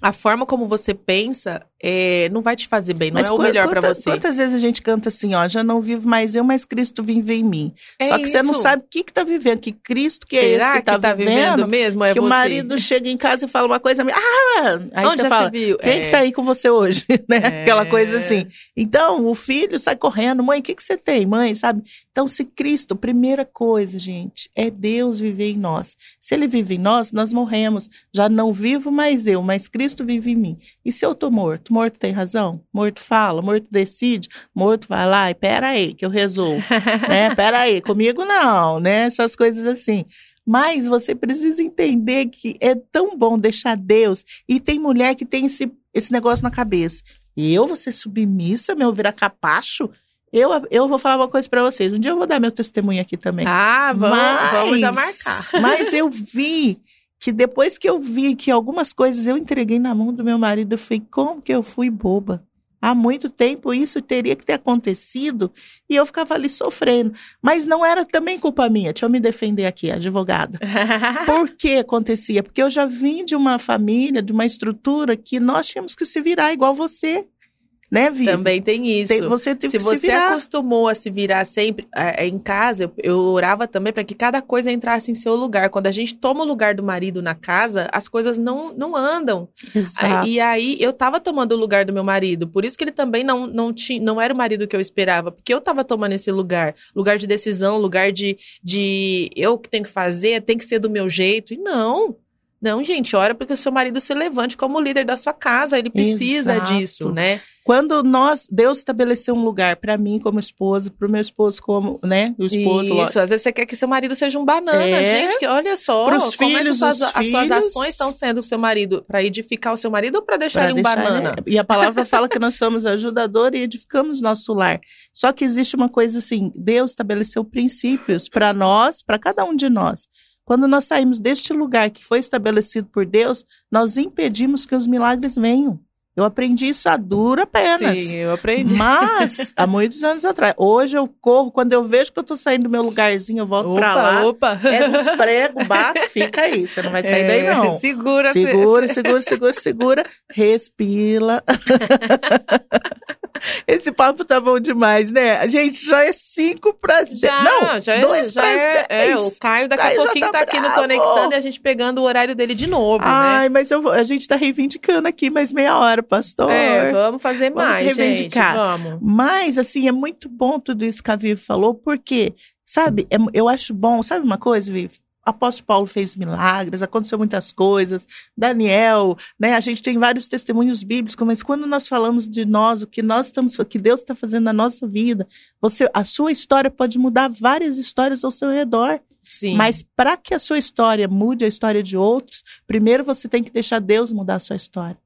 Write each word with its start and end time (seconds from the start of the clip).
a 0.00 0.12
forma 0.12 0.46
como 0.46 0.66
você 0.66 0.94
pensa 0.94 1.64
é, 1.82 2.28
não 2.30 2.42
vai 2.42 2.54
te 2.56 2.68
fazer 2.68 2.92
bem, 2.92 3.10
não 3.10 3.20
é 3.20 3.24
o 3.24 3.36
quan- 3.36 3.44
melhor 3.44 3.66
pra 3.68 3.80
quantas- 3.80 3.96
você. 3.98 4.10
Quantas 4.10 4.36
vezes 4.36 4.54
a 4.54 4.58
gente 4.58 4.82
canta 4.82 5.08
assim, 5.08 5.34
ó, 5.34 5.48
já 5.48 5.64
não 5.64 5.80
vivo 5.80 6.06
mais 6.06 6.34
eu, 6.34 6.44
mas 6.44 6.66
Cristo 6.66 7.02
vive 7.02 7.32
em 7.34 7.42
mim. 7.42 7.72
É 7.98 8.08
Só 8.08 8.18
que 8.18 8.26
você 8.26 8.42
não 8.42 8.52
isso. 8.52 8.60
sabe 8.62 8.82
o 8.82 8.86
que 8.90 9.02
que 9.02 9.12
tá 9.12 9.24
vivendo, 9.24 9.60
que 9.60 9.72
Cristo 9.72 10.26
que 10.26 10.36
é 10.36 10.40
Será 10.42 10.64
esse 10.74 10.82
que 10.82 10.98
tá, 11.00 11.14
vivendo, 11.14 11.66
mesmo? 11.66 12.04
É 12.04 12.12
que 12.12 12.20
você. 12.20 12.26
o 12.26 12.28
marido 12.28 12.78
chega 12.78 13.08
em 13.08 13.16
casa 13.16 13.46
e 13.46 13.48
fala 13.48 13.66
uma 13.66 13.80
coisa, 13.80 14.02
ah, 14.02 14.78
aí 14.92 15.06
Onde 15.06 15.16
você 15.16 15.22
já 15.22 15.28
fala, 15.30 15.50
se 15.50 15.50
viu? 15.58 15.78
quem 15.78 15.90
É. 15.90 16.04
que 16.04 16.10
tá 16.10 16.18
aí 16.18 16.32
com 16.32 16.42
você 16.42 16.68
hoje, 16.68 17.04
né? 17.26 17.38
É. 17.42 17.62
Aquela 17.62 17.86
coisa 17.86 18.18
assim. 18.18 18.46
Então, 18.76 19.26
o 19.26 19.34
filho 19.34 19.78
sai 19.78 19.96
correndo, 19.96 20.42
mãe, 20.42 20.60
o 20.60 20.62
que 20.62 20.74
que 20.74 20.82
você 20.82 20.98
tem, 20.98 21.24
mãe, 21.24 21.54
sabe? 21.54 21.82
Então, 22.12 22.28
se 22.28 22.44
Cristo, 22.44 22.94
primeira 22.94 23.44
coisa, 23.46 23.98
gente, 23.98 24.50
é 24.54 24.70
Deus 24.70 25.18
viver 25.18 25.50
em 25.52 25.56
nós. 25.56 25.96
Se 26.20 26.34
ele 26.34 26.46
vive 26.46 26.74
em 26.74 26.78
nós, 26.78 27.10
nós 27.10 27.32
morremos. 27.32 27.88
Já 28.12 28.28
não 28.28 28.52
vivo 28.52 28.90
mais 28.92 29.26
eu, 29.26 29.40
mas 29.42 29.66
Cristo 29.66 29.89
vive 30.04 30.30
em 30.32 30.36
mim. 30.36 30.58
E 30.84 30.90
se 30.92 31.04
eu 31.04 31.14
tô 31.14 31.30
morto? 31.30 31.72
Morto 31.72 31.98
tem 31.98 32.12
razão? 32.12 32.62
Morto 32.72 33.00
fala, 33.00 33.40
morto 33.42 33.66
decide, 33.70 34.28
morto 34.54 34.86
vai 34.88 35.06
lá 35.08 35.30
e 35.30 35.34
pera 35.34 35.68
aí 35.68 35.94
que 35.94 36.04
eu 36.04 36.10
resolvo, 36.10 36.64
né? 37.08 37.34
Pera 37.34 37.60
aí, 37.60 37.80
comigo 37.80 38.24
não, 38.24 38.78
né? 38.80 39.02
Essas 39.06 39.34
coisas 39.36 39.66
assim. 39.66 40.04
Mas 40.46 40.88
você 40.88 41.14
precisa 41.14 41.62
entender 41.62 42.26
que 42.26 42.56
é 42.60 42.74
tão 42.74 43.16
bom 43.16 43.38
deixar 43.38 43.76
Deus. 43.76 44.24
E 44.48 44.58
tem 44.58 44.78
mulher 44.78 45.14
que 45.14 45.24
tem 45.26 45.46
esse, 45.46 45.70
esse 45.94 46.10
negócio 46.12 46.42
na 46.42 46.50
cabeça. 46.50 47.02
Eu 47.36 47.66
vou 47.66 47.76
ser 47.76 47.92
submissa, 47.92 48.74
meu 48.74 48.92
virar 48.92 49.12
capacho? 49.12 49.88
Eu, 50.32 50.50
eu 50.70 50.88
vou 50.88 50.98
falar 50.98 51.16
uma 51.16 51.28
coisa 51.28 51.48
pra 51.48 51.62
vocês. 51.62 51.92
Um 51.92 51.98
dia 51.98 52.10
eu 52.12 52.16
vou 52.16 52.26
dar 52.26 52.40
meu 52.40 52.50
testemunho 52.52 53.00
aqui 53.02 53.16
também. 53.16 53.44
Ah, 53.48 53.92
vamos, 53.94 54.16
Mas- 54.16 54.50
vamos 54.52 54.80
já 54.80 54.92
marcar. 54.92 55.48
Mas 55.60 55.92
eu 55.92 56.08
vi 56.10 56.78
que 57.20 57.30
depois 57.30 57.76
que 57.76 57.88
eu 57.88 58.00
vi 58.00 58.34
que 58.34 58.50
algumas 58.50 58.94
coisas 58.94 59.26
eu 59.26 59.36
entreguei 59.36 59.78
na 59.78 59.94
mão 59.94 60.12
do 60.12 60.24
meu 60.24 60.38
marido, 60.38 60.72
eu 60.72 60.78
falei, 60.78 61.02
como 61.10 61.42
que 61.42 61.52
eu 61.52 61.62
fui 61.62 61.90
boba? 61.90 62.42
Há 62.82 62.94
muito 62.94 63.28
tempo 63.28 63.74
isso 63.74 64.00
teria 64.00 64.34
que 64.34 64.44
ter 64.44 64.54
acontecido 64.54 65.52
e 65.88 65.94
eu 65.94 66.06
ficava 66.06 66.32
ali 66.32 66.48
sofrendo. 66.48 67.12
Mas 67.42 67.66
não 67.66 67.84
era 67.84 68.06
também 68.06 68.38
culpa 68.38 68.70
minha. 68.70 68.90
Deixa 68.90 69.04
eu 69.04 69.10
me 69.10 69.20
defender 69.20 69.66
aqui, 69.66 69.90
advogada. 69.90 70.58
Por 71.26 71.50
que 71.50 71.74
acontecia? 71.74 72.42
Porque 72.42 72.62
eu 72.62 72.70
já 72.70 72.86
vim 72.86 73.22
de 73.22 73.36
uma 73.36 73.58
família, 73.58 74.22
de 74.22 74.32
uma 74.32 74.46
estrutura 74.46 75.14
que 75.14 75.38
nós 75.38 75.66
tínhamos 75.68 75.94
que 75.94 76.06
se 76.06 76.22
virar 76.22 76.54
igual 76.54 76.72
você. 76.74 77.28
Né, 77.90 78.08
Vivi? 78.08 78.26
Também 78.26 78.62
tem 78.62 78.88
isso. 79.00 79.08
Tem- 79.08 79.28
você 79.28 79.54
teve 79.54 79.72
Se 79.72 79.78
que 79.78 79.82
você 79.84 79.96
se 79.96 80.06
virar. 80.06 80.28
acostumou 80.28 80.86
a 80.86 80.94
se 80.94 81.10
virar 81.10 81.44
sempre 81.44 81.88
é, 81.94 82.24
é, 82.24 82.28
em 82.28 82.38
casa, 82.38 82.84
eu, 82.84 82.92
eu 83.02 83.18
orava 83.18 83.66
também 83.66 83.92
para 83.92 84.04
que 84.04 84.14
cada 84.14 84.40
coisa 84.40 84.70
entrasse 84.70 85.10
em 85.10 85.14
seu 85.14 85.34
lugar. 85.34 85.68
Quando 85.70 85.88
a 85.88 85.90
gente 85.90 86.14
toma 86.14 86.44
o 86.44 86.46
lugar 86.46 86.74
do 86.74 86.84
marido 86.84 87.20
na 87.20 87.34
casa, 87.34 87.88
as 87.92 88.06
coisas 88.06 88.38
não, 88.38 88.72
não 88.72 88.94
andam. 88.94 89.48
Exato. 89.74 90.28
E 90.28 90.38
aí 90.38 90.76
eu 90.78 90.92
tava 90.92 91.18
tomando 91.18 91.52
o 91.52 91.56
lugar 91.58 91.84
do 91.84 91.92
meu 91.92 92.04
marido. 92.04 92.46
Por 92.46 92.64
isso 92.64 92.78
que 92.78 92.84
ele 92.84 92.92
também 92.92 93.24
não, 93.24 93.46
não, 93.48 93.72
tinha, 93.72 94.00
não 94.00 94.20
era 94.20 94.32
o 94.32 94.36
marido 94.36 94.68
que 94.68 94.76
eu 94.76 94.80
esperava. 94.80 95.32
Porque 95.32 95.52
eu 95.52 95.60
tava 95.60 95.82
tomando 95.82 96.12
esse 96.12 96.30
lugar. 96.30 96.76
Lugar 96.94 97.18
de 97.18 97.26
decisão, 97.26 97.76
lugar 97.76 98.12
de, 98.12 98.38
de 98.62 99.30
eu 99.34 99.58
que 99.58 99.68
tenho 99.68 99.82
que 99.84 99.90
fazer, 99.90 100.42
tem 100.42 100.56
que 100.56 100.64
ser 100.64 100.78
do 100.78 100.88
meu 100.88 101.08
jeito. 101.08 101.52
E 101.52 101.56
não. 101.56 102.16
Não, 102.62 102.84
gente, 102.84 103.16
ora 103.16 103.34
porque 103.34 103.54
o 103.54 103.56
seu 103.56 103.72
marido 103.72 103.98
se 104.00 104.12
levante 104.12 104.56
como 104.56 104.80
líder 104.80 105.04
da 105.04 105.16
sua 105.16 105.32
casa. 105.32 105.78
Ele 105.78 105.88
precisa 105.90 106.54
Exato. 106.54 106.72
disso, 106.74 107.10
né? 107.10 107.40
Quando 107.64 108.02
nós, 108.02 108.46
Deus 108.50 108.78
estabeleceu 108.78 109.34
um 109.34 109.44
lugar 109.44 109.76
para 109.76 109.96
mim 109.96 110.18
como 110.18 110.38
esposa, 110.40 110.90
para 110.90 111.06
o 111.06 111.10
meu 111.10 111.20
esposo 111.20 111.62
como, 111.62 112.00
né, 112.02 112.34
o 112.38 112.44
esposo, 112.46 112.92
Isso, 113.02 113.20
às 113.20 113.28
vezes 113.30 113.42
você 113.42 113.52
quer 113.52 113.64
que 113.66 113.76
seu 113.76 113.86
marido 113.86 114.14
seja 114.16 114.38
um 114.38 114.44
banana, 114.44 114.82
É. 114.82 115.04
gente. 115.28 115.38
Que 115.38 115.46
olha 115.46 115.76
só, 115.76 116.06
Pros 116.06 116.34
como 116.36 116.50
é 116.50 116.54
que 116.54 116.58
filhos, 116.62 116.78
suas, 116.78 117.00
as 117.02 117.12
suas 117.12 117.26
filhos. 117.26 117.50
ações 117.52 117.90
estão 117.90 118.10
sendo 118.10 118.38
com 118.40 118.42
seu 118.46 118.58
marido? 118.58 119.04
Pra 119.06 119.22
edificar 119.22 119.72
o 119.72 119.76
seu 119.76 119.90
marido 119.90 120.16
ou 120.16 120.22
pra 120.22 120.36
deixar 120.36 120.60
pra 120.60 120.70
ele 120.70 120.80
um 120.80 120.82
deixar 120.82 120.96
banana? 121.02 121.34
ele- 121.46 121.54
E 121.54 121.58
a 121.58 121.64
palavra 121.64 122.04
fala 122.04 122.28
que 122.28 122.38
nós 122.38 122.56
somos 122.56 122.84
ajudador 122.84 123.54
e 123.54 123.58
edificamos 123.60 124.20
nosso 124.20 124.52
lar. 124.52 124.80
Só 125.14 125.30
que 125.32 125.44
existe 125.44 125.76
uma 125.76 125.88
coisa 125.88 126.18
assim, 126.18 126.50
Deus 126.56 126.90
estabeleceu 126.90 127.44
princípios 127.44 128.28
para 128.28 128.52
nós, 128.52 129.02
para 129.02 129.18
cada 129.18 129.44
um 129.44 129.54
de 129.54 129.68
nós. 129.68 130.08
Quando 130.50 130.66
nós 130.66 130.82
saímos 130.82 131.20
deste 131.20 131.52
lugar 131.52 131.88
que 131.90 132.04
foi 132.04 132.18
estabelecido 132.18 132.88
por 132.88 133.06
Deus, 133.06 133.44
nós 133.70 133.96
impedimos 133.96 134.66
que 134.66 134.74
os 134.74 134.84
milagres 134.84 135.36
venham. 135.36 135.78
Eu 136.16 136.24
aprendi 136.24 136.68
isso 136.68 136.88
a 136.88 136.96
dura 136.96 137.46
penas. 137.46 137.96
Sim, 137.96 138.16
eu 138.16 138.32
aprendi. 138.32 138.74
Mas, 138.74 139.52
há 139.56 139.64
muitos 139.64 140.02
anos 140.02 140.24
atrás. 140.24 140.52
Hoje 140.56 140.98
eu 140.98 141.06
corro, 141.20 141.52
quando 141.52 141.72
eu 141.72 141.84
vejo 141.84 142.12
que 142.12 142.18
eu 142.18 142.24
tô 142.24 142.36
saindo 142.36 142.64
do 142.64 142.68
meu 142.68 142.82
lugarzinho, 142.82 143.38
eu 143.38 143.46
volto 143.46 143.76
pra 143.76 143.94
lá. 143.94 144.26
opa. 144.26 144.56
Pego 144.60 144.96
os 144.96 145.08
pregos, 145.16 145.64
bato, 145.68 146.02
fica 146.08 146.40
aí. 146.40 146.66
Você 146.66 146.82
não 146.82 146.90
vai 146.90 147.04
sair 147.04 147.28
daí, 147.28 147.46
É, 147.46 147.54
não. 147.54 147.78
Segura, 147.78 148.32
Segura, 148.32 148.88
segura, 148.88 149.22
segura, 149.22 149.52
segura. 149.52 150.04
Respira. 150.28 151.44
Esse 153.66 153.90
papo 153.92 154.24
tá 154.24 154.40
bom 154.40 154.58
demais, 154.60 155.10
né? 155.12 155.48
Gente, 155.48 155.84
já 155.84 156.04
é 156.04 156.12
cinco 156.12 156.74
para 156.74 157.04
Já, 157.06 157.42
Não, 157.42 157.80
já, 157.80 157.94
é- 157.94 158.00
dois 158.00 158.30
já 158.32 158.40
para 158.40 158.50
é, 158.50 158.86
é, 159.10 159.16
o. 159.16 159.30
Caio 159.40 159.68
daqui 159.68 159.82
Caio 159.82 159.92
a 159.92 159.96
já 159.98 160.04
pouquinho 160.04 160.26
tá 160.26 160.32
tá, 160.32 160.40
aqui 160.44 160.60
no. 160.60 160.70
Conectando 160.72 161.32
e 161.32 161.36
a 161.36 161.40
gente 161.40 161.60
pegando 161.60 161.98
o 162.00 162.04
horário 162.04 162.34
dele 162.34 162.54
de 162.54 162.66
novo, 162.66 163.02
Ai, 163.06 163.48
mas 163.48 163.70
eu 163.70 163.80
vou- 163.82 163.92
a 163.92 164.04
gente 164.04 164.26
tá 164.28 164.36
reivindicando 164.36 165.06
aqui 165.08 165.30
mais 165.30 165.52
meia 165.52 165.78
hora, 165.78 166.02
pastor. 166.02 166.48
né? 166.48 166.88
É, 166.88 166.92
vamos 166.92 167.22
fazer 167.22 167.50
Vamos 167.50 167.68
mais, 167.68 167.84
reivindicar. 167.86 168.52
gente, 168.54 168.56
vamos. 168.56 168.98
Mas, 169.02 169.58
assim, 169.58 169.88
é 169.88 169.92
muito 169.92 170.28
bom 170.28 170.58
tudo 170.60 170.84
isso 170.84 171.02
que 171.02 171.10
a 171.10 171.16
Vivi 171.16 171.40
falou, 171.40 171.74
porque, 171.74 172.34
sabe, 172.64 173.06
é- 173.10 173.16
eu 173.32 173.48
acho 173.48 173.72
bom, 173.74 174.02
sabe 174.02 174.24
uma 174.24 174.38
coisa, 174.38 174.70
Vivi? 174.72 174.94
Apóstolo 175.24 175.66
Paulo 175.66 175.86
fez 175.86 176.16
milagres, 176.16 176.82
aconteceu 176.82 177.18
muitas 177.18 177.52
coisas, 177.52 178.06
Daniel, 178.36 179.16
né? 179.38 179.54
A 179.54 179.60
gente 179.60 179.82
tem 179.82 179.98
vários 179.98 180.26
testemunhos 180.26 180.82
bíblicos, 180.82 181.26
mas 181.26 181.42
quando 181.42 181.66
nós 181.66 181.86
falamos 181.86 182.26
de 182.28 182.44
nós, 182.44 182.82
o 182.82 182.86
que 182.86 183.02
nós 183.02 183.26
estamos, 183.26 183.58
o 183.58 183.64
que 183.64 183.78
Deus 183.78 184.00
está 184.00 184.14
fazendo 184.14 184.44
na 184.44 184.52
nossa 184.52 184.86
vida, 184.86 185.26
você, 185.60 185.88
a 185.92 186.04
sua 186.04 186.32
história 186.32 186.70
pode 186.70 186.98
mudar 186.98 187.28
várias 187.28 187.78
histórias 187.78 188.24
ao 188.24 188.30
seu 188.30 188.50
redor. 188.50 189.00
Sim. 189.24 189.54
Mas 189.54 189.84
para 189.94 190.16
que 190.16 190.34
a 190.34 190.38
sua 190.38 190.58
história 190.58 191.06
mude 191.06 191.44
a 191.44 191.48
história 191.48 191.82
de 191.82 191.96
outros, 191.96 192.42
primeiro 192.66 193.04
você 193.04 193.28
tem 193.28 193.44
que 193.44 193.50
deixar 193.50 193.78
Deus 193.80 194.10
mudar 194.10 194.36
a 194.36 194.40
sua 194.40 194.56
história. 194.56 194.98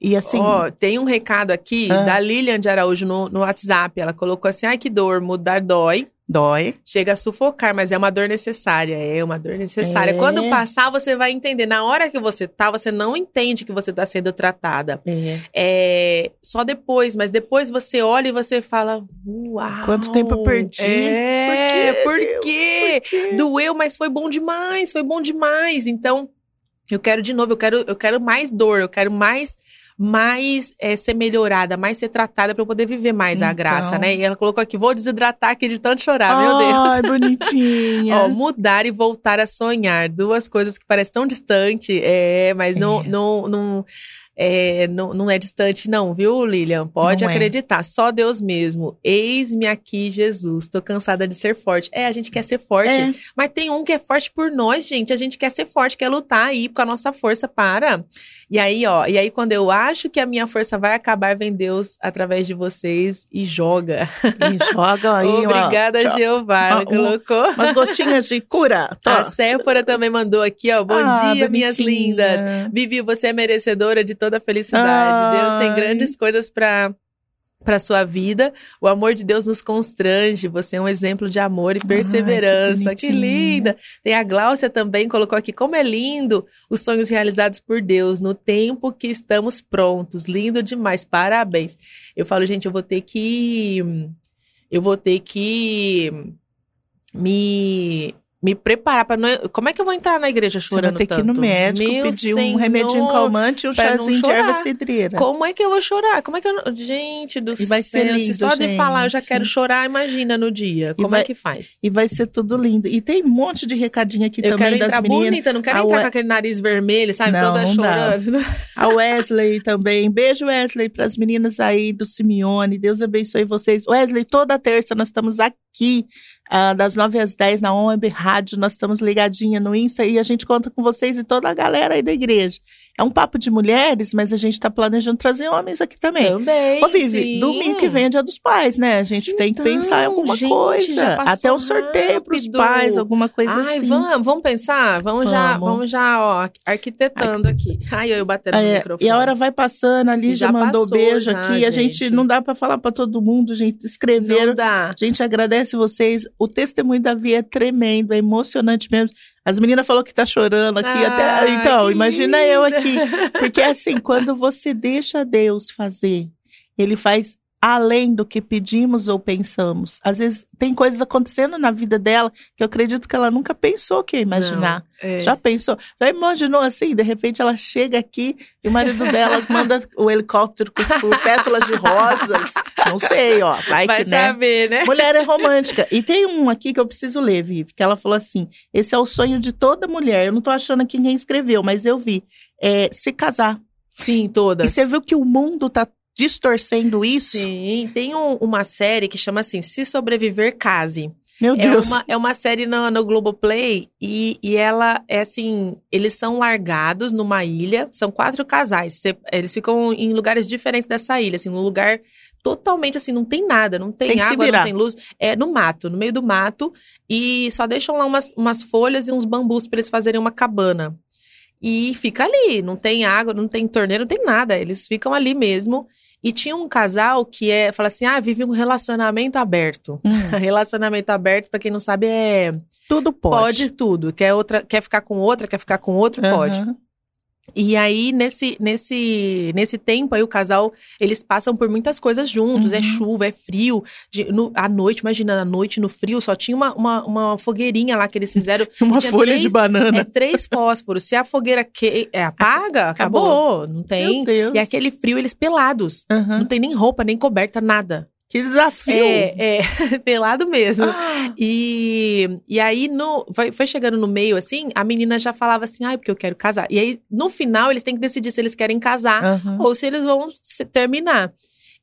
E 0.00 0.16
assim, 0.16 0.38
Ó, 0.38 0.68
tem 0.70 0.98
um 0.98 1.04
recado 1.04 1.52
aqui 1.52 1.88
Ah. 1.90 2.02
da 2.02 2.18
Lilian 2.20 2.58
de 2.58 2.68
Araújo 2.68 3.06
no, 3.06 3.28
no 3.28 3.40
WhatsApp. 3.40 4.00
Ela 4.00 4.12
colocou 4.12 4.48
assim: 4.48 4.66
ai, 4.66 4.76
que 4.76 4.90
dor, 4.90 5.20
mudar 5.20 5.60
dói. 5.60 6.08
Dói. 6.32 6.74
Chega 6.84 7.12
a 7.12 7.16
sufocar, 7.16 7.74
mas 7.74 7.92
é 7.92 7.98
uma 7.98 8.10
dor 8.10 8.28
necessária. 8.28 8.96
É 8.96 9.22
uma 9.22 9.38
dor 9.38 9.58
necessária. 9.58 10.12
É. 10.12 10.14
Quando 10.14 10.48
passar, 10.48 10.90
você 10.90 11.14
vai 11.14 11.30
entender. 11.30 11.66
Na 11.66 11.84
hora 11.84 12.08
que 12.08 12.18
você 12.18 12.48
tá, 12.48 12.70
você 12.70 12.90
não 12.90 13.16
entende 13.16 13.64
que 13.64 13.72
você 13.72 13.90
está 13.90 14.06
sendo 14.06 14.32
tratada. 14.32 15.02
É. 15.06 15.38
É 15.54 16.30
só 16.42 16.64
depois, 16.64 17.14
mas 17.14 17.30
depois 17.30 17.70
você 17.70 18.02
olha 18.02 18.28
e 18.28 18.32
você 18.32 18.62
fala: 18.62 19.04
Uau! 19.26 19.84
Quanto 19.84 20.10
tempo 20.10 20.34
eu 20.34 20.42
perdi? 20.42 20.82
É, 20.82 22.00
Por 22.04 22.12
por 22.12 22.18
quê, 22.18 22.38
quê? 22.42 23.02
Porque 23.02 23.32
Doeu, 23.36 23.74
mas 23.74 23.96
foi 23.96 24.08
bom 24.08 24.28
demais, 24.28 24.92
foi 24.92 25.02
bom 25.02 25.20
demais. 25.20 25.86
Então, 25.86 26.28
eu 26.90 26.98
quero 26.98 27.22
de 27.22 27.32
novo, 27.32 27.52
eu 27.52 27.56
quero, 27.56 27.84
eu 27.86 27.96
quero 27.96 28.20
mais 28.20 28.50
dor, 28.50 28.80
eu 28.80 28.88
quero 28.88 29.10
mais 29.10 29.56
mais 29.98 30.72
é, 30.80 30.96
ser 30.96 31.14
melhorada, 31.14 31.76
mais 31.76 31.96
ser 31.98 32.08
tratada 32.08 32.54
para 32.54 32.62
eu 32.62 32.66
poder 32.66 32.86
viver 32.86 33.12
mais 33.12 33.40
a 33.42 33.46
Então. 33.46 33.56
graça, 33.56 33.98
né? 33.98 34.14
E 34.16 34.22
ela 34.22 34.34
colocou 34.36 34.62
aqui, 34.62 34.76
vou 34.76 34.94
desidratar 34.94 35.50
aqui 35.50 35.68
de 35.68 35.78
tanto 35.78 36.02
chorar, 36.02 36.40
meu 36.40 36.58
Deus. 36.58 36.72
Ai, 36.86 37.02
bonitinha. 37.08 38.16
Ó, 38.16 38.28
mudar 38.28 38.86
e 38.86 38.90
voltar 38.90 39.38
a 39.40 39.46
sonhar. 39.46 40.08
Duas 40.08 40.48
coisas 40.48 40.78
que 40.78 40.86
parecem 40.86 41.12
tão 41.12 41.26
distante, 41.26 42.00
é, 42.02 42.52
mas 42.54 42.76
não, 42.76 43.00
É. 43.00 43.08
não, 43.08 43.48
não, 43.48 43.84
é, 44.36 44.86
não, 44.88 45.12
não 45.12 45.30
é 45.30 45.38
distante, 45.38 45.88
não, 45.90 46.14
viu, 46.14 46.44
Lilian? 46.46 46.86
Pode 46.86 47.22
Não 47.24 47.30
é. 47.30 47.34
acreditar, 47.34 47.82
só 47.82 48.10
Deus 48.10 48.40
mesmo. 48.40 48.96
Eis-me 49.04 49.66
aqui, 49.66 50.10
Jesus. 50.10 50.66
Tô 50.68 50.80
cansada 50.80 51.28
de 51.28 51.34
ser 51.34 51.54
forte. 51.54 51.90
É, 51.92 52.06
a 52.06 52.12
gente 52.12 52.30
quer 52.30 52.42
ser 52.42 52.58
forte. 52.58 52.90
É. 52.90 53.12
Mas 53.36 53.50
tem 53.50 53.70
um 53.70 53.84
que 53.84 53.92
é 53.92 53.98
forte 53.98 54.30
por 54.30 54.50
nós, 54.50 54.86
gente. 54.88 55.12
A 55.12 55.16
gente 55.16 55.36
quer 55.38 55.50
ser 55.50 55.66
forte, 55.66 55.96
quer 55.96 56.08
lutar 56.08 56.46
aí 56.46 56.68
com 56.68 56.80
a 56.82 56.86
nossa 56.86 57.12
força 57.12 57.46
para. 57.46 58.04
E 58.50 58.58
aí, 58.58 58.86
ó, 58.86 59.06
e 59.06 59.18
aí 59.18 59.30
quando 59.30 59.52
eu 59.52 59.70
acho 59.70 60.08
que 60.10 60.20
a 60.20 60.26
minha 60.26 60.46
força 60.46 60.78
vai 60.78 60.94
acabar, 60.94 61.36
vem 61.36 61.52
Deus 61.52 61.96
através 62.00 62.46
de 62.46 62.54
vocês 62.54 63.26
e 63.32 63.44
joga. 63.44 64.08
E 64.24 64.72
joga 64.72 65.16
aí 65.18 65.28
Obrigada, 65.28 66.02
tchau. 66.04 66.16
Jeová. 66.16 66.68
Uma- 66.68 66.76
uma- 66.76 66.84
colocou. 66.86 67.50
umas 67.52 67.72
gotinhas 67.72 68.28
de 68.28 68.40
cura. 68.40 68.88
Tó. 69.02 69.10
A 69.22 69.24
Séfora 69.24 69.82
também 69.84 70.08
mandou 70.10 70.42
aqui, 70.42 70.70
ó. 70.72 70.82
Bom 70.82 70.94
Ah, 70.96 71.32
dia, 71.34 71.48
minhas 71.48 71.76
bonitinha. 71.76 72.06
lindas. 72.08 72.40
Vivi, 72.72 73.00
você 73.02 73.28
é 73.28 73.32
merecedora 73.32 74.02
de 74.02 74.14
toda 74.22 74.36
a 74.36 74.40
felicidade. 74.40 75.36
Deus 75.36 75.58
tem 75.58 75.70
Ai. 75.70 75.74
grandes 75.74 76.14
coisas 76.14 76.48
pra 76.48 76.94
para 77.64 77.78
sua 77.78 78.02
vida. 78.02 78.52
O 78.80 78.88
amor 78.88 79.14
de 79.14 79.24
Deus 79.24 79.46
nos 79.46 79.62
constrange. 79.62 80.48
Você 80.48 80.76
é 80.76 80.80
um 80.80 80.88
exemplo 80.88 81.30
de 81.30 81.38
amor 81.38 81.76
e 81.76 81.80
perseverança. 81.86 82.92
que, 82.94 83.06
bonitinha. 83.06 83.12
linda. 83.12 83.76
Tem 84.02 84.14
a 84.14 84.22
Gláucia 84.24 84.68
também 84.68 85.08
colocou 85.08 85.38
aqui 85.38 85.52
como 85.52 85.76
é 85.76 85.82
lindo 85.82 86.44
os 86.68 86.80
sonhos 86.80 87.08
realizados 87.08 87.60
por 87.60 87.80
Deus 87.80 88.18
no 88.18 88.34
tempo 88.34 88.92
que 88.92 89.06
estamos 89.06 89.60
prontos. 89.60 90.24
Lindo 90.24 90.60
demais. 90.60 91.04
Parabéns. 91.04 91.78
Eu 92.16 92.26
falo, 92.26 92.44
gente, 92.46 92.66
eu 92.66 92.72
vou 92.72 92.82
ter 92.82 93.00
que 93.00 93.80
eu 94.68 94.82
vou 94.82 94.96
ter 94.96 95.20
que 95.20 96.12
me 97.14 98.12
me 98.42 98.54
preparar 98.56 99.04
para 99.04 99.16
não 99.16 99.28
como 99.52 99.68
é 99.68 99.72
que 99.72 99.80
eu 99.80 99.84
vou 99.84 99.94
entrar 99.94 100.18
na 100.18 100.28
igreja 100.28 100.58
Você 100.60 100.68
vai 100.68 100.78
chorando 100.80 100.96
ter 100.98 101.06
que 101.06 101.14
ir 101.14 101.16
tanto? 101.18 101.26
no 101.26 101.34
médico, 101.40 101.92
Meu 101.92 102.02
pedir 102.02 102.34
um 102.34 102.38
Senhor, 102.38 102.58
remedinho 102.58 103.06
calmante 103.06 103.66
e 103.66 103.70
um 103.70 103.72
chazinho 103.72 104.20
de 104.20 104.28
erva 104.30 104.54
cidreira. 104.54 105.16
Como 105.16 105.44
é 105.44 105.52
que 105.52 105.62
eu 105.62 105.70
vou 105.70 105.80
chorar? 105.80 106.22
Como 106.22 106.36
é 106.36 106.40
que 106.40 106.48
eu. 106.48 106.56
Gente 106.74 107.40
do 107.40 107.52
E 107.60 107.64
vai 107.66 107.82
céu, 107.84 108.02
ser 108.02 108.12
se 108.14 108.18
lindo, 108.18 108.34
só 108.36 108.54
de 108.56 108.76
falar 108.76 109.06
eu 109.06 109.10
já 109.10 109.20
gente. 109.20 109.28
quero 109.28 109.44
chorar, 109.44 109.86
imagina 109.86 110.36
no 110.36 110.50
dia. 110.50 110.92
Como 110.94 111.08
vai- 111.08 111.20
é 111.20 111.24
que 111.24 111.34
faz? 111.34 111.78
E 111.82 111.88
vai 111.88 112.08
ser 112.08 112.26
tudo 112.26 112.56
lindo. 112.56 112.88
E 112.88 113.00
tem 113.00 113.22
um 113.22 113.28
monte 113.28 113.64
de 113.64 113.76
recadinho 113.76 114.26
aqui 114.26 114.40
eu 114.44 114.50
também 114.50 114.58
quero 114.70 114.78
das 114.78 114.88
entrar 114.88 115.02
meninas. 115.02 115.24
bonita, 115.30 115.52
não 115.52 115.62
quero 115.62 115.78
A 115.78 115.82
entrar 115.82 115.96
We- 115.96 116.02
com 116.02 116.08
aquele 116.08 116.28
nariz 116.28 116.58
vermelho, 116.58 117.14
sabe? 117.14 117.30
Não, 117.32 117.52
Toda 117.52 117.64
não 117.64 117.76
dá. 117.76 117.92
chorando. 118.10 118.44
A 118.74 118.88
Wesley 118.88 119.60
também. 119.60 120.10
Beijo, 120.10 120.46
Wesley, 120.46 120.88
para 120.88 121.04
as 121.04 121.16
meninas 121.16 121.60
aí 121.60 121.92
do 121.92 122.04
Simeone. 122.04 122.76
Deus 122.76 123.00
abençoe 123.02 123.44
vocês. 123.44 123.84
Wesley, 123.86 124.24
toda 124.24 124.58
terça 124.58 124.94
nós 124.96 125.08
estamos 125.08 125.38
aqui, 125.38 126.04
ah, 126.54 126.74
das 126.74 126.94
9 126.94 127.18
às 127.18 127.34
10 127.34 127.62
na 127.62 127.72
OMB 127.72 128.08
Rádio. 128.08 128.58
Nós 128.58 128.74
estamos 128.74 129.00
ligadinha 129.00 129.58
no 129.58 129.74
Insta 129.74 130.04
e 130.04 130.18
a 130.18 130.22
gente 130.22 130.44
conta 130.44 130.70
com 130.70 130.82
vocês 130.82 131.16
e 131.16 131.24
toda 131.24 131.48
a 131.48 131.54
galera 131.54 131.94
aí 131.94 132.02
da 132.02 132.12
igreja. 132.12 132.58
É 132.98 133.02
um 133.02 133.10
papo 133.10 133.38
de 133.38 133.50
mulheres, 133.50 134.12
mas 134.12 134.34
a 134.34 134.36
gente 134.36 134.52
está 134.52 134.70
planejando 134.70 135.16
trazer 135.16 135.48
homens 135.48 135.80
aqui 135.80 135.98
também. 135.98 136.26
Também. 136.26 136.84
Ô, 136.84 136.88
Vivi, 136.88 137.22
sim. 137.22 137.40
domingo 137.40 137.76
que 137.78 137.88
vem 137.88 138.04
é 138.04 138.08
dia 138.10 138.22
dos 138.22 138.38
pais, 138.38 138.76
né? 138.76 138.98
A 138.98 139.02
gente 139.04 139.34
tem 139.34 139.52
que 139.54 139.62
Então, 139.62 139.72
pensar 139.72 140.02
em 140.02 140.06
alguma 140.06 140.36
gente, 140.36 140.50
coisa. 140.50 140.94
já 140.94 141.14
Até 141.22 141.50
um 141.50 141.58
sorteio 141.58 142.20
pros 142.20 142.42
rápido. 142.42 142.58
pais, 142.58 142.98
alguma 142.98 143.30
coisa 143.30 143.50
Ai, 143.50 143.78
assim. 143.78 143.86
vamos, 143.86 144.24
vamos 144.26 144.42
pensar? 144.42 145.00
Vamos, 145.02 145.30
já, 145.30 145.54
Vamos. 145.54 145.68
vamos 145.68 145.90
já, 145.90 146.20
ó, 146.22 146.48
arquitetando 146.66 147.48
aqui. 147.48 147.78
Ai, 147.90 148.12
eu 148.12 148.24
batendo 148.26 148.54
no 148.56 148.60
É, 148.60 148.76
microfone. 148.76 149.08
e 149.08 149.10
a 149.10 149.16
hora 149.16 149.34
vai 149.34 149.50
passando, 149.50 150.10
a 150.10 150.16
Lígia 150.16 150.36
já 150.48 150.52
mandou 150.52 150.82
passou, 150.82 150.98
beijo 150.98 151.30
já, 151.30 151.40
aqui. 151.40 151.64
A 151.64 151.70
gente 151.70 151.94
gente. 151.94 152.10
não 152.14 152.26
dá 152.26 152.42
pra 152.42 152.54
falar 152.54 152.76
pra 152.76 152.92
todo 152.92 153.22
mundo, 153.22 153.54
gente. 153.54 153.86
Escreveram. 153.86 154.48
Não 154.48 154.54
dá. 154.54 154.90
A 154.90 154.94
gente 155.04 155.22
agradece 155.22 155.76
vocês. 155.76 156.24
O 156.38 156.46
testemunho 156.46 157.00
da 157.00 157.14
Via 157.14 157.38
é 157.38 157.42
tremendo, 157.42 158.12
é 158.12 158.18
emocionante 158.18 158.88
mesmo. 158.92 159.16
As 159.44 159.58
meninas 159.58 159.86
falaram 159.86 160.04
que 160.04 160.14
tá 160.14 160.24
chorando 160.24 160.78
aqui. 160.78 160.88
Ah, 160.88 161.38
até, 161.38 161.50
então, 161.54 161.90
imagina 161.90 162.40
eu 162.42 162.64
linda. 162.64 162.78
aqui. 162.78 163.30
Porque 163.38 163.60
assim, 163.60 163.98
quando 163.98 164.36
você 164.36 164.72
deixa 164.72 165.24
Deus 165.24 165.70
fazer, 165.70 166.28
ele 166.78 166.96
faz 166.96 167.36
além 167.62 168.12
do 168.12 168.26
que 168.26 168.42
pedimos 168.42 169.06
ou 169.06 169.20
pensamos. 169.20 170.00
Às 170.02 170.18
vezes 170.18 170.44
tem 170.58 170.74
coisas 170.74 171.00
acontecendo 171.00 171.56
na 171.56 171.70
vida 171.70 171.96
dela 171.96 172.32
que 172.56 172.62
eu 172.64 172.64
acredito 172.64 173.08
que 173.08 173.14
ela 173.14 173.30
nunca 173.30 173.54
pensou 173.54 174.02
que 174.02 174.16
ia 174.16 174.22
imaginar. 174.22 174.82
É. 175.00 175.20
Já 175.20 175.36
pensou? 175.36 175.78
Já 176.00 176.08
imaginou 176.08 176.60
assim? 176.60 176.92
De 176.92 177.04
repente 177.04 177.40
ela 177.40 177.56
chega 177.56 178.00
aqui 178.00 178.36
e 178.64 178.68
o 178.68 178.72
marido 178.72 179.04
dela 179.12 179.40
manda 179.48 179.80
o 179.96 180.10
helicóptero 180.10 180.72
com 180.72 181.10
pétalas 181.22 181.68
de 181.68 181.74
rosas. 181.74 182.50
Não 182.84 182.98
sei, 182.98 183.40
ó. 183.42 183.52
Vai, 183.68 183.86
Vai 183.86 184.04
que, 184.04 184.10
né? 184.10 184.26
saber, 184.26 184.68
né? 184.68 184.84
Mulher 184.84 185.14
é 185.14 185.22
romântica. 185.22 185.86
E 185.92 186.02
tem 186.02 186.26
um 186.26 186.50
aqui 186.50 186.72
que 186.72 186.80
eu 186.80 186.86
preciso 186.86 187.20
ler, 187.20 187.44
Vivi, 187.44 187.72
que 187.72 187.82
ela 187.82 187.94
falou 187.94 188.16
assim: 188.16 188.48
esse 188.74 188.92
é 188.92 188.98
o 188.98 189.06
sonho 189.06 189.38
de 189.38 189.52
toda 189.52 189.86
mulher. 189.86 190.26
Eu 190.26 190.32
não 190.32 190.40
tô 190.40 190.50
achando 190.50 190.82
aqui 190.82 191.00
quem 191.00 191.14
escreveu, 191.14 191.62
mas 191.62 191.86
eu 191.86 191.96
vi. 191.96 192.24
É 192.60 192.88
se 192.90 193.12
casar. 193.12 193.60
Sim, 193.94 194.28
todas. 194.28 194.66
E 194.66 194.70
você 194.70 194.84
viu 194.84 195.00
que 195.00 195.14
o 195.14 195.24
mundo 195.24 195.68
tá 195.70 195.86
distorcendo 196.16 197.04
isso? 197.04 197.38
Sim, 197.38 197.90
tem 197.92 198.14
um- 198.14 198.36
uma 198.36 198.64
série 198.64 199.08
que 199.08 199.18
chama 199.18 199.40
assim, 199.40 199.62
Se 199.62 199.84
Sobreviver, 199.84 200.56
Case. 200.56 201.10
Meu 201.40 201.54
É 201.54 201.56
Deus. 201.70 201.88
uma, 201.88 202.04
é 202.06 202.16
uma 202.16 202.34
série 202.34 202.66
no, 202.66 202.88
no 202.90 203.04
Globoplay 203.04 203.88
e, 204.00 204.38
e 204.42 204.54
ela 204.56 205.02
é 205.08 205.20
assim, 205.20 205.76
eles 205.90 206.12
são 206.12 206.38
largados 206.38 207.10
numa 207.10 207.44
ilha, 207.44 207.88
são 207.90 208.12
quatro 208.12 208.44
casais, 208.44 208.92
Cê- 208.94 209.16
eles 209.32 209.52
ficam 209.52 209.92
em 209.92 210.12
lugares 210.12 210.46
diferentes 210.46 210.86
dessa 210.86 211.20
ilha, 211.20 211.34
assim, 211.36 211.48
num 211.48 211.60
lugar 211.62 212.00
totalmente 212.44 212.96
assim, 212.96 213.10
não 213.10 213.24
tem 213.24 213.44
nada, 213.46 213.76
não 213.78 213.90
tem, 213.90 214.08
Tem 214.08 214.20
água, 214.20 214.44
não 214.46 214.64
tem 214.64 214.72
luz, 214.72 214.94
é 215.18 215.34
no 215.34 215.52
mato, 215.52 215.90
no 215.90 215.96
meio 215.98 216.12
do 216.12 216.22
mato, 216.22 216.72
e 217.08 217.50
só 217.50 217.66
deixam 217.66 217.96
lá 217.96 218.04
umas, 218.04 218.32
umas 218.36 218.62
folhas 218.62 219.08
e 219.08 219.12
uns 219.12 219.24
bambus 219.24 219.66
para 219.66 219.78
eles 219.78 219.88
fazerem 219.90 220.20
uma 220.20 220.30
cabana. 220.30 220.96
E 221.60 221.92
fica 221.94 222.24
ali, 222.24 222.60
não 222.62 222.76
tem 222.76 223.04
água, 223.04 223.32
não 223.32 223.46
tem 223.48 223.66
torneira, 223.68 224.02
não 224.04 224.08
tem 224.08 224.24
nada, 224.24 224.56
eles 224.58 224.86
ficam 224.86 225.12
ali 225.14 225.34
mesmo. 225.34 225.88
E 226.22 226.32
tinha 226.32 226.54
um 226.54 226.68
casal 226.68 227.24
que 227.24 227.50
é, 227.50 227.72
fala 227.72 227.88
assim: 227.88 228.04
"Ah, 228.04 228.20
vive 228.20 228.44
um 228.44 228.50
relacionamento 228.50 229.38
aberto". 229.38 230.00
Hum, 230.04 230.10
Relacionamento 230.38 231.10
aberto, 231.10 231.50
pra 231.50 231.58
quem 231.58 231.70
não 231.70 231.80
sabe, 231.80 232.06
é 232.06 232.54
tudo 232.88 233.12
pode. 233.12 233.36
pode, 233.36 233.70
tudo. 233.70 234.12
Quer 234.12 234.34
outra, 234.34 234.62
quer 234.62 234.82
ficar 234.82 235.00
com 235.00 235.18
outra, 235.18 235.48
quer 235.48 235.58
ficar 235.58 235.78
com 235.78 235.94
outro, 235.94 236.22
pode. 236.22 236.62
E 237.56 237.76
aí 237.76 238.12
nesse 238.12 238.56
nesse 238.60 239.50
nesse 239.54 239.76
tempo 239.76 240.14
aí 240.14 240.22
o 240.22 240.28
casal, 240.28 240.72
eles 241.00 241.22
passam 241.24 241.56
por 241.56 241.68
muitas 241.68 241.98
coisas 241.98 242.30
juntos, 242.30 242.72
é 242.72 242.76
Uhum. 242.76 242.82
chuva, 242.82 243.26
é 243.26 243.32
frio, 243.32 243.82
de, 244.12 244.24
no, 244.30 244.52
à 244.54 244.68
noite, 244.68 245.00
imagina, 245.00 245.40
à 245.40 245.44
noite 245.44 245.80
no 245.80 245.88
frio, 245.88 246.20
só 246.20 246.36
tinha 246.36 246.56
uma, 246.56 246.72
uma, 246.74 247.04
uma 247.04 247.38
fogueirinha 247.38 247.96
lá 247.96 248.06
que 248.06 248.16
eles 248.16 248.32
fizeram, 248.32 248.66
Uma 248.80 249.00
folha 249.00 249.34
de 249.34 249.40
três- 249.40 249.52
banana. 249.52 249.98
é 249.98 250.04
três 250.04 250.46
fósforos. 250.52 251.02
Se 251.02 251.16
a 251.16 251.24
fogueira 251.24 251.64
que, 251.64 252.08
é, 252.12 252.24
apaga, 252.24 252.90
Acabou. 252.90 253.26
acabou, 253.26 253.68
não 253.68 253.82
tem. 253.82 254.18
Meu 254.18 254.24
Deus. 254.24 254.54
E 254.54 254.58
aquele 254.58 254.90
frio 254.92 255.18
eles 255.18 255.34
pelados, 255.34 256.04
Aham. 256.10 256.38
não 256.40 256.46
tem 256.46 256.60
nem 256.60 256.72
roupa, 256.72 257.02
nem 257.02 257.16
coberta, 257.18 257.60
nada. 257.60 258.08
Que 258.32 258.42
desafio. 258.42 258.94
É, 259.04 259.58
é 259.58 259.98
pelado 260.02 260.48
mesmo. 260.48 260.86
Ah, 260.86 261.34
E, 261.36 262.30
e 262.48 262.58
aí, 262.58 262.88
no, 262.88 263.26
foi, 263.34 263.52
foi 263.52 263.66
chegando 263.66 263.98
no 263.98 264.06
meio, 264.08 264.38
assim, 264.38 264.68
a 264.74 264.82
menina 264.82 265.18
já 265.18 265.34
falava 265.34 265.64
assim, 265.64 265.84
ai, 265.84 265.98
porque 265.98 266.10
eu 266.10 266.16
quero 266.16 266.34
casar. 266.34 266.66
E 266.70 266.78
aí, 266.78 266.98
no 267.10 267.28
final, 267.28 267.70
eles 267.70 267.82
têm 267.82 267.92
que 267.94 268.00
decidir 268.00 268.30
se 268.30 268.40
eles 268.40 268.54
querem 268.54 268.78
casar 268.80 269.22
aham. 269.22 269.58
ou 269.60 269.74
se 269.74 269.86
eles 269.86 270.02
vão 270.04 270.28
se- 270.42 270.64
terminar. 270.64 271.30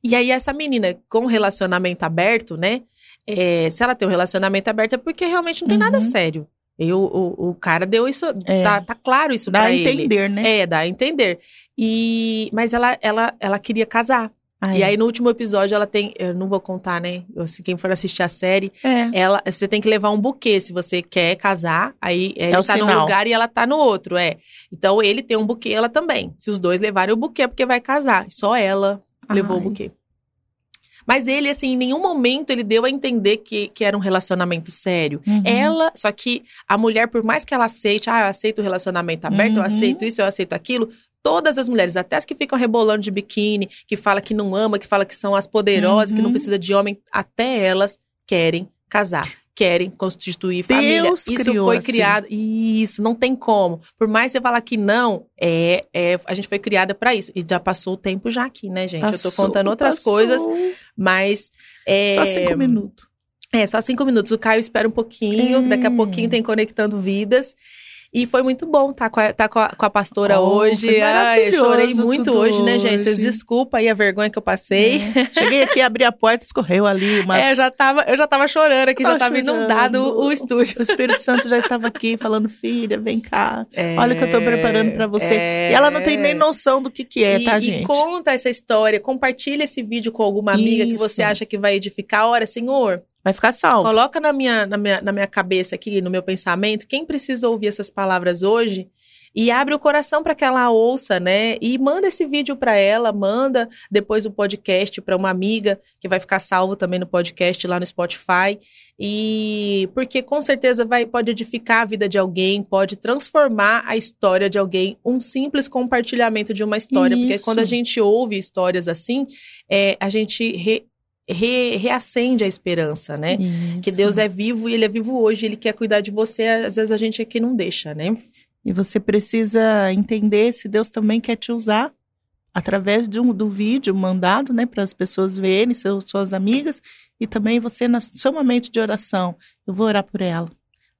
E 0.02 0.16
aí, 0.16 0.32
essa 0.32 0.52
menina 0.52 0.98
com 1.08 1.24
relacionamento 1.26 2.02
aberto, 2.04 2.56
né? 2.56 2.82
é, 3.28 3.70
se 3.70 3.80
ela 3.84 3.94
tem 3.94 4.08
um 4.08 4.10
relacionamento 4.10 4.68
aberto 4.68 4.94
é 4.94 4.98
porque 4.98 5.24
realmente 5.26 5.62
não 5.62 5.68
tem 5.68 5.78
nada 5.78 5.98
Uhum. 5.98 6.02
sério. 6.10 6.48
Eu, 6.76 6.98
o, 6.98 7.50
o 7.50 7.54
cara 7.54 7.86
deu 7.86 8.08
isso, 8.08 8.24
É. 8.44 8.62
tá, 8.64 8.80
tá 8.80 8.94
claro 8.96 9.32
isso 9.32 9.52
Dá 9.52 9.60
pra 9.60 9.68
a 9.68 9.72
ele. 9.72 9.88
entender, 9.88 10.28
né? 10.28 10.60
É, 10.60 10.66
dá 10.66 10.78
a 10.78 10.86
entender. 10.88 11.38
E, 11.78 12.50
mas 12.52 12.72
ela, 12.72 12.98
ela, 13.00 13.34
ela 13.38 13.58
queria 13.60 13.86
casar. 13.86 14.32
Ai, 14.62 14.78
E 14.78 14.82
aí, 14.82 14.96
no 14.96 15.06
último 15.06 15.30
episódio, 15.30 15.74
ela 15.74 15.86
tem. 15.86 16.12
Eu 16.18 16.34
não 16.34 16.46
vou 16.48 16.60
contar, 16.60 17.00
né? 17.00 17.22
Eu- 17.34 17.46
quem 17.64 17.76
for 17.78 17.90
assistir 17.90 18.22
a 18.22 18.28
série, 18.28 18.70
é. 18.84 19.08
ela, 19.18 19.40
você 19.46 19.66
tem 19.66 19.80
que 19.80 19.88
levar 19.88 20.10
um 20.10 20.18
buquê 20.20 20.60
se 20.60 20.70
você 20.72 21.00
quer 21.00 21.34
casar. 21.36 21.94
Aí 22.00 22.34
ele 22.36 22.56
o 22.56 22.62
tá 22.62 22.76
num 22.76 22.86
sinal. 22.86 23.00
lugar 23.00 23.26
e 23.26 23.32
ela 23.32 23.48
tá 23.48 23.66
no 23.66 23.76
outro, 23.78 24.16
é. 24.18 24.36
Então 24.70 25.02
ele 25.02 25.22
tem 25.22 25.36
um 25.36 25.46
buquê, 25.46 25.70
ela 25.70 25.88
também. 25.88 26.34
Se 26.36 26.50
os 26.50 26.58
dois 26.58 26.80
levarem 26.80 27.14
o 27.14 27.16
buquê, 27.16 27.42
é 27.42 27.46
porque 27.48 27.64
vai 27.64 27.80
casar. 27.80 28.26
Só 28.28 28.54
ela 28.54 29.02
levou 29.30 29.56
o 29.56 29.60
Ai. 29.60 29.64
buquê. 29.64 29.90
Mas 31.06 31.26
ele, 31.26 31.48
assim, 31.48 31.72
em 31.72 31.76
nenhum 31.76 31.98
momento 32.00 32.50
ele 32.50 32.62
deu 32.62 32.84
a 32.84 32.90
entender 32.90 33.38
que, 33.38 33.68
que 33.68 33.84
era 33.84 33.96
um 33.96 34.00
relacionamento 34.00 34.70
sério. 34.70 35.20
Uhum. 35.26 35.42
Ela, 35.44 35.90
só 35.96 36.12
que 36.12 36.42
a 36.68 36.76
mulher, 36.78 37.08
por 37.08 37.24
mais 37.24 37.44
que 37.44 37.52
ela 37.54 37.64
aceite, 37.64 38.08
ah, 38.10 38.20
eu 38.20 38.26
aceito 38.26 38.58
o 38.58 38.62
relacionamento 38.62 39.26
aberto, 39.26 39.54
eu 39.56 39.60
Uhum. 39.60 39.66
aceito 39.66 40.04
isso, 40.04 40.20
eu 40.20 40.26
aceito 40.26 40.52
aquilo. 40.52 40.88
Todas 41.22 41.58
as 41.58 41.68
mulheres, 41.68 41.96
até 41.96 42.16
as 42.16 42.24
que 42.24 42.34
ficam 42.34 42.58
rebolando 42.58 43.02
de 43.02 43.10
biquíni, 43.10 43.68
que 43.86 43.96
fala 43.96 44.20
que 44.20 44.32
não 44.32 44.54
ama, 44.54 44.78
que 44.78 44.86
fala 44.86 45.04
que 45.04 45.14
são 45.14 45.34
as 45.34 45.46
poderosas, 45.46 46.12
que 46.12 46.18
não 46.18 46.26
Uhum. 46.26 46.32
precisa 46.32 46.58
de 46.58 46.72
homem, 46.72 46.98
até 47.12 47.58
elas 47.66 47.98
querem 48.26 48.68
casar, 48.88 49.30
querem 49.54 49.90
constituir 49.90 50.62
família. 50.62 51.02
Deus 51.02 51.26
Isso 51.28 51.52
foi 51.54 51.76
assim. 51.76 51.92
criado. 51.92 52.26
Isso, 52.30 53.02
não 53.02 53.14
tem 53.14 53.36
como. 53.36 53.80
Por 53.98 54.08
mais 54.08 54.32
você 54.32 54.40
falar 54.40 54.60
que 54.62 54.76
não, 54.78 55.26
é, 55.38 55.84
é 55.92 56.18
a 56.24 56.32
gente 56.32 56.48
foi 56.48 56.58
criada 56.58 56.94
pra 56.94 57.14
isso. 57.14 57.30
E 57.34 57.44
já 57.48 57.60
passou 57.60 57.94
o 57.94 57.96
tempo 57.98 58.30
já 58.30 58.46
aqui, 58.46 58.70
né, 58.70 58.88
gente? 58.88 59.02
eu 59.04 59.10
tô 59.12 59.24
Passou, 59.30 59.32
contando 59.46 59.68
outras 59.68 59.96
passou. 59.96 60.12
coisas, 60.14 60.42
mas. 60.96 61.50
É, 61.86 62.14
Só 62.16 62.24
cinco 62.24 62.56
minutos. 62.56 63.06
é, 63.52 63.66
só 63.66 63.80
cinco 63.82 64.04
minutos. 64.06 64.30
O 64.32 64.38
Caio 64.38 64.60
espera 64.60 64.88
um 64.88 64.92
pouquinho, 64.92 65.58
É. 65.58 65.68
daqui 65.68 65.86
a 65.86 65.90
pouquinho 65.90 66.30
tem 66.30 66.42
Conectando 66.42 66.98
Vidas. 66.98 67.54
E 68.12 68.26
foi 68.26 68.42
muito 68.42 68.66
bom 68.66 68.90
estar 68.90 69.08
com 69.08 69.20
a, 69.20 69.32
tá 69.32 69.48
com 69.48 69.60
a, 69.60 69.68
com 69.68 69.86
a 69.86 69.90
pastora 69.90 70.40
Oh, 70.40 70.56
hoje. 70.56 71.00
Ai, 71.00 71.46
eu 71.46 71.52
chorei 71.52 71.94
muito 71.94 72.36
hoje, 72.36 72.60
né, 72.60 72.76
gente? 72.76 73.04
Vocês 73.04 73.18
desculpa 73.18 73.78
aí 73.78 73.88
a 73.88 73.94
vergonha 73.94 74.28
que 74.28 74.36
eu 74.36 74.42
passei. 74.42 75.00
É. 75.14 75.30
Cheguei 75.32 75.62
aqui, 75.62 75.80
abri 75.80 76.02
a 76.02 76.10
porta, 76.10 76.44
escorreu 76.44 76.86
ali. 76.88 77.24
Mas 77.24 77.44
É, 77.46 77.52
eu 77.52 77.56
já 77.56 77.70
tava, 77.70 78.02
eu 78.08 78.16
já 78.16 78.26
tava 78.26 78.48
chorando 78.48 78.88
aqui, 78.88 79.04
já 79.04 79.16
Tava 79.16 79.36
chorando. 79.36 79.56
inundado 79.56 80.18
o, 80.18 80.32
estúdio. 80.32 80.80
o 80.80 80.82
Espírito 80.82 81.22
Santo 81.22 81.48
já 81.48 81.56
estava 81.58 81.86
aqui 81.86 82.16
falando, 82.16 82.48
filha, 82.48 82.98
vem 82.98 83.20
cá. 83.20 83.64
É, 83.74 83.94
Olha 83.96 84.14
o 84.14 84.18
que 84.18 84.24
eu 84.24 84.30
tô 84.32 84.40
preparando 84.42 84.90
pra 84.92 85.06
você. 85.06 85.34
é. 85.34 85.70
E 85.70 85.74
ela 85.74 85.88
não 85.88 86.02
tem 86.02 86.16
nem 86.16 86.34
noção 86.34 86.82
do 86.82 86.90
que 86.90 87.04
que 87.04 87.22
é, 87.22 87.38
e, 87.38 87.44
tá, 87.44 87.58
e 87.58 87.62
gente? 87.62 87.86
conta 87.86 88.32
essa 88.32 88.50
história, 88.50 88.98
compartilha 88.98 89.62
esse 89.62 89.84
vídeo 89.84 90.10
com 90.10 90.24
alguma 90.24 90.52
amiga 90.54 90.84
que 90.84 90.94
Isso. 90.94 91.08
você 91.08 91.22
acha 91.22 91.46
que 91.46 91.56
vai 91.56 91.76
edificar. 91.76 92.26
Ora, 92.26 92.44
Senhor, 92.44 93.02
Vai 93.22 93.32
ficar 93.32 93.52
salvo. 93.52 93.88
Coloca 93.88 94.18
na 94.18 94.32
minha, 94.32 94.66
na, 94.66 94.76
minha, 94.76 95.00
na 95.00 95.12
minha 95.12 95.26
cabeça 95.26 95.74
aqui, 95.74 96.00
no 96.00 96.10
meu 96.10 96.22
pensamento, 96.22 96.86
quem 96.86 97.04
precisa 97.04 97.48
ouvir 97.48 97.66
essas 97.66 97.90
palavras 97.90 98.42
hoje 98.42 98.88
e 99.34 99.48
abre 99.50 99.72
o 99.72 99.78
coração 99.78 100.24
para 100.24 100.34
que 100.34 100.44
ela 100.44 100.70
ouça, 100.70 101.20
né? 101.20 101.56
E 101.60 101.78
manda 101.78 102.08
esse 102.08 102.26
vídeo 102.26 102.56
para 102.56 102.74
ela, 102.76 103.12
manda 103.12 103.68
depois 103.88 104.26
o 104.26 104.30
podcast 104.30 105.00
para 105.00 105.16
uma 105.16 105.30
amiga 105.30 105.80
que 106.00 106.08
vai 106.08 106.18
ficar 106.18 106.40
salvo 106.40 106.74
também 106.74 106.98
no 106.98 107.06
podcast 107.06 107.64
lá 107.68 107.78
no 107.78 107.86
Spotify. 107.86 108.58
E 108.98 109.88
porque 109.94 110.20
com 110.20 110.40
certeza 110.40 110.84
vai 110.84 111.06
pode 111.06 111.30
edificar 111.30 111.82
a 111.82 111.84
vida 111.84 112.08
de 112.08 112.18
alguém, 112.18 112.62
pode 112.62 112.96
transformar 112.96 113.84
a 113.86 113.96
história 113.96 114.50
de 114.50 114.58
alguém, 114.58 114.98
um 115.04 115.20
simples 115.20 115.68
compartilhamento 115.68 116.52
de 116.52 116.64
uma 116.64 116.76
história, 116.76 117.16
porque 117.16 117.34
Isso. 117.34 117.44
quando 117.44 117.60
a 117.60 117.64
gente 117.64 118.00
ouve 118.00 118.36
histórias 118.36 118.88
assim, 118.88 119.26
é, 119.70 119.96
a 120.00 120.10
gente 120.10 120.56
re- 120.56 120.84
re- 121.32 121.76
reacende 121.76 122.44
a 122.44 122.46
esperança, 122.46 123.16
né? 123.16 123.36
Que 123.82 123.90
Deus 123.90 124.18
é 124.18 124.28
vivo 124.28 124.68
e 124.68 124.74
Ele 124.74 124.84
é 124.84 124.88
vivo 124.88 125.18
hoje, 125.20 125.46
Ele 125.46 125.56
quer 125.56 125.72
cuidar 125.72 126.00
de 126.00 126.10
você, 126.10 126.42
às 126.44 126.76
vezes 126.76 126.90
a 126.90 126.96
gente 126.96 127.20
aqui 127.22 127.38
não 127.40 127.54
deixa, 127.54 127.94
né? 127.94 128.16
E 128.64 128.72
você 128.72 129.00
precisa 129.00 129.92
entender 129.92 130.52
se 130.52 130.68
Deus 130.68 130.90
também 130.90 131.20
quer 131.20 131.36
te 131.36 131.50
usar 131.50 131.92
através 132.52 133.08
de 133.08 133.18
um, 133.20 133.32
do 133.32 133.48
vídeo 133.48 133.94
mandado, 133.94 134.52
né, 134.52 134.66
para 134.66 134.82
as 134.82 134.92
pessoas 134.92 135.38
verem, 135.38 135.72
seus, 135.72 136.04
suas 136.06 136.32
amigas, 136.32 136.82
e 137.18 137.26
também 137.26 137.60
você 137.60 137.86
na 137.86 138.00
seu 138.00 138.32
momento 138.32 138.70
de 138.70 138.80
oração. 138.80 139.36
Eu 139.66 139.72
vou 139.72 139.86
orar 139.86 140.02
por 140.04 140.20
ela. 140.20 140.50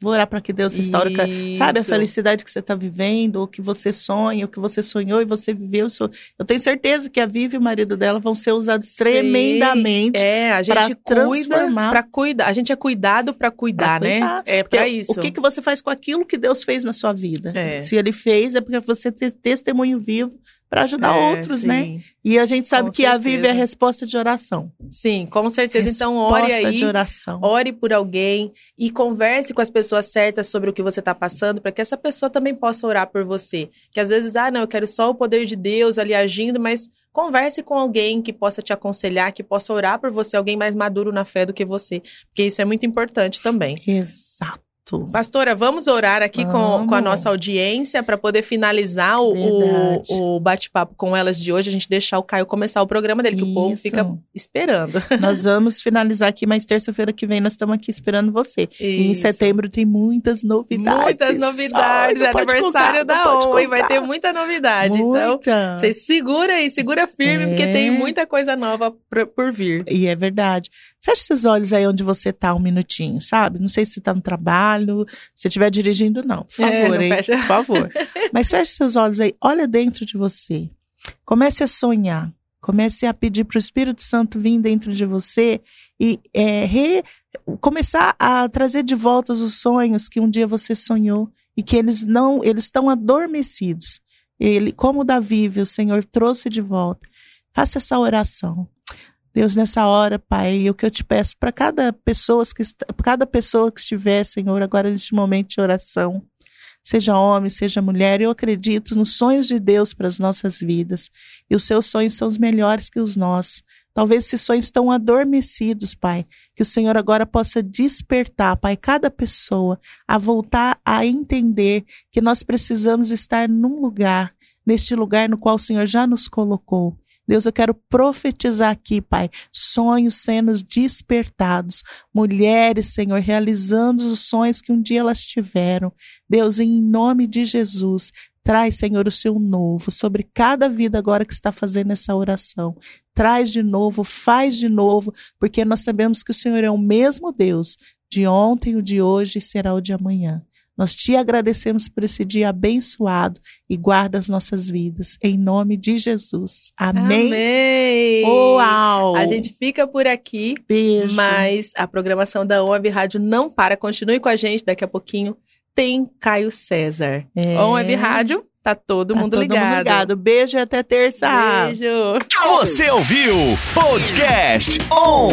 Vou 0.03 0.13
orar 0.13 0.27
para 0.27 0.41
que 0.41 0.51
Deus 0.53 0.73
restaure, 0.75 1.13
ca- 1.13 1.27
sabe, 1.59 1.79
a 1.79 1.83
Isso. 1.83 1.91
felicidade 1.91 2.43
que 2.43 2.51
você 2.51 2.61
está 2.61 2.75
vivendo, 2.75 3.37
ou 3.37 3.47
que 3.47 3.61
você 3.61 3.93
sonha, 3.93 4.47
ou 4.47 4.49
que 4.51 4.59
você 4.59 4.83
sonhou 4.83 5.21
e 5.21 5.27
você 5.27 5.53
viveu. 5.53 5.87
isso. 5.89 6.11
Eu 6.39 6.45
tenho 6.45 6.59
certeza 6.59 7.11
que 7.11 7.21
a 7.21 7.27
Vivi 7.27 7.57
e 7.57 7.59
o 7.59 7.63
marido 7.63 7.97
dela 7.99 8.19
vão 8.19 8.35
ser 8.35 8.53
usados 8.53 8.95
tremendamente. 8.95 10.19
É, 10.19 10.53
a 10.53 10.65
pra 10.65 10.83
gente 10.87 10.97
cuida 11.05 11.49
transformar. 11.49 11.91
para 11.91 12.03
cuidar. 12.03 12.47
A 12.47 12.53
gente 12.53 12.73
é 12.73 12.77
cuidado 12.77 13.35
para 13.35 13.51
cuidar, 13.51 14.01
Pra 14.01 14.09
né? 14.09 14.19
cuidar. 14.21 14.43
É 14.47 14.63
Porque 14.63 14.77
para 14.77 14.89
isso. 14.89 15.13
O 15.13 15.21
que, 15.21 15.31
que 15.31 15.41
você 15.41 15.61
faz 15.61 15.83
com 15.83 15.91
aquilo 15.91 16.25
que 16.25 16.39
Deus 16.39 16.63
fez 16.65 16.85
na 16.85 16.93
sua 16.93 17.13
vida? 17.13 17.53
É. 17.55 17.83
Se 17.83 17.97
ele 17.97 18.13
fez, 18.13 18.55
é 18.55 18.61
porque 18.61 18.81
você 18.81 19.13
tem 19.13 19.31
testemunho 19.31 19.99
vivo 19.99 20.33
para 20.71 20.85
ajudar 20.85 21.17
É, 21.17 21.31
outros, 21.37 21.63
sim. 21.63 21.67
né? 21.67 22.01
E 22.25 22.39
a 22.39 22.47
gente 22.47 22.69
sabe 22.69 22.91
Com 22.91 22.95
que 22.97 23.05
a 23.05 23.19
Vivi 23.19 23.35
é 23.35 23.39
a 23.39 23.43
certeza. 23.43 23.59
resposta 23.59 24.07
de 24.07 24.17
oração. 24.17 24.71
Sim, 24.89 25.27
com 25.27 25.51
certeza. 25.51 25.91
Então, 25.91 26.17
ore 26.17 26.43
Resposta 26.47 26.69
aí. 26.69 26.77
de 26.77 26.85
oração. 26.85 27.41
Ore 27.43 27.73
por 27.73 27.93
alguém 27.93 28.53
e 28.79 28.89
converse 28.89 29.53
com 29.53 29.61
as 29.61 29.69
pessoas 29.69 30.07
certas 30.07 30.47
sobre 30.47 30.71
o 30.71 30.73
que 30.73 30.81
você 30.83 31.01
está 31.01 31.13
passando, 31.15 31.61
para 31.61 31.73
que 31.73 31.81
essa 31.81 31.97
pessoa 31.97 32.31
também 32.31 32.55
possa 32.55 32.87
orar 32.87 33.09
por 33.09 33.25
você. 33.25 33.69
Que 33.91 33.99
às 33.99 34.11
vezes, 34.11 34.37
ah, 34.37 34.49
não, 34.51 34.61
eu 34.61 34.69
quero 34.69 34.87
só 34.87 35.11
o 35.11 35.15
poder 35.15 35.45
de 35.45 35.57
Deus 35.57 35.99
ali 35.99 36.15
agindo, 36.15 36.61
mas 36.61 36.89
converse 37.13 37.61
com 37.65 37.75
alguém 37.75 38.23
que 38.23 38.33
possa 38.33 38.63
te 38.63 38.73
aconselhar, 38.73 39.33
que 39.33 39.43
possa 39.43 39.73
orar 39.73 39.99
por 39.99 40.13
você, 40.13 40.37
alguém 40.37 40.57
mais 40.57 40.77
maduro 40.77 41.11
na 41.11 41.25
fé 41.25 41.45
do 41.45 41.53
que 41.53 41.65
você, 41.65 42.01
porque 42.29 42.45
isso 42.45 42.63
é 42.63 42.65
muito 42.65 42.87
importante 42.87 43.43
também. 43.43 43.83
Exato. 43.85 44.61
Pastora, 44.99 45.55
vamos 45.55 45.87
orar 45.87 46.23
aqui 46.23 46.45
com, 46.45 46.53
Vamos. 46.53 46.89
com 46.89 46.95
a 46.95 47.01
nossa 47.01 47.29
audiência 47.29 48.03
para 48.03 48.19
poder 48.19 48.43
finalizar 48.43 49.21
o, 49.21 49.33
o, 49.33 50.37
o 50.37 50.41
bate-papo 50.41 50.95
com 50.97 51.17
elas 51.17 51.41
de 51.41 51.53
hoje. 51.53 51.69
A 51.69 51.73
gente 51.73 51.89
deixar 51.89 52.19
o 52.19 52.23
Caio 52.23 52.45
começar 52.47 52.83
o 52.83 52.87
programa 52.87 53.23
dele, 53.23 53.37
que 53.37 53.45
o 53.45 53.55
povo 53.55 53.75
Isso. 53.75 53.83
fica 53.83 54.07
esperando. 54.35 55.03
Nós 55.21 55.45
vamos 55.45 55.81
finalizar 55.83 56.29
aqui, 56.29 56.47
mas 56.47 56.65
terça-feira 56.65 57.13
que 57.13 57.27
vem 57.27 57.41
nós 57.41 57.53
estamos 57.53 57.75
aqui 57.77 57.91
esperando 57.91 58.33
você. 58.33 58.69
E 58.81 59.09
em 59.09 59.13
Isso. 59.13 59.23
setembro 59.23 59.69
tem 59.69 59.85
muitas 59.85 60.43
novidades. 60.43 61.03
Muitas 61.05 61.39
novidades. 61.39 62.23
É 62.23 62.31
aniversário 62.31 62.63
contar, 62.63 63.05
da 63.05 63.23
pode 63.23 63.47
ON, 63.47 63.59
e 63.61 63.67
vai 63.67 63.87
ter 63.87 64.01
muita 64.01 64.33
novidade. 64.33 64.97
Então, 64.97 65.31
Muita. 65.35 65.79
você 65.79 65.93
segura 65.93 66.55
aí, 66.55 66.71
segura 66.71 67.07
firme, 67.07 67.45
É. 67.45 67.47
porque 67.49 67.67
tem 67.67 67.91
muita 67.91 68.27
coisa 68.27 68.57
nova 68.57 68.93
por, 69.09 69.27
por 69.27 69.53
vir. 69.53 69.85
E 69.89 70.07
é 70.07 70.17
verdade. 70.17 70.71
Feche 71.03 71.23
seus 71.23 71.45
olhos 71.45 71.73
aí 71.73 71.87
onde 71.87 72.03
você 72.03 72.33
tá 72.33 72.55
um 72.55 72.59
minutinho, 72.59 73.21
sabe? 73.21 73.59
Não 73.59 73.69
sei 73.69 73.87
se 73.87 73.93
você 73.95 74.01
tá 74.01 74.13
no 74.15 74.21
trabalho, 74.21 75.07
se 75.35 75.49
estiver 75.49 75.71
dirigindo, 75.71 76.23
não. 76.23 76.45
Por 76.45 76.63
É, 76.65 76.83
favor, 76.83 76.97
não 76.97 77.03
hein? 77.03 77.09
fecha. 77.15 77.37
Por 77.39 77.45
favor. 77.47 77.91
Mas 78.33 78.49
feche 78.51 78.73
seus 78.73 78.97
olhos 78.97 79.19
aí, 79.21 79.35
olha 79.43 79.67
dentro 79.67 80.05
de 80.05 80.17
você. 80.19 80.69
Comece 81.25 81.65
a 81.65 81.67
sonhar. 81.67 82.31
Comece 82.61 83.07
a 83.07 83.15
pedir 83.15 83.45
para 83.45 83.57
o 83.57 83.59
Espírito 83.59 84.03
Santo 84.03 84.39
vir 84.39 84.61
dentro 84.61 84.93
de 84.93 85.07
você 85.07 85.63
e 85.99 86.21
é, 86.35 86.67
re- 86.67 87.03
começar 87.59 88.15
a 88.19 88.47
trazer 88.51 88.83
de 88.83 88.95
volta 88.95 89.33
os 89.33 89.55
sonhos 89.55 90.07
que 90.11 90.21
um 90.21 90.29
dia 90.29 90.47
você 90.47 90.75
sonhou 90.75 91.31
e 91.57 91.63
que 91.63 91.75
eles 91.77 92.05
não, 92.05 92.45
eles 92.45 92.65
estão 92.65 92.91
adormecidos. 92.91 94.01
Ele, 94.39 94.73
como 94.73 95.05
Davi, 95.05 95.49
o 95.49 95.65
Senhor 95.65 96.05
trouxe 96.05 96.51
de 96.51 96.61
volta. 96.61 97.09
Faça 97.53 97.79
essa 97.79 97.99
oração. 97.99 98.69
Deus, 99.33 99.55
nessa 99.55 99.87
hora, 99.87 100.19
Pai, 100.19 100.69
o 100.69 100.75
que 100.75 100.85
eu 100.85 100.91
te 100.91 101.05
peço 101.05 101.37
para 101.39 101.53
cada 101.53 101.93
pessoa 101.93 102.45
que 102.45 102.63
cada 103.03 103.27
pessoa 103.27 103.71
que 103.71 103.81
estiver, 103.81 104.25
Senhor, 104.25 104.61
agora 104.61 104.91
neste 104.91 105.15
momento 105.15 105.51
de 105.51 105.61
oração, 105.61 106.23
seja 106.83 107.17
homem, 107.17 107.49
seja 107.49 107.81
mulher, 107.81 108.21
eu 108.21 108.31
acredito 108.31 108.97
nos 108.97 109.17
sonhos 109.17 109.47
de 109.47 109.61
Deus 109.61 109.95
para 109.95 110.09
as 110.09 110.19
nossas 110.19 110.59
vidas. 110.59 111.11
E 111.49 111.55
os 111.55 111.63
seus 111.63 111.87
sonhos 111.87 112.15
são 112.15 112.27
os 112.27 112.39
melhores 112.39 112.91
que 112.91 112.99
os 112.99 113.17
nossos. 113.17 113.63
Talvez 113.95 114.25
esses 114.25 114.41
sonhos 114.41 114.67
estão 114.67 114.91
adormecidos, 114.91 115.95
Pai. 115.95 116.27
Que 116.55 116.63
o 116.63 116.67
Senhor 116.67 116.97
agora 116.97 117.25
possa 117.25 117.63
despertar, 117.63 118.57
Pai, 118.57 118.77
cada 118.77 119.11
pessoa 119.11 119.79
a 120.09 120.19
voltar 120.19 120.81
a 120.85 121.07
entender 121.07 121.85
que 122.11 122.21
nós 122.21 122.43
precisamos 122.43 123.13
estar 123.13 123.49
num 123.49 123.81
lugar, 123.81 124.35
neste 124.67 124.95
lugar 124.95 125.29
no 125.29 125.39
qual 125.39 125.55
o 125.55 125.59
Senhor 125.59 125.87
já 125.87 126.07
nos 126.07 126.27
colocou. 126.27 126.99
Deus, 127.31 127.47
eu 127.47 127.53
quero 127.53 127.73
profetizar 127.73 128.73
aqui, 128.73 129.01
Pai, 129.01 129.31
sonhos 129.53 130.17
sendo 130.17 130.53
despertados, 130.53 131.85
mulheres, 132.13 132.87
Senhor, 132.87 133.21
realizando 133.21 134.05
os 134.05 134.27
sonhos 134.27 134.61
que 134.61 134.73
um 134.73 134.83
dia 134.83 134.99
elas 134.99 135.25
tiveram. 135.25 135.93
Deus, 136.29 136.59
em 136.59 136.83
nome 136.83 137.29
de 137.29 137.45
Jesus, 137.45 138.11
traz, 138.43 138.79
Senhor, 138.79 139.07
o 139.07 139.13
seu 139.13 139.39
novo 139.39 139.93
sobre 139.93 140.29
cada 140.35 140.69
vida 140.69 140.99
agora 140.99 141.25
que 141.25 141.33
está 141.33 141.53
fazendo 141.53 141.93
essa 141.93 142.17
oração. 142.17 142.77
Traz 143.15 143.53
de 143.53 143.63
novo, 143.63 144.03
faz 144.03 144.57
de 144.57 144.69
novo, 144.69 145.15
porque 145.39 145.65
nós 145.65 145.85
sabemos 145.85 146.25
que 146.25 146.33
o 146.33 146.35
Senhor 146.35 146.65
é 146.65 146.71
o 146.71 146.77
mesmo 146.77 147.31
Deus 147.31 147.77
de 148.11 148.27
ontem, 148.27 148.75
o 148.75 148.83
de 148.83 149.01
hoje 149.01 149.39
e 149.39 149.41
será 149.41 149.73
o 149.73 149.81
de 149.81 149.93
amanhã. 149.93 150.45
Nós 150.81 150.97
te 150.97 151.15
agradecemos 151.15 151.91
por 151.91 152.05
esse 152.05 152.25
dia 152.25 152.49
abençoado 152.49 153.39
e 153.69 153.77
guarda 153.77 154.17
as 154.17 154.31
nossas 154.31 154.71
vidas. 154.71 155.19
Em 155.23 155.37
nome 155.37 155.77
de 155.77 155.99
Jesus. 155.99 156.73
Amém. 156.75 157.27
Amém! 157.27 158.25
Uau! 158.25 159.15
A 159.15 159.27
gente 159.27 159.55
fica 159.59 159.87
por 159.87 160.07
aqui, 160.07 160.55
Beijo. 160.67 161.15
mas 161.15 161.71
a 161.77 161.87
programação 161.87 162.47
da 162.47 162.65
OAB 162.65 162.89
Rádio 162.89 163.21
não 163.21 163.51
para. 163.51 163.77
Continue 163.77 164.19
com 164.21 164.31
a 164.31 164.37
gente, 164.37 164.65
daqui 164.65 164.83
a 164.83 164.89
pouquinho 164.89 165.37
tem 165.75 166.07
Caio 166.19 166.51
César. 166.51 167.27
É. 167.37 167.63
Web 167.63 167.95
Rádio, 167.97 168.43
tá 168.63 168.75
todo 168.75 169.13
Tá 169.13 169.21
mundo 169.21 169.33
todo 169.33 169.43
ligado. 169.43 169.63
mundo 169.67 169.77
ligado. 169.81 170.17
Beijo 170.17 170.57
e 170.57 170.61
até 170.61 170.83
terça. 170.83 171.29
Beijo. 171.67 171.85
Você 172.59 172.91
ouviu 172.91 173.35
Podcast 173.75 174.79
On! 174.91 175.29